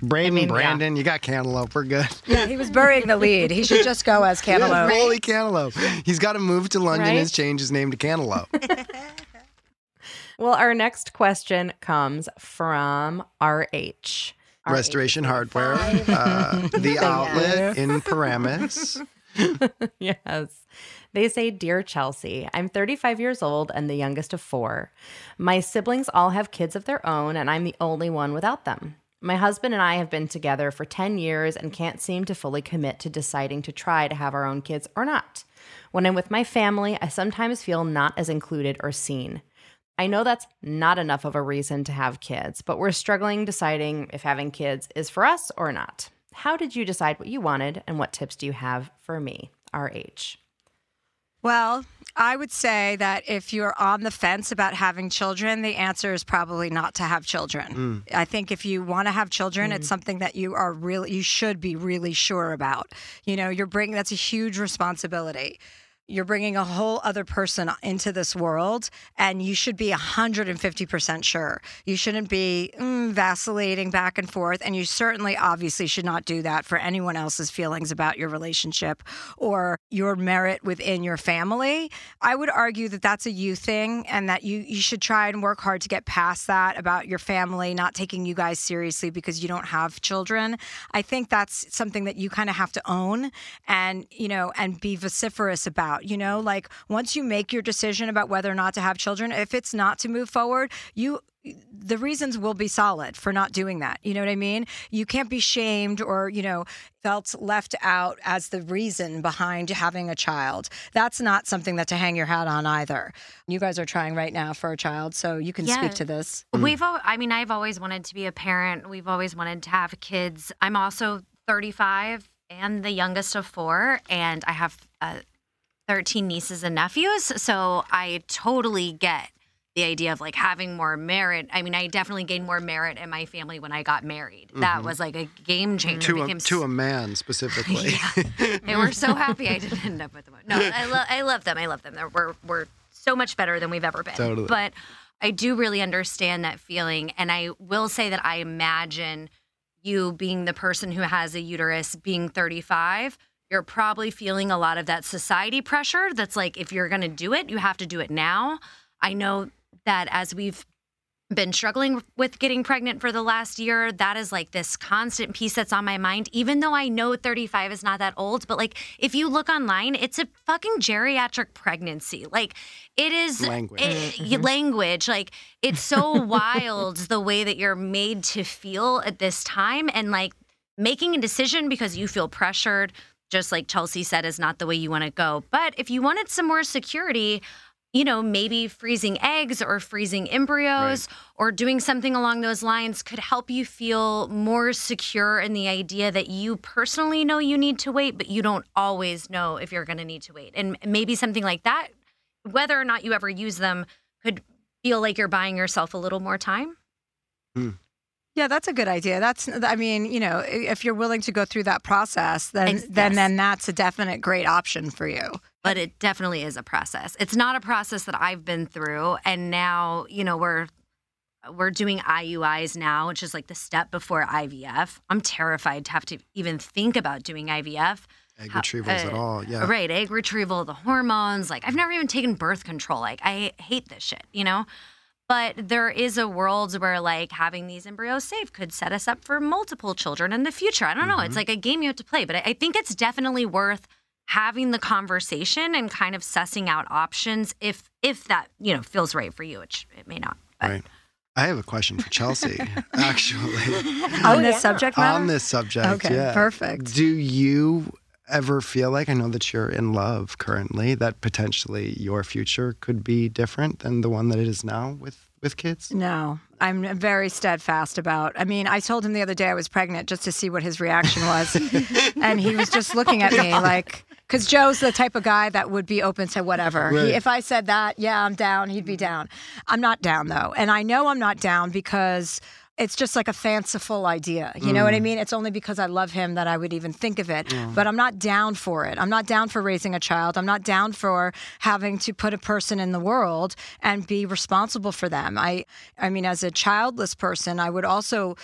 Braden, 0.02 0.34
mean, 0.34 0.44
yeah. 0.48 0.52
Brandon, 0.54 0.96
you 0.96 1.02
got 1.02 1.20
Cantaloupe. 1.22 1.74
We're 1.74 1.84
good. 1.84 2.06
Yeah, 2.26 2.46
he 2.46 2.56
was 2.56 2.70
burying 2.70 3.06
the 3.06 3.16
lead. 3.16 3.50
He 3.50 3.64
should 3.64 3.84
just 3.84 4.04
go 4.04 4.22
as 4.22 4.40
Yeah, 4.46 4.58
Cantaloupe. 4.58 4.90
fully 4.90 5.20
Cantaloupe. 5.20 5.74
He's 6.04 6.18
got 6.18 6.34
to 6.34 6.38
move 6.38 6.68
to 6.70 6.78
London 6.78 7.08
Right? 7.08 7.18
and 7.18 7.30
change 7.32 7.60
his 7.60 7.72
name 7.72 7.90
to 7.90 7.96
Cantaloupe. 7.96 8.48
Well, 10.38 10.54
our 10.54 10.74
next 10.74 11.12
question 11.12 11.72
comes 11.80 12.28
from 12.38 13.22
RH. 13.40 14.32
Restoration 14.68 15.24
Hardware, 15.24 15.74
uh, 15.74 16.68
the 16.78 16.98
outlet 17.00 17.76
in 17.76 18.00
Paramus. 18.00 19.00
yes. 19.98 20.66
They 21.12 21.28
say, 21.28 21.50
Dear 21.50 21.82
Chelsea, 21.82 22.48
I'm 22.54 22.68
35 22.68 23.20
years 23.20 23.42
old 23.42 23.72
and 23.74 23.88
the 23.88 23.94
youngest 23.94 24.32
of 24.32 24.40
four. 24.40 24.92
My 25.36 25.60
siblings 25.60 26.08
all 26.14 26.30
have 26.30 26.50
kids 26.50 26.76
of 26.76 26.84
their 26.84 27.04
own, 27.06 27.36
and 27.36 27.50
I'm 27.50 27.64
the 27.64 27.74
only 27.80 28.08
one 28.08 28.32
without 28.32 28.64
them. 28.64 28.96
My 29.20 29.36
husband 29.36 29.72
and 29.72 29.82
I 29.82 29.96
have 29.96 30.10
been 30.10 30.26
together 30.26 30.70
for 30.70 30.84
10 30.84 31.18
years 31.18 31.56
and 31.56 31.72
can't 31.72 32.00
seem 32.00 32.24
to 32.24 32.34
fully 32.34 32.62
commit 32.62 32.98
to 33.00 33.10
deciding 33.10 33.62
to 33.62 33.72
try 33.72 34.08
to 34.08 34.14
have 34.16 34.34
our 34.34 34.44
own 34.44 34.62
kids 34.62 34.88
or 34.96 35.04
not. 35.04 35.44
When 35.92 36.06
I'm 36.06 36.14
with 36.14 36.30
my 36.30 36.42
family, 36.42 36.98
I 37.00 37.08
sometimes 37.08 37.62
feel 37.62 37.84
not 37.84 38.14
as 38.16 38.28
included 38.28 38.78
or 38.80 38.90
seen. 38.90 39.42
I 39.98 40.06
know 40.06 40.24
that's 40.24 40.46
not 40.62 40.98
enough 40.98 41.24
of 41.24 41.34
a 41.34 41.42
reason 41.42 41.84
to 41.84 41.92
have 41.92 42.20
kids, 42.20 42.62
but 42.62 42.78
we're 42.78 42.92
struggling 42.92 43.44
deciding 43.44 44.10
if 44.12 44.22
having 44.22 44.50
kids 44.50 44.88
is 44.96 45.10
for 45.10 45.24
us 45.24 45.50
or 45.56 45.72
not. 45.72 46.08
How 46.32 46.56
did 46.56 46.74
you 46.74 46.84
decide 46.84 47.18
what 47.18 47.28
you 47.28 47.40
wanted, 47.40 47.82
and 47.86 47.98
what 47.98 48.12
tips 48.12 48.36
do 48.36 48.46
you 48.46 48.52
have 48.52 48.90
for 49.00 49.20
me? 49.20 49.50
RH. 49.74 50.38
Well, 51.42 51.84
I 52.14 52.36
would 52.36 52.52
say 52.52 52.96
that 52.96 53.24
if 53.26 53.52
you're 53.52 53.74
on 53.78 54.02
the 54.02 54.10
fence 54.10 54.52
about 54.52 54.74
having 54.74 55.10
children, 55.10 55.62
the 55.62 55.74
answer 55.74 56.12
is 56.12 56.24
probably 56.24 56.70
not 56.70 56.94
to 56.94 57.02
have 57.02 57.24
children. 57.24 58.04
Mm. 58.06 58.14
I 58.14 58.24
think 58.24 58.52
if 58.52 58.64
you 58.64 58.82
want 58.82 59.08
to 59.08 59.12
have 59.12 59.28
children, 59.28 59.72
it's 59.72 59.86
mm. 59.86 59.88
something 59.88 60.18
that 60.18 60.36
you 60.36 60.54
are 60.54 60.72
really 60.72 61.12
you 61.12 61.22
should 61.22 61.60
be 61.60 61.74
really 61.74 62.12
sure 62.12 62.52
about. 62.52 62.92
You 63.24 63.36
know, 63.36 63.48
you're 63.48 63.66
bringing 63.66 63.94
that's 63.94 64.12
a 64.12 64.16
huge 64.16 64.58
responsibility. 64.58 65.58
You're 66.08 66.24
bringing 66.24 66.56
a 66.56 66.64
whole 66.64 67.00
other 67.04 67.24
person 67.24 67.70
into 67.82 68.12
this 68.12 68.34
world, 68.36 68.90
and 69.16 69.40
you 69.40 69.54
should 69.54 69.76
be 69.76 69.90
150% 69.90 71.24
sure. 71.24 71.62
You 71.86 71.96
shouldn't 71.96 72.28
be 72.28 72.72
mm, 72.78 73.12
vacillating 73.12 73.90
back 73.90 74.18
and 74.18 74.30
forth, 74.30 74.62
and 74.64 74.74
you 74.74 74.84
certainly, 74.84 75.36
obviously, 75.36 75.86
should 75.86 76.04
not 76.04 76.24
do 76.24 76.42
that 76.42 76.64
for 76.64 76.76
anyone 76.76 77.16
else's 77.16 77.50
feelings 77.50 77.90
about 77.90 78.18
your 78.18 78.28
relationship 78.28 79.02
or 79.36 79.78
your 79.90 80.16
merit 80.16 80.64
within 80.64 81.02
your 81.02 81.16
family. 81.16 81.90
I 82.20 82.34
would 82.34 82.50
argue 82.50 82.88
that 82.90 83.02
that's 83.02 83.26
a 83.26 83.30
you 83.30 83.54
thing, 83.54 84.06
and 84.08 84.28
that 84.28 84.42
you 84.42 84.58
you 84.58 84.80
should 84.80 85.00
try 85.02 85.28
and 85.28 85.42
work 85.42 85.60
hard 85.60 85.80
to 85.82 85.88
get 85.88 86.04
past 86.04 86.46
that 86.48 86.78
about 86.78 87.06
your 87.06 87.18
family 87.18 87.74
not 87.74 87.94
taking 87.94 88.26
you 88.26 88.34
guys 88.34 88.58
seriously 88.58 89.10
because 89.10 89.42
you 89.42 89.48
don't 89.48 89.66
have 89.66 90.00
children. 90.00 90.56
I 90.92 91.02
think 91.02 91.28
that's 91.28 91.74
something 91.74 92.04
that 92.04 92.16
you 92.16 92.28
kind 92.28 92.50
of 92.50 92.56
have 92.56 92.72
to 92.72 92.82
own 92.90 93.30
and 93.68 94.06
you 94.10 94.28
know 94.28 94.52
and 94.56 94.80
be 94.80 94.96
vociferous 94.96 95.66
about. 95.66 96.01
You 96.04 96.16
know, 96.16 96.40
like 96.40 96.68
once 96.88 97.16
you 97.16 97.22
make 97.22 97.52
your 97.52 97.62
decision 97.62 98.08
about 98.08 98.28
whether 98.28 98.50
or 98.50 98.54
not 98.54 98.74
to 98.74 98.80
have 98.80 98.98
children, 98.98 99.32
if 99.32 99.54
it's 99.54 99.72
not 99.74 99.98
to 100.00 100.08
move 100.08 100.28
forward, 100.30 100.70
you 100.94 101.20
the 101.76 101.98
reasons 101.98 102.38
will 102.38 102.54
be 102.54 102.68
solid 102.68 103.16
for 103.16 103.32
not 103.32 103.50
doing 103.50 103.80
that. 103.80 103.98
You 104.04 104.14
know 104.14 104.20
what 104.20 104.28
I 104.28 104.36
mean? 104.36 104.64
You 104.92 105.04
can't 105.04 105.28
be 105.28 105.40
shamed 105.40 106.00
or, 106.00 106.28
you 106.28 106.40
know, 106.40 106.66
felt 107.02 107.34
left 107.40 107.74
out 107.82 108.20
as 108.22 108.50
the 108.50 108.62
reason 108.62 109.22
behind 109.22 109.68
having 109.70 110.08
a 110.08 110.14
child. 110.14 110.68
That's 110.92 111.20
not 111.20 111.48
something 111.48 111.74
that 111.76 111.88
to 111.88 111.96
hang 111.96 112.14
your 112.14 112.26
hat 112.26 112.46
on 112.46 112.64
either. 112.64 113.12
You 113.48 113.58
guys 113.58 113.80
are 113.80 113.84
trying 113.84 114.14
right 114.14 114.32
now 114.32 114.52
for 114.52 114.70
a 114.70 114.76
child, 114.76 115.16
so 115.16 115.36
you 115.38 115.52
can 115.52 115.66
Yeah. 115.66 115.78
speak 115.78 115.94
to 115.94 116.04
this. 116.04 116.44
We've, 116.52 116.80
al- 116.80 117.00
I 117.02 117.16
mean, 117.16 117.32
I've 117.32 117.50
always 117.50 117.80
wanted 117.80 118.04
to 118.04 118.14
be 118.14 118.26
a 118.26 118.32
parent. 118.32 118.88
We've 118.88 119.08
always 119.08 119.34
wanted 119.34 119.64
to 119.64 119.70
have 119.70 119.98
kids. 119.98 120.52
I'm 120.60 120.76
also 120.76 121.22
35 121.48 122.30
and 122.50 122.84
the 122.84 122.90
youngest 122.92 123.34
of 123.34 123.46
four, 123.46 124.00
and 124.08 124.44
I 124.46 124.52
have 124.52 124.76
uh, 125.00 125.16
13 125.92 126.26
nieces 126.26 126.64
and 126.64 126.74
nephews. 126.74 127.24
So 127.36 127.84
I 127.90 128.22
totally 128.26 128.92
get 128.92 129.28
the 129.74 129.84
idea 129.84 130.10
of 130.12 130.22
like 130.22 130.34
having 130.34 130.74
more 130.74 130.96
merit. 130.96 131.48
I 131.52 131.60
mean, 131.60 131.74
I 131.74 131.86
definitely 131.86 132.24
gained 132.24 132.46
more 132.46 132.60
merit 132.60 132.96
in 132.96 133.10
my 133.10 133.26
family 133.26 133.60
when 133.60 133.72
I 133.72 133.82
got 133.82 134.02
married. 134.02 134.48
That 134.54 134.80
Mhm. 134.80 134.84
was 134.84 134.98
like 134.98 135.16
a 135.16 135.28
game 135.44 135.76
changer. 135.76 136.14
To 136.14 136.22
a, 136.22 136.34
to 136.34 136.62
a 136.62 136.68
man 136.68 137.14
specifically. 137.14 137.92
they 138.64 138.74
were 138.74 138.92
so 138.92 139.12
happy 139.14 139.50
I 139.50 139.58
didn't 139.58 139.84
end 139.84 140.00
up 140.00 140.14
with 140.14 140.24
them. 140.24 140.34
No, 140.46 140.56
I, 140.58 140.86
lo- 140.86 141.04
I 141.10 141.20
love 141.22 141.44
them. 141.44 141.58
I 141.58 141.66
love 141.66 141.82
them. 141.82 141.94
They're, 141.94 142.08
we're, 142.08 142.32
we're 142.46 142.66
so 142.90 143.14
much 143.14 143.36
better 143.36 143.60
than 143.60 143.68
we've 143.68 143.84
ever 143.84 144.02
been. 144.02 144.14
Totally. 144.14 144.46
But 144.46 144.72
I 145.20 145.30
do 145.30 145.54
really 145.56 145.82
understand 145.82 146.42
that 146.44 146.58
feeling. 146.58 147.10
And 147.18 147.30
I 147.30 147.50
will 147.58 147.90
say 147.90 148.08
that 148.08 148.24
I 148.24 148.36
imagine 148.36 149.28
you 149.82 150.12
being 150.12 150.46
the 150.46 150.54
person 150.54 150.90
who 150.92 151.02
has 151.02 151.34
a 151.34 151.40
uterus 151.40 151.96
being 151.96 152.30
35. 152.30 153.18
You're 153.52 153.62
probably 153.62 154.10
feeling 154.10 154.50
a 154.50 154.56
lot 154.56 154.78
of 154.78 154.86
that 154.86 155.04
society 155.04 155.60
pressure 155.60 156.08
that's 156.14 156.36
like, 156.36 156.56
if 156.56 156.72
you're 156.72 156.88
going 156.88 157.02
to 157.02 157.08
do 157.08 157.34
it, 157.34 157.50
you 157.50 157.58
have 157.58 157.76
to 157.76 157.86
do 157.86 158.00
it 158.00 158.10
now. 158.10 158.58
I 159.02 159.12
know 159.12 159.50
that 159.84 160.08
as 160.10 160.34
we've 160.34 160.64
been 161.34 161.52
struggling 161.52 162.02
with 162.16 162.38
getting 162.38 162.64
pregnant 162.64 163.00
for 163.00 163.12
the 163.12 163.22
last 163.22 163.58
year. 163.58 163.92
That 163.92 164.16
is 164.16 164.32
like 164.32 164.52
this 164.52 164.76
constant 164.76 165.34
piece 165.34 165.54
that's 165.54 165.72
on 165.72 165.84
my 165.84 165.98
mind, 165.98 166.28
even 166.32 166.60
though 166.60 166.74
I 166.74 166.88
know 166.88 167.14
35 167.14 167.72
is 167.72 167.82
not 167.82 167.98
that 167.98 168.14
old. 168.16 168.46
But 168.46 168.56
like, 168.58 168.78
if 168.98 169.14
you 169.14 169.28
look 169.28 169.48
online, 169.50 169.94
it's 169.94 170.18
a 170.18 170.26
fucking 170.46 170.76
geriatric 170.78 171.54
pregnancy. 171.54 172.26
Like, 172.30 172.54
it 172.96 173.12
is 173.12 173.46
Language. 173.46 173.82
it- 173.82 174.14
mm-hmm. 174.14 174.30
y- 174.30 174.36
language. 174.40 175.08
Like, 175.08 175.30
it's 175.60 175.80
so 175.80 176.12
wild 176.22 176.96
the 176.96 177.20
way 177.20 177.44
that 177.44 177.58
you're 177.58 177.76
made 177.76 178.24
to 178.24 178.44
feel 178.44 179.02
at 179.04 179.18
this 179.18 179.44
time. 179.44 179.90
And 179.92 180.10
like, 180.10 180.32
making 180.78 181.14
a 181.14 181.20
decision 181.20 181.68
because 181.68 181.96
you 181.96 182.08
feel 182.08 182.28
pressured, 182.28 182.92
just 183.32 183.50
like 183.50 183.66
Chelsea 183.66 184.02
said, 184.02 184.26
is 184.26 184.38
not 184.38 184.58
the 184.58 184.66
way 184.66 184.74
you 184.74 184.90
want 184.90 185.04
to 185.04 185.10
go. 185.10 185.42
But 185.50 185.74
if 185.78 185.90
you 185.90 186.02
wanted 186.02 186.28
some 186.28 186.46
more 186.46 186.62
security, 186.62 187.42
you 187.94 188.04
know, 188.04 188.22
maybe 188.22 188.68
freezing 188.68 189.20
eggs 189.22 189.62
or 189.62 189.80
freezing 189.80 190.28
embryos 190.30 191.08
or 191.36 191.50
doing 191.50 191.80
something 191.80 192.14
along 192.14 192.42
those 192.42 192.62
lines 192.62 193.02
could 193.02 193.18
help 193.18 193.50
you 193.50 193.64
feel 193.64 194.28
more 194.28 194.74
secure 194.74 195.40
in 195.40 195.54
the 195.54 195.66
idea 195.66 196.12
that 196.12 196.28
you 196.28 196.56
personally 196.56 197.24
know 197.24 197.38
you 197.38 197.56
need 197.56 197.78
to 197.80 197.90
wait, 197.90 198.18
but 198.18 198.28
you 198.28 198.42
don't 198.42 198.66
always 198.76 199.30
know 199.30 199.56
if 199.56 199.72
you're 199.72 199.86
going 199.86 199.98
to 199.98 200.04
need 200.04 200.22
to 200.22 200.34
wait. 200.34 200.52
And 200.54 200.76
maybe 200.86 201.14
something 201.14 201.42
like 201.42 201.62
that, 201.62 201.88
whether 202.50 202.78
or 202.78 202.84
not 202.84 203.02
you 203.02 203.14
ever 203.14 203.30
use 203.30 203.56
them, 203.56 203.86
could 204.22 204.42
feel 204.82 205.00
like 205.00 205.16
you're 205.16 205.28
buying 205.28 205.56
yourself 205.56 205.94
a 205.94 205.98
little 205.98 206.20
more 206.20 206.38
time. 206.38 206.76
Hmm. 207.54 207.70
Yeah, 208.34 208.48
that's 208.48 208.66
a 208.66 208.72
good 208.72 208.88
idea. 208.88 209.20
That's, 209.20 209.46
I 209.62 209.76
mean, 209.76 210.06
you 210.10 210.18
know, 210.18 210.42
if 210.46 210.84
you're 210.84 210.94
willing 210.94 211.20
to 211.22 211.32
go 211.32 211.44
through 211.44 211.64
that 211.64 211.82
process, 211.82 212.48
then 212.48 212.68
Ex- 212.68 212.86
then 212.88 213.12
yes. 213.12 213.16
then 213.16 213.36
that's 213.36 213.68
a 213.68 213.72
definite 213.74 214.22
great 214.22 214.46
option 214.46 214.90
for 214.90 215.06
you. 215.06 215.32
but 215.62 215.76
it 215.76 215.98
definitely 215.98 216.42
is 216.42 216.56
a 216.56 216.62
process. 216.62 217.14
It's 217.20 217.36
not 217.36 217.56
a 217.56 217.60
process 217.60 218.04
that 218.04 218.20
I've 218.20 218.44
been 218.44 218.66
through, 218.66 219.16
and 219.24 219.50
now 219.50 220.06
you 220.08 220.24
know 220.24 220.36
we're 220.38 220.66
we're 221.52 221.70
doing 221.70 221.98
IUIs 221.98 222.76
now, 222.76 223.08
which 223.08 223.22
is 223.22 223.34
like 223.34 223.48
the 223.48 223.54
step 223.54 223.90
before 223.90 224.24
IVF. 224.24 225.00
I'm 225.10 225.20
terrified 225.20 225.84
to 225.86 225.92
have 225.92 226.06
to 226.06 226.18
even 226.34 226.58
think 226.58 226.96
about 226.96 227.24
doing 227.24 227.48
IVF. 227.48 228.00
Egg 228.38 228.50
How- 228.50 228.60
retrievals 228.60 228.86
at 229.04 229.12
uh, 229.12 229.16
all. 229.16 229.44
Yeah. 229.44 229.66
Right, 229.66 229.90
egg 229.90 230.10
retrieval, 230.10 230.64
the 230.64 230.72
hormones. 230.72 231.50
Like 231.50 231.66
I've 231.68 231.74
never 231.74 231.92
even 231.92 232.06
taken 232.06 232.34
birth 232.34 232.64
control. 232.64 233.00
Like 233.00 233.20
I 233.22 233.52
hate 233.58 233.88
this 233.88 234.02
shit, 234.02 234.24
you 234.32 234.44
know. 234.44 234.64
But 235.32 235.66
there 235.66 235.88
is 235.88 236.18
a 236.18 236.28
world 236.28 236.78
where 236.78 237.00
like 237.00 237.32
having 237.32 237.66
these 237.66 237.86
embryos 237.86 238.22
safe 238.22 238.52
could 238.52 238.70
set 238.70 238.92
us 238.92 239.08
up 239.08 239.24
for 239.24 239.40
multiple 239.40 239.94
children 239.94 240.30
in 240.30 240.42
the 240.42 240.52
future. 240.52 240.84
I 240.84 240.92
don't 240.92 241.08
know. 241.08 241.16
Mm-hmm. 241.16 241.24
It's 241.24 241.36
like 241.36 241.48
a 241.48 241.56
game 241.56 241.80
you 241.80 241.88
have 241.88 241.96
to 241.96 242.04
play, 242.04 242.26
but 242.26 242.36
I, 242.36 242.42
I 242.44 242.52
think 242.52 242.76
it's 242.76 242.94
definitely 242.94 243.46
worth 243.46 243.88
having 244.26 244.72
the 244.72 244.78
conversation 244.78 245.74
and 245.74 245.90
kind 245.90 246.14
of 246.14 246.20
sussing 246.20 246.68
out 246.68 246.86
options 246.90 247.54
if 247.62 247.88
if 248.02 248.24
that 248.24 248.48
you 248.60 248.74
know 248.74 248.82
feels 248.82 249.14
right 249.14 249.32
for 249.32 249.42
you, 249.42 249.60
which 249.60 249.86
it 249.98 250.06
may 250.06 250.18
not. 250.18 250.36
But 250.60 250.70
Right. 250.70 250.82
I 251.34 251.46
have 251.46 251.56
a 251.56 251.62
question 251.62 251.96
for 251.96 252.10
Chelsea, 252.10 252.60
actually. 252.92 253.56
On 254.22 254.42
this 254.42 254.60
subject 254.60 254.98
matter? 254.98 255.18
On 255.18 255.28
this 255.28 255.44
subject. 255.44 255.86
Okay, 255.86 256.14
yeah. 256.14 256.34
perfect. 256.34 256.92
Do 256.94 257.06
you 257.06 257.90
ever 258.28 258.60
feel 258.60 258.90
like, 258.90 259.08
I 259.08 259.14
know 259.14 259.28
that 259.28 259.52
you're 259.52 259.68
in 259.68 259.92
love 259.92 260.38
currently, 260.38 260.94
that 260.96 261.20
potentially 261.20 261.98
your 262.00 262.24
future 262.24 262.76
could 262.80 263.02
be 263.04 263.28
different 263.28 263.80
than 263.80 264.00
the 264.00 264.08
one 264.08 264.28
that 264.28 264.38
it 264.38 264.46
is 264.48 264.64
now 264.64 264.92
with, 265.00 265.28
with 265.42 265.56
kids? 265.56 265.90
No, 265.92 266.38
I'm 266.60 266.96
very 266.98 267.28
steadfast 267.28 267.98
about. 267.98 268.32
I 268.36 268.44
mean, 268.44 268.66
I 268.66 268.80
told 268.80 269.04
him 269.04 269.12
the 269.12 269.22
other 269.22 269.34
day 269.34 269.48
I 269.48 269.54
was 269.54 269.68
pregnant 269.68 270.08
just 270.08 270.22
to 270.24 270.32
see 270.32 270.50
what 270.50 270.62
his 270.62 270.80
reaction 270.80 271.22
was, 271.26 271.56
and 272.22 272.40
he 272.40 272.54
was 272.56 272.70
just 272.70 272.94
looking 272.94 273.22
at 273.22 273.32
me 273.32 273.52
like, 273.52 274.04
because 274.28 274.46
Joe's 274.46 274.80
the 274.80 274.92
type 274.92 275.14
of 275.16 275.24
guy 275.24 275.50
that 275.50 275.70
would 275.70 275.84
be 275.84 276.00
open 276.02 276.28
to 276.28 276.42
whatever. 276.42 276.90
He- 276.90 277.10
if 277.12 277.26
I 277.26 277.40
said 277.40 277.66
that, 277.66 277.98
yeah, 277.98 278.24
I'm 278.24 278.34
down, 278.34 278.70
he'd 278.70 278.84
be 278.86 278.96
down. 278.96 279.28
I'm 279.66 279.80
not 279.80 280.00
down 280.00 280.28
though, 280.28 280.54
and 280.56 280.70
I 280.70 280.82
know 280.84 281.08
I'm 281.08 281.18
not 281.18 281.38
down 281.40 281.70
because. 281.70 282.40
It's 282.82 282.96
just 282.96 283.14
like 283.14 283.28
a 283.28 283.32
fanciful 283.32 284.06
idea. 284.06 284.52
You 284.60 284.72
know 284.72 284.84
what 284.84 284.94
I 284.94 284.98
mm. 284.98 285.02
mean? 285.02 285.18
It's 285.18 285.32
only 285.32 285.50
because 285.50 285.78
I 285.78 285.86
love 285.86 286.10
him 286.10 286.34
that 286.34 286.46
I 286.46 286.56
would 286.56 286.72
even 286.72 286.92
think 286.92 287.18
of 287.18 287.30
it. 287.30 287.46
But 287.74 287.86
I'm 287.86 287.96
not 287.96 288.18
down 288.18 288.54
for 288.54 288.84
it. 288.84 288.98
I'm 288.98 289.08
not 289.08 289.26
down 289.26 289.48
for 289.48 289.62
raising 289.62 289.94
a 289.94 290.00
child. 290.00 290.36
I'm 290.36 290.46
not 290.46 290.62
down 290.62 290.92
for 290.92 291.32
having 291.60 291.98
to 291.98 292.12
put 292.12 292.34
a 292.34 292.38
person 292.38 292.80
in 292.80 292.92
the 292.92 293.00
world 293.00 293.54
and 293.82 294.06
be 294.06 294.26
responsible 294.26 294.92
for 294.92 295.08
them. 295.08 295.38
I 295.38 295.64
I 295.98 296.10
mean 296.10 296.26
as 296.26 296.42
a 296.42 296.50
childless 296.50 297.14
person, 297.14 297.60
I 297.60 297.70
would 297.70 297.84
also 297.84 298.36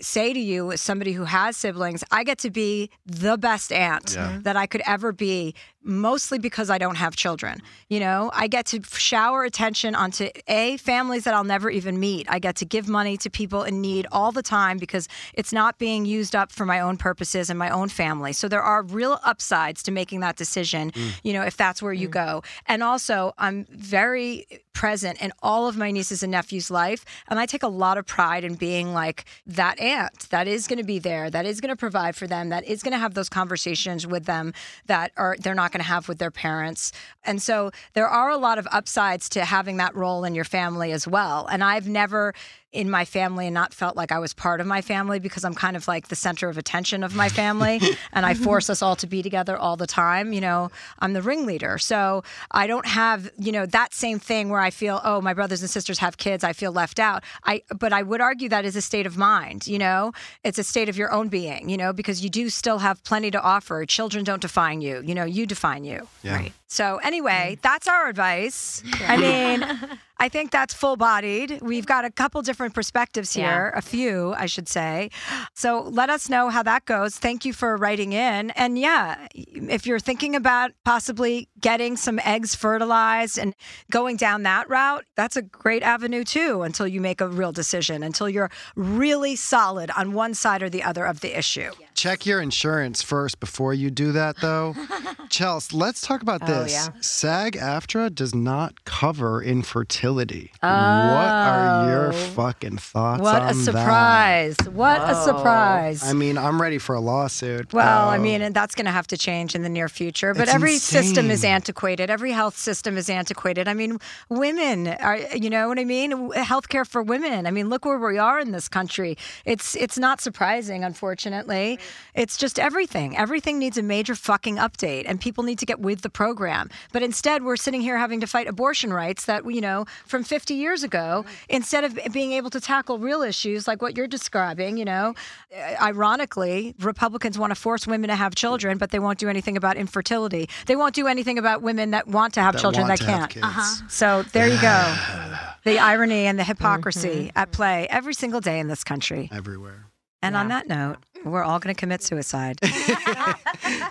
say 0.00 0.32
to 0.32 0.38
you 0.38 0.72
as 0.72 0.80
somebody 0.80 1.12
who 1.12 1.24
has 1.24 1.56
siblings, 1.56 2.04
I 2.10 2.22
get 2.24 2.38
to 2.38 2.50
be 2.50 2.90
the 3.06 3.36
best 3.36 3.72
aunt 3.72 4.14
Yeah. 4.14 4.38
that 4.42 4.56
I 4.56 4.66
could 4.66 4.82
ever 4.86 5.12
be 5.12 5.54
mostly 5.82 6.38
because 6.38 6.70
I 6.70 6.78
don't 6.78 6.96
have 6.96 7.16
children. 7.16 7.62
You 7.88 8.00
know, 8.00 8.30
I 8.34 8.48
get 8.48 8.66
to 8.66 8.82
shower 8.82 9.44
attention 9.44 9.94
onto 9.94 10.28
A, 10.46 10.76
families 10.76 11.24
that 11.24 11.34
I'll 11.34 11.44
never 11.44 11.70
even 11.70 11.98
meet. 11.98 12.26
I 12.28 12.38
get 12.38 12.56
to 12.56 12.64
give 12.64 12.88
money 12.88 13.16
to 13.18 13.30
people 13.30 13.62
in 13.62 13.80
need 13.80 14.06
all 14.12 14.32
the 14.32 14.42
time 14.42 14.78
because 14.78 15.08
it's 15.34 15.52
not 15.52 15.78
being 15.78 16.04
used 16.04 16.36
up 16.36 16.52
for 16.52 16.66
my 16.66 16.80
own 16.80 16.96
purposes 16.96 17.50
and 17.50 17.58
my 17.58 17.70
own 17.70 17.88
family. 17.88 18.32
So 18.32 18.48
there 18.48 18.62
are 18.62 18.82
real 18.82 19.18
upsides 19.24 19.82
to 19.84 19.90
making 19.90 20.20
that 20.20 20.36
decision, 20.36 20.90
mm. 20.90 21.20
you 21.22 21.32
know, 21.32 21.42
if 21.42 21.56
that's 21.56 21.82
where 21.82 21.92
you 21.92 22.08
mm. 22.08 22.12
go. 22.12 22.42
And 22.66 22.82
also, 22.82 23.32
I'm 23.38 23.66
very 23.70 24.46
present 24.72 25.20
in 25.20 25.32
all 25.42 25.68
of 25.68 25.76
my 25.76 25.90
nieces 25.90 26.22
and 26.22 26.30
nephews' 26.30 26.70
life. 26.70 27.04
And 27.28 27.38
I 27.38 27.46
take 27.46 27.62
a 27.62 27.68
lot 27.68 27.98
of 27.98 28.06
pride 28.06 28.44
in 28.44 28.54
being 28.54 28.92
like 28.92 29.24
that 29.46 29.78
aunt 29.78 30.30
that 30.30 30.46
is 30.48 30.66
going 30.66 30.78
to 30.78 30.84
be 30.84 30.98
there, 30.98 31.28
that 31.30 31.44
is 31.44 31.60
going 31.60 31.70
to 31.70 31.76
provide 31.76 32.16
for 32.16 32.26
them, 32.26 32.48
that 32.50 32.64
is 32.64 32.82
going 32.82 32.92
to 32.92 32.98
have 32.98 33.14
those 33.14 33.28
conversations 33.28 34.06
with 34.06 34.24
them 34.24 34.54
that 34.86 35.12
are 35.16 35.36
they're 35.40 35.54
not 35.54 35.69
going 35.72 35.82
to 35.82 35.88
have 35.88 36.08
with 36.08 36.18
their 36.18 36.30
parents. 36.30 36.92
And 37.24 37.40
so 37.40 37.70
there 37.94 38.08
are 38.08 38.30
a 38.30 38.36
lot 38.36 38.58
of 38.58 38.66
upsides 38.70 39.28
to 39.30 39.44
having 39.44 39.76
that 39.78 39.94
role 39.94 40.24
in 40.24 40.34
your 40.34 40.44
family 40.44 40.92
as 40.92 41.06
well. 41.06 41.46
And 41.46 41.62
I've 41.62 41.88
never 41.88 42.34
in 42.72 42.88
my 42.88 43.04
family 43.04 43.46
and 43.46 43.54
not 43.54 43.74
felt 43.74 43.96
like 43.96 44.12
I 44.12 44.18
was 44.18 44.32
part 44.32 44.60
of 44.60 44.66
my 44.66 44.80
family 44.80 45.18
because 45.18 45.44
I'm 45.44 45.54
kind 45.54 45.76
of 45.76 45.88
like 45.88 46.08
the 46.08 46.16
center 46.16 46.48
of 46.48 46.56
attention 46.56 47.02
of 47.02 47.16
my 47.16 47.28
family 47.28 47.80
and 48.12 48.24
I 48.24 48.34
mm-hmm. 48.34 48.44
force 48.44 48.70
us 48.70 48.80
all 48.80 48.94
to 48.96 49.06
be 49.06 49.22
together 49.22 49.56
all 49.56 49.76
the 49.76 49.86
time. 49.86 50.32
You 50.32 50.40
know, 50.40 50.70
I'm 51.00 51.12
the 51.12 51.22
ringleader. 51.22 51.78
So 51.78 52.22
I 52.50 52.66
don't 52.66 52.86
have, 52.86 53.30
you 53.38 53.50
know, 53.50 53.66
that 53.66 53.92
same 53.92 54.18
thing 54.18 54.50
where 54.50 54.60
I 54.60 54.70
feel, 54.70 55.00
oh, 55.04 55.20
my 55.20 55.34
brothers 55.34 55.62
and 55.62 55.70
sisters 55.70 55.98
have 55.98 56.16
kids, 56.16 56.44
I 56.44 56.52
feel 56.52 56.70
left 56.72 56.98
out. 56.98 57.24
I 57.44 57.62
but 57.76 57.92
I 57.92 58.02
would 58.02 58.20
argue 58.20 58.48
that 58.50 58.64
is 58.64 58.76
a 58.76 58.82
state 58.82 59.06
of 59.06 59.16
mind, 59.16 59.66
you 59.66 59.78
know? 59.78 60.12
It's 60.44 60.58
a 60.58 60.64
state 60.64 60.88
of 60.88 60.96
your 60.96 61.12
own 61.12 61.28
being, 61.28 61.68
you 61.68 61.76
know, 61.76 61.92
because 61.92 62.22
you 62.22 62.30
do 62.30 62.50
still 62.50 62.78
have 62.78 63.02
plenty 63.02 63.30
to 63.32 63.40
offer. 63.40 63.84
Children 63.84 64.24
don't 64.24 64.42
define 64.42 64.80
you, 64.80 65.02
you 65.04 65.14
know, 65.14 65.24
you 65.24 65.46
define 65.46 65.84
you. 65.84 66.06
Yeah. 66.22 66.48
So 66.70 66.98
anyway, 66.98 67.56
mm. 67.58 67.62
that's 67.62 67.88
our 67.88 68.08
advice. 68.08 68.82
I 69.00 69.16
mean, 69.16 69.66
I 70.20 70.28
think 70.28 70.52
that's 70.52 70.72
full 70.72 70.96
bodied. 70.96 71.60
We've 71.62 71.84
got 71.84 72.04
a 72.04 72.12
couple 72.12 72.42
different 72.42 72.74
perspectives 72.74 73.32
here, 73.32 73.72
a 73.74 73.82
few, 73.82 74.34
I 74.36 74.46
should 74.46 74.68
say. 74.68 75.10
So 75.54 75.82
let 75.82 76.10
us 76.10 76.28
know 76.28 76.48
how 76.48 76.62
that 76.62 76.84
goes. 76.84 77.16
Thank 77.16 77.44
you 77.44 77.52
for 77.52 77.76
writing 77.76 78.12
in. 78.12 78.50
And 78.50 78.78
yeah, 78.78 79.26
if 79.34 79.84
you're 79.84 79.98
thinking 79.98 80.36
about 80.36 80.70
possibly 80.84 81.48
getting 81.58 81.96
some 81.96 82.20
eggs 82.20 82.54
fertilized 82.54 83.36
and 83.36 83.54
going 83.90 84.16
down 84.16 84.44
that 84.44 84.68
route, 84.68 85.06
that's 85.16 85.36
a 85.36 85.42
great 85.42 85.82
avenue 85.82 86.22
too 86.22 86.62
until 86.62 86.86
you 86.86 87.00
make 87.00 87.20
a 87.20 87.26
real 87.26 87.50
decision, 87.50 88.04
until 88.04 88.28
you're 88.28 88.50
really 88.76 89.34
solid 89.34 89.90
on 89.96 90.12
one 90.12 90.34
side 90.34 90.62
or 90.62 90.70
the 90.70 90.84
other 90.84 91.04
of 91.04 91.20
the 91.20 91.36
issue. 91.36 91.72
Check 92.00 92.24
your 92.24 92.40
insurance 92.40 93.02
first 93.02 93.40
before 93.40 93.74
you 93.74 93.90
do 93.90 94.12
that, 94.12 94.36
though. 94.40 94.72
Chels, 95.28 95.74
let's 95.74 96.00
talk 96.00 96.22
about 96.22 96.40
Oh, 96.42 96.46
this. 96.46 96.72
yeah. 96.72 96.88
SAG 97.02 97.56
AFTRA 97.56 98.14
does 98.14 98.34
not 98.34 98.86
cover 98.86 99.42
infertility. 99.42 100.50
What 100.60 100.70
are 100.70 101.90
your 101.90 102.08
Oh. 102.08 102.12
fucking 102.34 102.78
thoughts 102.78 103.20
What 103.20 103.42
a 103.42 103.54
that? 103.54 103.64
surprise. 103.64 104.56
What 104.72 105.02
a 105.02 105.14
surprise. 105.14 106.02
I 106.02 106.14
mean, 106.14 106.38
I'm 106.38 106.60
ready 106.60 106.78
for 106.78 106.94
a 106.94 107.00
lawsuit. 107.00 107.70
Well, 107.74 108.08
I 108.08 108.16
Oh. 108.16 108.20
mean, 108.20 108.50
that's 108.54 108.74
going 108.74 108.86
to 108.86 108.92
have 108.92 109.06
to 109.08 109.18
change 109.18 109.54
in 109.54 109.62
the 109.62 109.68
near 109.68 109.90
future. 109.90 110.32
But 110.32 110.44
It's 110.44 110.54
every 110.54 110.78
system 110.78 111.30
is 111.30 111.44
antiquated. 111.44 112.08
Every 112.08 112.32
health 112.32 112.56
system 112.56 112.96
is 112.96 113.10
antiquated. 113.10 113.68
I 113.68 113.74
mean, 113.74 113.98
women 114.30 114.88
are, 114.88 115.18
you 115.34 115.50
know 115.50 115.68
what 115.68 115.78
I 115.78 115.84
mean? 115.84 116.12
Healthcare 116.32 116.86
for 116.86 117.02
women. 117.02 117.46
I 117.46 117.50
mean, 117.50 117.68
look 117.68 117.84
where 117.84 117.98
we 117.98 118.16
are 118.16 118.40
in 118.40 118.52
this 118.52 118.68
country. 118.68 119.18
It's 119.44 119.76
it's 119.76 119.98
not 119.98 120.22
surprising, 120.22 120.82
unfortunately. 120.82 121.78
It's 122.14 122.36
just 122.36 122.58
everything. 122.58 123.16
Everything 123.16 123.58
needs 123.58 123.78
a 123.78 123.82
major 123.82 124.14
fucking 124.14 124.56
update, 124.56 125.04
and 125.06 125.20
people 125.20 125.44
need 125.44 125.58
to 125.60 125.66
get 125.66 125.80
with 125.80 126.02
the 126.02 126.10
program. 126.10 126.68
But 126.92 127.02
instead, 127.02 127.44
we're 127.44 127.56
sitting 127.56 127.80
here 127.80 127.96
having 127.98 128.20
to 128.20 128.26
fight 128.26 128.46
abortion 128.48 128.92
rights 128.92 129.24
that, 129.26 129.44
you 129.50 129.60
know, 129.60 129.84
from 130.06 130.24
50 130.24 130.54
years 130.54 130.82
ago, 130.82 131.24
instead 131.48 131.84
of 131.84 131.98
being 132.12 132.32
able 132.32 132.50
to 132.50 132.60
tackle 132.60 132.98
real 132.98 133.22
issues 133.22 133.66
like 133.68 133.80
what 133.82 133.96
you're 133.96 134.06
describing, 134.08 134.76
you 134.76 134.84
know. 134.84 135.14
Uh, 135.56 135.76
Ironically, 135.82 136.74
Republicans 136.80 137.38
want 137.38 137.50
to 137.50 137.54
force 137.54 137.86
women 137.86 138.08
to 138.08 138.16
have 138.16 138.34
children, 138.34 138.78
but 138.78 138.90
they 138.90 138.98
won't 138.98 139.18
do 139.18 139.28
anything 139.28 139.56
about 139.56 139.76
infertility. 139.76 140.48
They 140.66 140.76
won't 140.76 140.94
do 140.94 141.06
anything 141.06 141.38
about 141.38 141.62
women 141.62 141.90
that 141.92 142.08
want 142.08 142.34
to 142.34 142.40
have 142.42 142.54
That 142.54 142.60
children 142.60 142.86
that 142.88 143.00
can't. 143.00 143.30
kids. 143.30 143.82
So 143.88 144.22
there 144.32 144.48
you 144.48 144.60
go. 144.60 144.96
The 145.62 145.78
irony 145.78 146.24
and 146.24 146.38
the 146.38 146.44
hypocrisy 146.44 147.30
at 147.36 147.52
play 147.52 147.86
every 147.90 148.14
single 148.14 148.40
day 148.40 148.60
in 148.60 148.68
this 148.68 148.82
country. 148.82 149.28
Everywhere. 149.30 149.84
And 150.22 150.34
on 150.34 150.48
that 150.48 150.68
note, 150.68 150.96
we're 151.24 151.42
all 151.42 151.58
going 151.58 151.74
to 151.74 151.78
commit 151.78 152.02
suicide. 152.02 152.58
this 152.62 152.72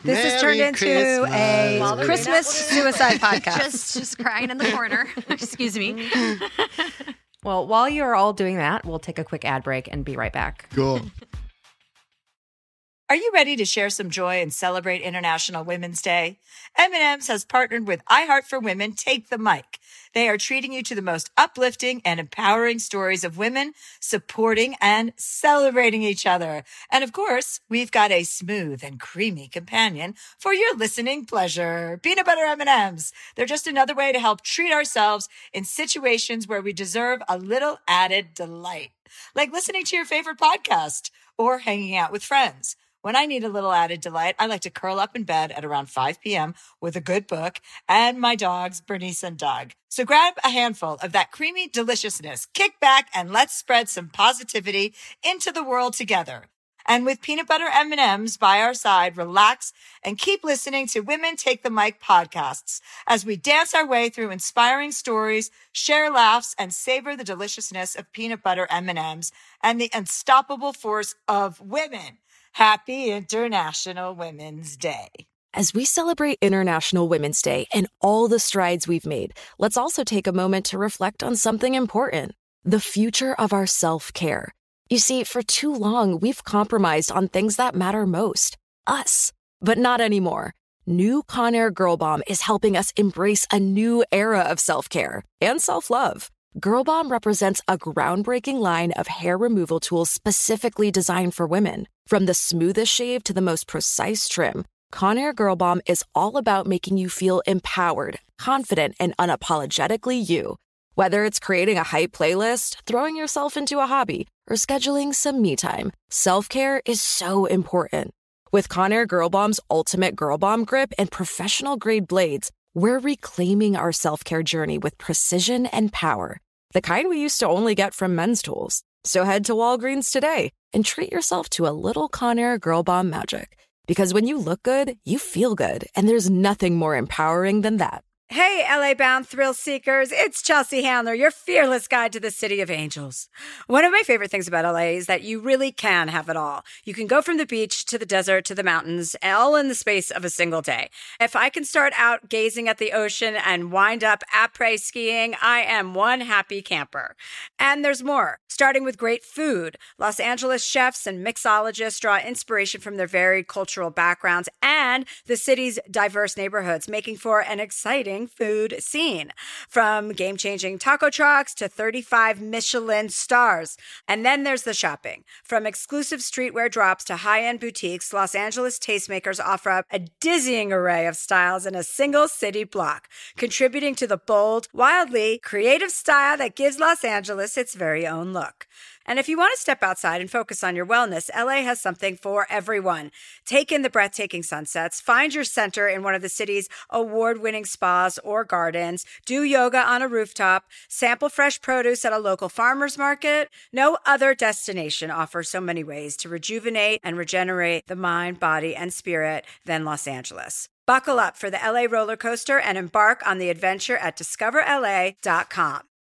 Merry 0.03 0.15
has 0.29 0.41
turned 0.41 0.59
into 0.59 1.25
a 1.29 1.79
Christmas. 2.05 2.05
Christmas 2.05 2.47
suicide 2.47 3.17
podcast. 3.19 3.57
just 3.57 3.93
just 3.93 4.17
crying 4.17 4.49
in 4.49 4.57
the 4.57 4.71
corner. 4.71 5.07
Excuse 5.29 5.77
me. 5.77 6.09
Well, 7.43 7.67
while 7.67 7.87
you're 7.87 8.15
all 8.15 8.33
doing 8.33 8.57
that, 8.57 8.85
we'll 8.85 8.99
take 8.99 9.17
a 9.19 9.23
quick 9.23 9.45
ad 9.45 9.63
break 9.63 9.87
and 9.91 10.03
be 10.03 10.15
right 10.17 10.33
back. 10.33 10.69
Cool. 10.73 11.01
Are 13.11 13.15
you 13.15 13.31
ready 13.33 13.55
to 13.55 13.65
share 13.65 13.89
some 13.89 14.11
joy 14.11 14.39
and 14.39 14.53
celebrate 14.53 15.01
International 15.01 15.63
Women's 15.63 15.99
Day? 15.99 16.37
M&M's 16.77 17.27
has 17.27 17.43
partnered 17.43 17.87
with 17.87 18.05
iHeart 18.05 18.43
for 18.43 18.59
Women 18.59 18.91
Take 18.93 19.29
the 19.29 19.39
Mic. 19.39 19.79
They 20.13 20.29
are 20.29 20.37
treating 20.37 20.73
you 20.73 20.83
to 20.83 20.93
the 20.93 21.01
most 21.01 21.31
uplifting 21.35 22.03
and 22.05 22.19
empowering 22.19 22.77
stories 22.77 23.23
of 23.23 23.35
women 23.35 23.73
supporting 23.99 24.75
and 24.79 25.13
celebrating 25.15 26.03
each 26.03 26.27
other. 26.27 26.63
And 26.91 27.03
of 27.03 27.11
course, 27.11 27.61
we've 27.67 27.89
got 27.89 28.11
a 28.11 28.21
smooth 28.21 28.83
and 28.83 28.99
creamy 28.99 29.47
companion 29.47 30.13
for 30.37 30.53
your 30.53 30.77
listening 30.77 31.25
pleasure. 31.25 31.99
Peanut 32.03 32.27
butter 32.27 32.45
M&M's. 32.45 33.11
They're 33.35 33.47
just 33.47 33.65
another 33.65 33.95
way 33.95 34.11
to 34.11 34.19
help 34.19 34.41
treat 34.41 34.71
ourselves 34.71 35.27
in 35.51 35.63
situations 35.63 36.47
where 36.47 36.61
we 36.61 36.73
deserve 36.73 37.23
a 37.27 37.39
little 37.39 37.79
added 37.87 38.35
delight, 38.35 38.91
like 39.33 39.51
listening 39.51 39.83
to 39.85 39.95
your 39.95 40.05
favorite 40.05 40.37
podcast 40.37 41.09
or 41.39 41.57
hanging 41.57 41.95
out 41.95 42.11
with 42.11 42.23
friends. 42.23 42.75
When 43.01 43.15
I 43.15 43.25
need 43.25 43.45
a 43.45 43.49
little 43.49 43.71
added 43.71 44.01
delight, 44.01 44.35
I 44.37 44.45
like 44.45 44.59
to 44.61 44.69
curl 44.69 44.99
up 44.99 45.15
in 45.15 45.23
bed 45.23 45.53
at 45.53 45.63
around 45.63 45.89
5 45.89 46.19
p.m. 46.19 46.53
with 46.81 46.97
a 46.97 47.01
good 47.01 47.27
book 47.27 47.61
and 47.87 48.19
my 48.19 48.35
dogs, 48.35 48.81
Bernice 48.81 49.23
and 49.23 49.37
Doug. 49.37 49.71
So 49.87 50.03
grab 50.03 50.33
a 50.43 50.49
handful 50.49 50.97
of 51.01 51.13
that 51.13 51.31
creamy 51.31 51.69
deliciousness, 51.69 52.47
kick 52.47 52.77
back, 52.81 53.07
and 53.13 53.31
let's 53.31 53.55
spread 53.55 53.87
some 53.87 54.09
positivity 54.09 54.93
into 55.23 55.53
the 55.53 55.63
world 55.63 55.93
together. 55.93 56.47
And 56.85 57.05
with 57.05 57.21
peanut 57.21 57.47
butter 57.47 57.69
M&Ms 57.71 58.35
by 58.35 58.59
our 58.59 58.73
side, 58.73 59.15
relax 59.15 59.71
and 60.03 60.17
keep 60.17 60.43
listening 60.43 60.85
to 60.87 60.99
Women 60.99 61.37
Take 61.37 61.63
the 61.63 61.69
Mic 61.69 62.01
podcasts 62.01 62.81
as 63.07 63.25
we 63.25 63.37
dance 63.37 63.73
our 63.73 63.87
way 63.87 64.09
through 64.09 64.31
inspiring 64.31 64.91
stories, 64.91 65.51
share 65.71 66.11
laughs, 66.11 66.53
and 66.59 66.73
savor 66.73 67.15
the 67.15 67.23
deliciousness 67.23 67.95
of 67.95 68.11
peanut 68.11 68.43
butter 68.43 68.67
M&Ms 68.69 69.31
and 69.63 69.79
the 69.79 69.91
unstoppable 69.93 70.73
force 70.73 71.15
of 71.29 71.61
women. 71.61 72.17
Happy 72.53 73.11
International 73.11 74.15
Women's 74.15 74.75
Day. 74.77 75.09
As 75.53 75.73
we 75.73 75.85
celebrate 75.85 76.37
International 76.41 77.07
Women's 77.07 77.41
Day 77.41 77.67
and 77.73 77.87
all 78.01 78.27
the 78.27 78.39
strides 78.39 78.87
we've 78.87 79.05
made, 79.05 79.33
let's 79.57 79.77
also 79.77 80.03
take 80.03 80.27
a 80.27 80.31
moment 80.31 80.65
to 80.67 80.77
reflect 80.77 81.23
on 81.23 81.35
something 81.35 81.73
important 81.73 82.33
the 82.63 82.79
future 82.79 83.33
of 83.33 83.53
our 83.53 83.65
self 83.65 84.13
care. 84.13 84.53
You 84.89 84.97
see, 84.97 85.23
for 85.23 85.41
too 85.41 85.73
long, 85.73 86.19
we've 86.19 86.43
compromised 86.43 87.11
on 87.11 87.27
things 87.27 87.55
that 87.55 87.75
matter 87.75 88.05
most 88.05 88.57
us. 88.85 89.31
But 89.61 89.77
not 89.77 90.01
anymore. 90.01 90.53
New 90.85 91.23
Conair 91.23 91.73
Girl 91.73 91.97
Bomb 91.97 92.23
is 92.27 92.41
helping 92.41 92.75
us 92.75 92.91
embrace 92.97 93.45
a 93.51 93.59
new 93.59 94.03
era 94.11 94.41
of 94.41 94.59
self 94.59 94.89
care 94.89 95.23
and 95.39 95.61
self 95.61 95.89
love. 95.89 96.29
Girl 96.57 96.83
Bomb 96.83 97.11
represents 97.11 97.61
a 97.67 97.77
groundbreaking 97.77 98.59
line 98.59 98.91
of 98.93 99.05
hair 99.05 99.37
removal 99.37 99.79
tools 99.79 100.09
specifically 100.09 100.89
designed 100.89 101.35
for 101.35 101.45
women. 101.45 101.87
From 102.07 102.25
the 102.25 102.33
smoothest 102.33 102.91
shave 102.91 103.23
to 103.25 103.33
the 103.33 103.41
most 103.41 103.67
precise 103.67 104.27
trim, 104.27 104.65
Conair 104.91 105.35
Girl 105.35 105.55
Bomb 105.55 105.79
is 105.85 106.03
all 106.15 106.37
about 106.37 106.65
making 106.65 106.97
you 106.97 107.07
feel 107.07 107.43
empowered, 107.45 108.19
confident, 108.39 108.95
and 108.99 109.15
unapologetically 109.17 110.27
you. 110.27 110.55
Whether 110.95 111.23
it's 111.23 111.39
creating 111.39 111.77
a 111.77 111.83
hype 111.83 112.13
playlist, 112.13 112.77
throwing 112.87 113.15
yourself 113.15 113.55
into 113.55 113.77
a 113.77 113.85
hobby, 113.85 114.27
or 114.49 114.55
scheduling 114.55 115.13
some 115.13 115.43
me 115.43 115.55
time, 115.55 115.91
self 116.09 116.49
care 116.49 116.81
is 116.83 116.99
so 116.99 117.45
important. 117.45 118.09
With 118.51 118.69
Conair 118.69 119.07
Girl 119.07 119.29
Bomb's 119.29 119.59
ultimate 119.69 120.15
Girl 120.15 120.39
Bomb 120.39 120.65
grip 120.65 120.93
and 120.97 121.11
professional 121.11 121.77
grade 121.77 122.07
blades, 122.07 122.51
we're 122.79 122.99
reclaiming 122.99 123.75
our 123.75 123.91
self 123.91 124.23
care 124.23 124.43
journey 124.43 124.77
with 124.77 124.97
precision 124.97 125.65
and 125.67 125.91
power, 125.91 126.39
the 126.73 126.81
kind 126.81 127.09
we 127.09 127.21
used 127.21 127.39
to 127.39 127.47
only 127.47 127.75
get 127.75 127.93
from 127.93 128.15
men's 128.15 128.41
tools. 128.41 128.83
So 129.03 129.23
head 129.23 129.45
to 129.45 129.53
Walgreens 129.53 130.11
today 130.11 130.51
and 130.73 130.85
treat 130.85 131.11
yourself 131.11 131.49
to 131.51 131.67
a 131.67 131.75
little 131.87 132.09
Conair 132.09 132.59
Girl 132.59 132.83
Bomb 132.83 133.09
magic. 133.09 133.57
Because 133.87 134.13
when 134.13 134.27
you 134.27 134.37
look 134.37 134.63
good, 134.63 134.97
you 135.03 135.17
feel 135.17 135.55
good, 135.55 135.87
and 135.95 136.07
there's 136.07 136.29
nothing 136.29 136.75
more 136.75 136.95
empowering 136.95 137.61
than 137.61 137.77
that. 137.77 138.03
Hey, 138.31 138.63
LA 138.69 138.93
bound 138.93 139.27
thrill 139.27 139.55
seekers, 139.55 140.11
it's 140.11 140.43
Chelsea 140.43 140.83
Handler, 140.83 141.15
your 141.15 141.31
fearless 141.31 141.87
guide 141.87 142.13
to 142.13 142.19
the 142.19 142.29
city 142.29 142.61
of 142.61 142.69
angels. 142.69 143.27
One 143.65 143.83
of 143.83 143.91
my 143.91 144.03
favorite 144.05 144.29
things 144.29 144.47
about 144.47 144.71
LA 144.71 144.91
is 144.91 145.07
that 145.07 145.23
you 145.23 145.39
really 145.39 145.71
can 145.71 146.09
have 146.09 146.29
it 146.29 146.37
all. 146.37 146.63
You 146.85 146.93
can 146.93 147.07
go 147.07 147.23
from 147.23 147.37
the 147.37 147.47
beach 147.47 147.85
to 147.85 147.97
the 147.97 148.05
desert 148.05 148.45
to 148.45 148.53
the 148.53 148.61
mountains, 148.61 149.15
all 149.23 149.55
in 149.55 149.67
the 149.67 149.73
space 149.73 150.11
of 150.11 150.23
a 150.23 150.29
single 150.29 150.61
day. 150.61 150.91
If 151.19 151.35
I 151.35 151.49
can 151.49 151.65
start 151.65 151.91
out 151.97 152.29
gazing 152.29 152.67
at 152.67 152.77
the 152.77 152.91
ocean 152.91 153.35
and 153.35 153.71
wind 153.71 154.03
up 154.03 154.23
après 154.31 154.79
skiing, 154.79 155.33
I 155.41 155.61
am 155.61 155.95
one 155.95 156.21
happy 156.21 156.61
camper. 156.61 157.15
And 157.57 157.83
there's 157.83 158.03
more. 158.03 158.37
Starting 158.47 158.83
with 158.83 158.99
great 158.99 159.23
food, 159.23 159.75
Los 159.97 160.19
Angeles 160.19 160.63
chefs 160.63 161.07
and 161.07 161.25
mixologists 161.25 161.99
draw 161.99 162.19
inspiration 162.19 162.79
from 162.79 162.97
their 162.97 163.07
varied 163.07 163.47
cultural 163.47 163.89
backgrounds 163.89 164.49
and 164.61 165.05
the 165.25 165.37
city's 165.37 165.79
diverse 165.89 166.37
neighborhoods, 166.37 166.87
making 166.87 167.17
for 167.17 167.41
an 167.41 167.59
exciting 167.59 168.18
food 168.27 168.75
scene. 168.79 169.31
From 169.67 170.11
game 170.11 170.37
changing 170.37 170.79
taco 170.79 171.09
trucks 171.09 171.53
to 171.55 171.67
35 171.67 172.41
Michelin 172.41 173.09
stars. 173.09 173.77
And 174.07 174.25
then 174.25 174.43
there's 174.43 174.63
the 174.63 174.73
shopping. 174.73 175.23
From 175.43 175.65
exclusive 175.65 176.19
streetwear 176.19 176.71
drops 176.71 177.03
to 177.05 177.17
high 177.17 177.43
end 177.43 177.59
boutiques, 177.59 178.13
Los 178.13 178.35
Angeles 178.35 178.79
tastemakers 178.79 179.39
offer 179.43 179.69
up 179.69 179.85
a 179.91 179.99
dizzying 179.99 180.71
array 180.71 181.07
of 181.07 181.15
styles 181.15 181.65
in 181.65 181.75
a 181.75 181.83
single 181.83 182.27
city 182.27 182.63
block, 182.63 183.09
contributing 183.37 183.95
to 183.95 184.07
the 184.07 184.17
bold, 184.17 184.67
wildly 184.73 185.39
creative 185.39 185.91
style 185.91 186.37
that 186.37 186.55
gives 186.55 186.79
Los 186.79 187.03
Angeles 187.03 187.57
its 187.57 187.75
very 187.75 188.05
own 188.05 188.33
look. 188.33 188.67
And 189.09 189.17
if 189.17 189.27
you 189.27 189.39
want 189.39 189.51
to 189.55 189.59
step 189.59 189.81
outside 189.81 190.21
and 190.21 190.29
focus 190.29 190.63
on 190.63 190.75
your 190.75 190.85
wellness, 190.85 191.31
LA 191.35 191.63
has 191.63 191.81
something 191.81 192.15
for 192.15 192.45
everyone. 192.47 193.09
Take 193.43 193.71
in 193.71 193.81
the 193.81 193.89
breathtaking 193.89 194.43
sunsets, 194.43 195.01
find 195.01 195.33
your 195.33 195.43
center 195.43 195.87
in 195.87 196.03
one 196.03 196.13
of 196.13 196.21
the 196.21 196.29
city's 196.29 196.69
award 196.91 197.41
winning 197.41 197.65
spas 197.65 198.19
or 198.19 198.45
gardens, 198.45 199.07
do 199.25 199.41
yoga 199.41 199.79
on 199.79 200.03
a 200.03 200.07
rooftop, 200.07 200.65
sample 200.87 201.27
fresh 201.27 201.59
produce 201.59 202.05
at 202.05 202.13
a 202.13 202.19
local 202.19 202.49
farmer's 202.49 202.99
market. 202.99 203.49
No 203.73 203.97
other 204.05 204.35
destination 204.35 205.09
offers 205.09 205.49
so 205.49 205.59
many 205.59 205.83
ways 205.83 206.15
to 206.17 206.29
rejuvenate 206.29 206.99
and 207.03 207.17
regenerate 207.17 207.87
the 207.87 207.95
mind, 207.95 208.39
body, 208.39 208.75
and 208.75 208.93
spirit 208.93 209.43
than 209.65 209.85
Los 209.85 210.05
Angeles. 210.05 210.69
Buckle 210.85 211.19
up 211.19 211.35
for 211.35 211.49
the 211.49 211.57
LA 211.57 211.87
roller 211.89 212.15
coaster 212.15 212.59
and 212.59 212.77
embark 212.77 213.25
on 213.25 213.39
the 213.39 213.49
adventure 213.49 213.97
at 213.97 214.15
discoverla.com. 214.15 215.88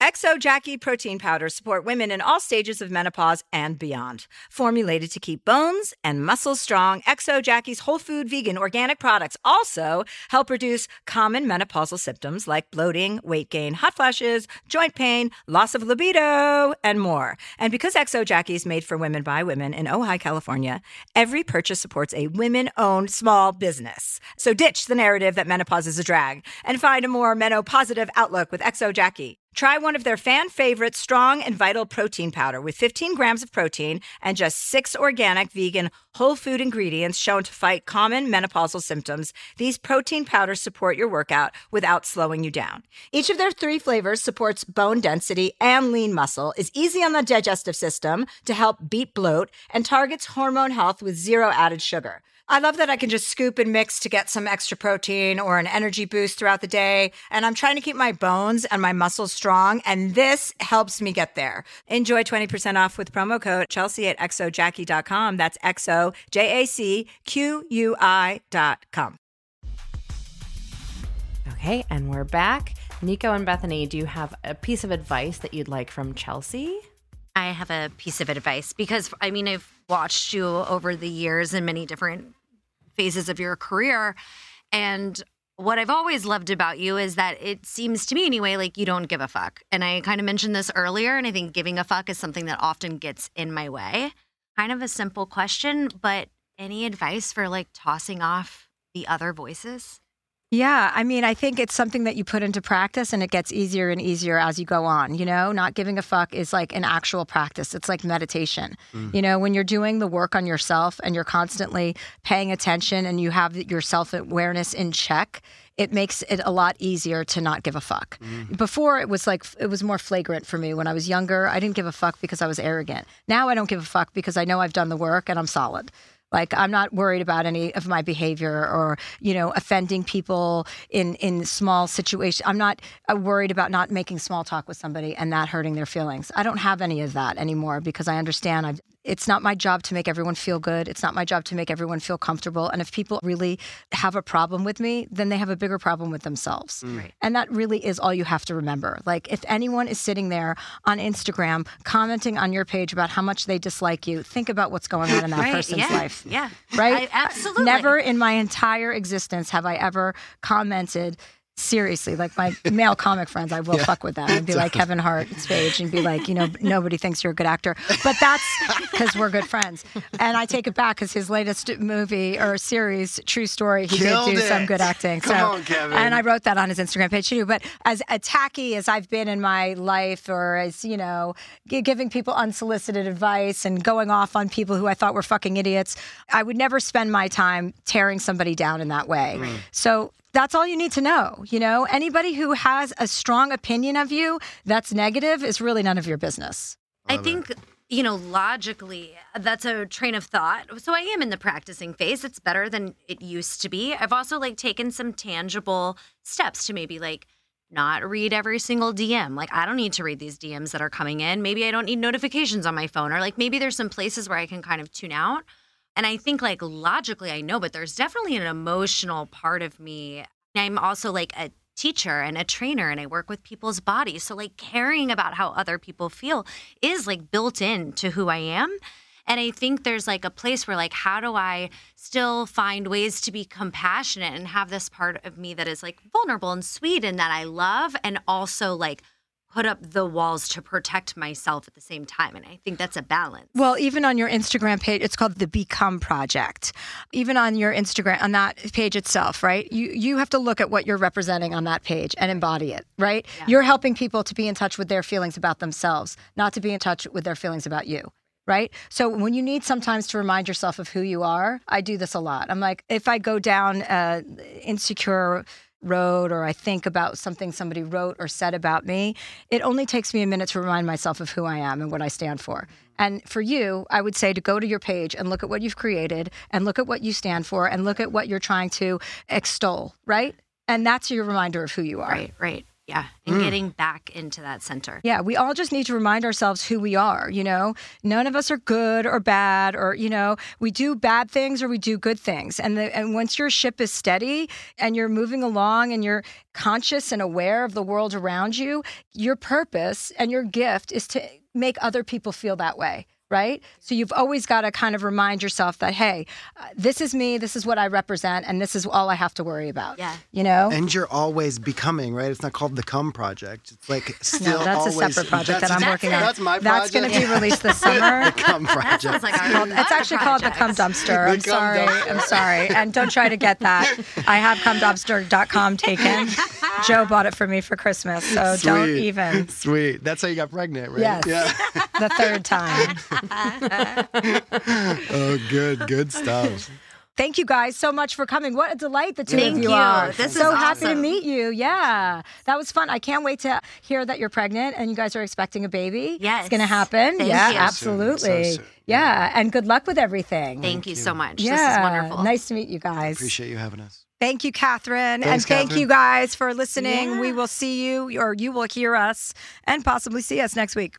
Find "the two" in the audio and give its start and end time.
339.16-339.36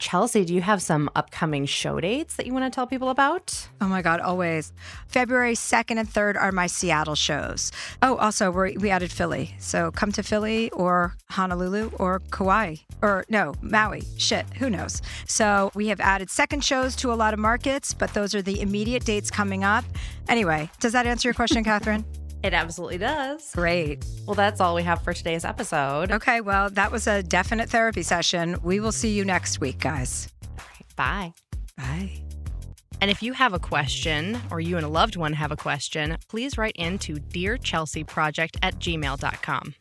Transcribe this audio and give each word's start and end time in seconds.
Chelsea, 0.00 0.46
do 0.46 0.54
you 0.54 0.62
have 0.62 0.80
some 0.80 1.10
upcoming 1.14 1.66
show 1.66 2.00
dates 2.00 2.36
that 2.36 2.46
you 2.46 2.54
want 2.54 2.64
to 2.64 2.74
tell 2.74 2.86
people 2.86 3.10
about? 3.10 3.68
Oh 3.82 3.86
my 3.86 4.00
God, 4.00 4.18
always. 4.18 4.72
February 5.08 5.52
2nd 5.52 5.98
and 5.98 6.08
3rd 6.08 6.36
are 6.36 6.50
my 6.50 6.66
Seattle 6.66 7.14
shows. 7.14 7.70
Oh, 8.00 8.16
also, 8.16 8.50
we 8.50 8.78
we 8.78 8.88
added 8.88 9.12
Philly. 9.12 9.54
So 9.58 9.90
come 9.90 10.10
to 10.12 10.22
Philly 10.22 10.70
or 10.70 11.16
Honolulu 11.28 11.90
or 11.98 12.22
Kauai 12.30 12.76
or 13.02 13.26
no, 13.28 13.54
Maui. 13.60 14.02
Shit, 14.16 14.46
who 14.54 14.70
knows? 14.70 15.02
So 15.26 15.70
we 15.74 15.88
have 15.88 16.00
added 16.00 16.30
second 16.30 16.64
shows 16.64 16.96
to 16.96 17.12
a 17.12 17.14
lot 17.14 17.34
of 17.34 17.38
markets, 17.38 17.92
but 17.92 18.14
those 18.14 18.34
are 18.34 18.42
the 18.42 18.60
immediate 18.62 19.04
dates 19.04 19.30
coming 19.30 19.64
up. 19.64 19.84
Anyway, 20.28 20.70
does 20.80 20.92
that 20.92 21.06
answer 21.06 21.28
your 21.28 21.34
question, 21.34 21.62
Catherine? 21.70 22.06
It 22.42 22.54
absolutely 22.54 22.98
does. 22.98 23.52
Great. 23.54 24.04
Well, 24.26 24.34
that's 24.34 24.60
all 24.60 24.74
we 24.74 24.82
have 24.82 25.02
for 25.02 25.12
today's 25.12 25.44
episode. 25.44 26.10
Okay, 26.10 26.40
well, 26.40 26.70
that 26.70 26.90
was 26.90 27.06
a 27.06 27.22
definite 27.22 27.68
therapy 27.68 28.02
session. 28.02 28.56
We 28.62 28.80
will 28.80 28.92
see 28.92 29.10
you 29.10 29.24
next 29.24 29.60
week, 29.60 29.78
guys. 29.78 30.32
Bye. 30.96 31.34
Bye. 31.76 32.12
And 33.00 33.10
if 33.10 33.22
you 33.22 33.32
have 33.32 33.52
a 33.54 33.58
question 33.58 34.38
or 34.50 34.60
you 34.60 34.76
and 34.76 34.84
a 34.84 34.88
loved 34.88 35.16
one 35.16 35.32
have 35.32 35.52
a 35.52 35.56
question, 35.56 36.18
please 36.28 36.58
write 36.58 36.76
in 36.76 36.98
to 37.00 37.14
dearchelseaproject 37.14 38.58
at 38.62 38.78
gmail.com. 38.78 39.74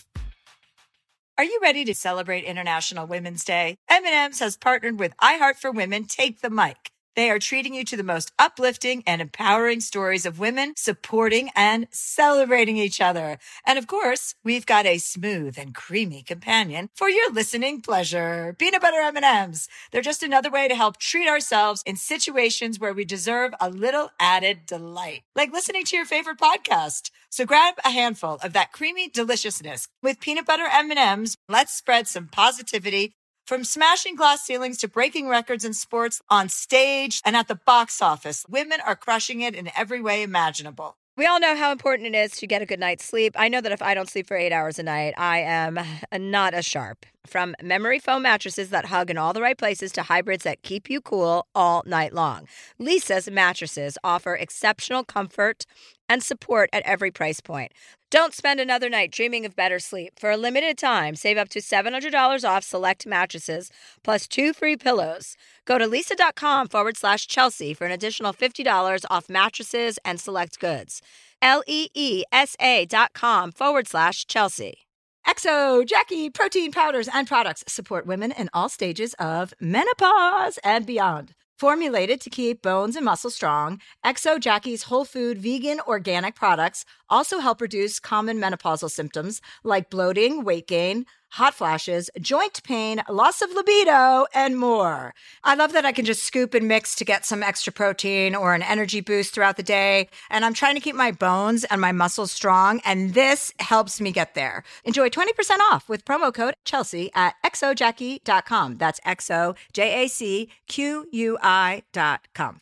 Are 1.38 1.44
you 1.46 1.60
ready 1.62 1.86
to 1.86 1.96
celebrate 1.96 2.44
International 2.44 3.08
Women's 3.08 3.46
Day? 3.46 3.78
M&M's 3.90 4.40
has 4.40 4.58
partnered 4.58 5.00
with 5.00 5.16
iHeart 5.18 5.56
for 5.56 5.72
Women 5.72 6.04
Take 6.04 6.42
the 6.42 6.50
Mic. 6.50 6.92
They 7.16 7.30
are 7.30 7.40
treating 7.40 7.74
you 7.74 7.84
to 7.86 7.98
the 7.98 8.04
most 8.04 8.32
uplifting 8.40 9.04
and 9.06 9.22
empowering 9.22 9.82
stories 9.82 10.26
of 10.26 10.40
women 10.40 10.74
supporting 10.78 11.50
and 11.56 11.88
celebrating 11.92 12.78
each 12.78 13.02
other. 13.02 13.38
And 13.66 13.78
of 13.78 13.88
course, 13.88 14.36
we've 14.44 14.66
got 14.66 14.86
a 14.86 14.98
smooth 14.98 15.58
and 15.58 15.76
creamy 15.76 16.24
companion 16.24 16.90
for 16.96 17.10
your 17.10 17.32
listening 17.32 17.82
pleasure. 17.82 18.56
Peanut 18.58 18.82
butter 18.82 19.00
M&Ms. 19.02 19.68
They're 19.92 20.02
just 20.02 20.24
another 20.24 20.50
way 20.50 20.68
to 20.68 20.76
help 20.76 20.98
treat 20.98 21.28
ourselves 21.28 21.84
in 21.86 21.96
situations 21.96 22.80
where 22.80 22.94
we 22.94 23.06
deserve 23.06 23.54
a 23.60 23.70
little 23.70 24.12
added 24.20 24.66
delight, 24.66 25.24
like 25.36 25.52
listening 25.52 25.84
to 25.86 25.96
your 25.96 26.06
favorite 26.06 26.40
podcast. 26.40 27.12
So 27.30 27.46
grab 27.46 27.76
a 27.86 27.92
handful 27.92 28.40
of 28.44 28.54
that 28.54 28.72
creamy 28.72 29.10
deliciousness 29.10 29.88
with 30.02 30.20
peanut 30.20 30.46
butter 30.46 30.68
M&Ms. 30.72 31.36
Let's 31.48 31.74
spread 31.74 32.08
some 32.08 32.28
positivity 32.28 33.14
from 33.50 33.64
smashing 33.64 34.14
glass 34.14 34.44
ceilings 34.44 34.78
to 34.78 34.88
breaking 34.88 35.28
records 35.28 35.66
in 35.66 35.74
sports 35.74 36.22
on 36.30 36.48
stage 36.48 37.20
and 37.26 37.36
at 37.36 37.48
the 37.48 37.56
box 37.56 38.00
office. 38.00 38.46
Women 38.48 38.78
are 38.86 38.96
crushing 38.96 39.42
it 39.42 39.56
in 39.56 39.72
every 39.76 40.00
way 40.00 40.22
imaginable. 40.22 40.98
We 41.18 41.26
all 41.26 41.40
know 41.40 41.56
how 41.56 41.72
important 41.72 42.14
it 42.14 42.18
is 42.18 42.34
to 42.34 42.48
get 42.48 42.62
a 42.62 42.68
good 42.68 42.80
night's 42.80 43.04
sleep. 43.04 43.34
I 43.36 43.50
know 43.50 43.60
that 43.60 43.72
if 43.72 43.82
I 43.82 43.96
don't 43.96 44.08
sleep 44.08 44.28
for 44.28 44.38
eight 44.38 44.52
hours 44.54 44.78
a 44.78 44.84
night, 44.84 45.16
I 45.18 45.40
am 45.40 45.80
not 46.32 46.54
as 46.54 46.64
sharp. 46.64 47.08
From 47.26 47.56
memory 47.62 47.98
foam 47.98 48.22
mattresses 48.22 48.70
that 48.70 48.86
hug 48.86 49.10
in 49.10 49.18
all 49.18 49.34
the 49.34 49.42
right 49.42 49.58
places 49.58 49.92
to 49.94 50.04
hybrids 50.04 50.44
that 50.44 50.62
keep 50.62 50.88
you 50.88 51.02
cool 51.02 51.48
all 51.56 51.82
night 51.88 52.14
long, 52.14 52.48
Leesa's 52.80 53.32
mattresses 53.32 53.98
offer 54.04 54.36
exceptional 54.36 55.04
comfort 55.04 55.66
and 56.10 56.22
support 56.24 56.70
at 56.74 56.84
every 56.84 57.12
price 57.12 57.40
point. 57.40 57.72
Don't 58.12 58.34
spend 58.34 58.60
another 58.60 58.90
night 58.90 59.12
dreaming 59.12 59.46
of 59.46 59.56
better 59.56 59.78
sleep. 59.78 60.14
For 60.20 60.32
a 60.32 60.38
limited 60.38 60.78
time, 60.80 61.16
save 61.16 61.38
up 61.38 61.50
to 61.50 61.60
$700 61.60 62.44
off 62.44 62.64
select 62.64 63.06
mattresses 63.06 63.70
plus 64.04 64.28
two 64.28 64.52
free 64.52 64.76
pillows. 64.76 65.36
Go 65.66 65.78
to 65.78 65.86
leesa.com 65.86 66.68
forward 66.70 66.98
slash 66.98 67.28
Chelsea 67.28 67.76
for 67.76 67.86
an 67.86 67.92
additional 67.92 68.34
$50 68.34 69.06
off 69.12 69.30
mattresses 69.30 70.00
and 70.04 70.20
select 70.20 70.60
goods. 70.60 71.02
L 71.42 71.64
E 71.68 71.88
E 71.94 72.24
S 72.32 72.56
A 72.60 72.86
dot 72.86 73.12
com 73.14 73.52
forward 73.52 73.88
slash 73.88 74.26
Chelsea. 74.26 74.86
XO, 75.28 75.86
Jacqui, 75.86 76.34
protein 76.34 76.72
powders 76.72 77.08
and 77.14 77.28
products 77.28 77.64
support 77.68 78.08
women 78.08 78.32
in 78.32 78.50
all 78.54 78.68
stages 78.68 79.14
of 79.20 79.54
menopause 79.60 80.58
and 80.64 80.86
beyond. 80.86 81.34
Formulated 81.60 82.22
to 82.22 82.30
keep 82.30 82.62
bones 82.62 82.96
and 82.96 83.04
muscles 83.04 83.36
strong, 83.36 83.82
XO 84.06 84.40
Jacqui's 84.40 84.84
whole 84.84 85.04
food 85.04 85.38
vegan 85.38 85.82
organic 85.82 86.34
products 86.34 86.86
also 87.10 87.40
help 87.40 87.60
reduce 87.60 88.00
common 88.00 88.40
menopausal 88.40 88.90
symptoms 88.90 89.42
like 89.66 89.90
bloating, 89.90 90.46
weight 90.46 90.68
gain, 90.68 91.06
hot 91.32 91.54
flashes, 91.54 92.10
joint 92.20 92.62
pain, 92.64 93.02
loss 93.10 93.42
of 93.42 93.52
libido, 93.54 94.26
and 94.34 94.58
more. 94.58 95.14
I 95.44 95.56
love 95.56 95.74
that 95.74 95.86
I 95.86 95.92
can 95.92 96.06
just 96.06 96.24
scoop 96.24 96.54
and 96.54 96.68
mix 96.68 96.96
to 96.96 97.06
get 97.06 97.26
some 97.26 97.44
extra 97.44 97.74
protein 97.74 98.36
or 98.36 98.54
an 98.54 98.62
energy 98.62 99.02
boost 99.02 99.34
throughout 99.34 99.58
the 99.58 99.64
day. 99.64 100.10
And 100.30 100.46
I'm 100.46 100.54
trying 100.54 100.76
to 100.76 100.82
keep 100.82 100.96
my 100.96 101.12
bones 101.12 101.64
and 101.66 101.82
my 101.82 101.92
muscles 101.92 102.32
strong, 102.32 102.82
and 102.86 103.14
this 103.14 103.54
helps 103.60 104.00
me 104.02 104.12
get 104.12 104.36
there. 104.36 104.64
Enjoy 104.84 105.10
20% 105.10 105.28
off 105.72 105.90
with 105.90 106.06
promo 106.06 106.34
code 106.34 106.54
Chelsea 106.66 107.12
at 107.14 107.36
xojacqui.com. 107.44 108.78
That's 108.78 109.00
X 109.06 109.30
O 109.32 109.56
J 109.74 110.06
A 110.06 110.08
C 110.08 110.50
Q 110.68 111.08
U 111.12 111.38
I 111.42 111.84
dot 111.94 112.28
com. 112.34 112.62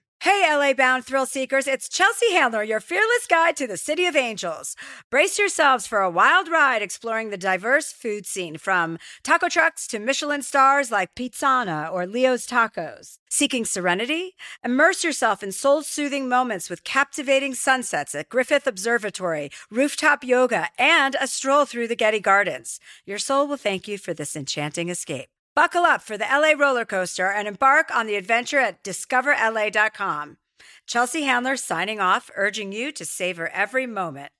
Hey, 0.23 0.45
LA 0.47 0.73
bound 0.73 1.03
thrill 1.03 1.25
seekers, 1.25 1.65
it's 1.65 1.89
Chelsea 1.89 2.31
Handler, 2.33 2.61
your 2.61 2.79
fearless 2.79 3.25
guide 3.27 3.57
to 3.57 3.65
the 3.65 3.75
City 3.75 4.05
of 4.05 4.15
Angels. 4.15 4.75
Brace 5.09 5.39
yourselves 5.39 5.87
for 5.87 6.01
a 6.01 6.11
wild 6.11 6.47
ride 6.47 6.83
exploring 6.83 7.31
the 7.31 7.39
diverse 7.39 7.91
food 7.91 8.27
scene 8.27 8.57
from 8.59 8.99
taco 9.23 9.49
trucks 9.49 9.87
to 9.87 9.97
Michelin 9.97 10.43
stars 10.43 10.91
like 10.91 11.15
Pizzana 11.15 11.91
or 11.91 12.05
Leo's 12.05 12.45
Tacos. 12.45 13.17
Seeking 13.31 13.65
serenity? 13.65 14.35
Immerse 14.63 15.03
yourself 15.03 15.41
in 15.41 15.51
soul 15.51 15.81
soothing 15.81 16.29
moments 16.29 16.69
with 16.69 16.83
captivating 16.83 17.55
sunsets 17.55 18.13
at 18.13 18.29
Griffith 18.29 18.67
Observatory, 18.67 19.49
rooftop 19.71 20.23
yoga, 20.23 20.69
and 20.77 21.15
a 21.19 21.25
stroll 21.25 21.65
through 21.65 21.87
the 21.87 21.95
Getty 21.95 22.19
Gardens. 22.19 22.79
Your 23.07 23.17
soul 23.17 23.47
will 23.47 23.57
thank 23.57 23.87
you 23.87 23.97
for 23.97 24.13
this 24.13 24.35
enchanting 24.35 24.89
escape. 24.89 25.29
Buckle 25.53 25.83
up 25.83 26.01
for 26.01 26.17
the 26.17 26.25
LA 26.31 26.51
roller 26.51 26.85
coaster 26.85 27.29
and 27.29 27.45
embark 27.45 27.93
on 27.93 28.07
the 28.07 28.15
adventure 28.15 28.59
at 28.59 28.83
discoverla.com. 28.83 30.37
Chelsea 30.87 31.23
Handler 31.23 31.57
signing 31.57 31.99
off, 31.99 32.31
urging 32.35 32.71
you 32.71 32.91
to 32.93 33.03
savor 33.03 33.49
every 33.49 33.85
moment. 33.85 34.31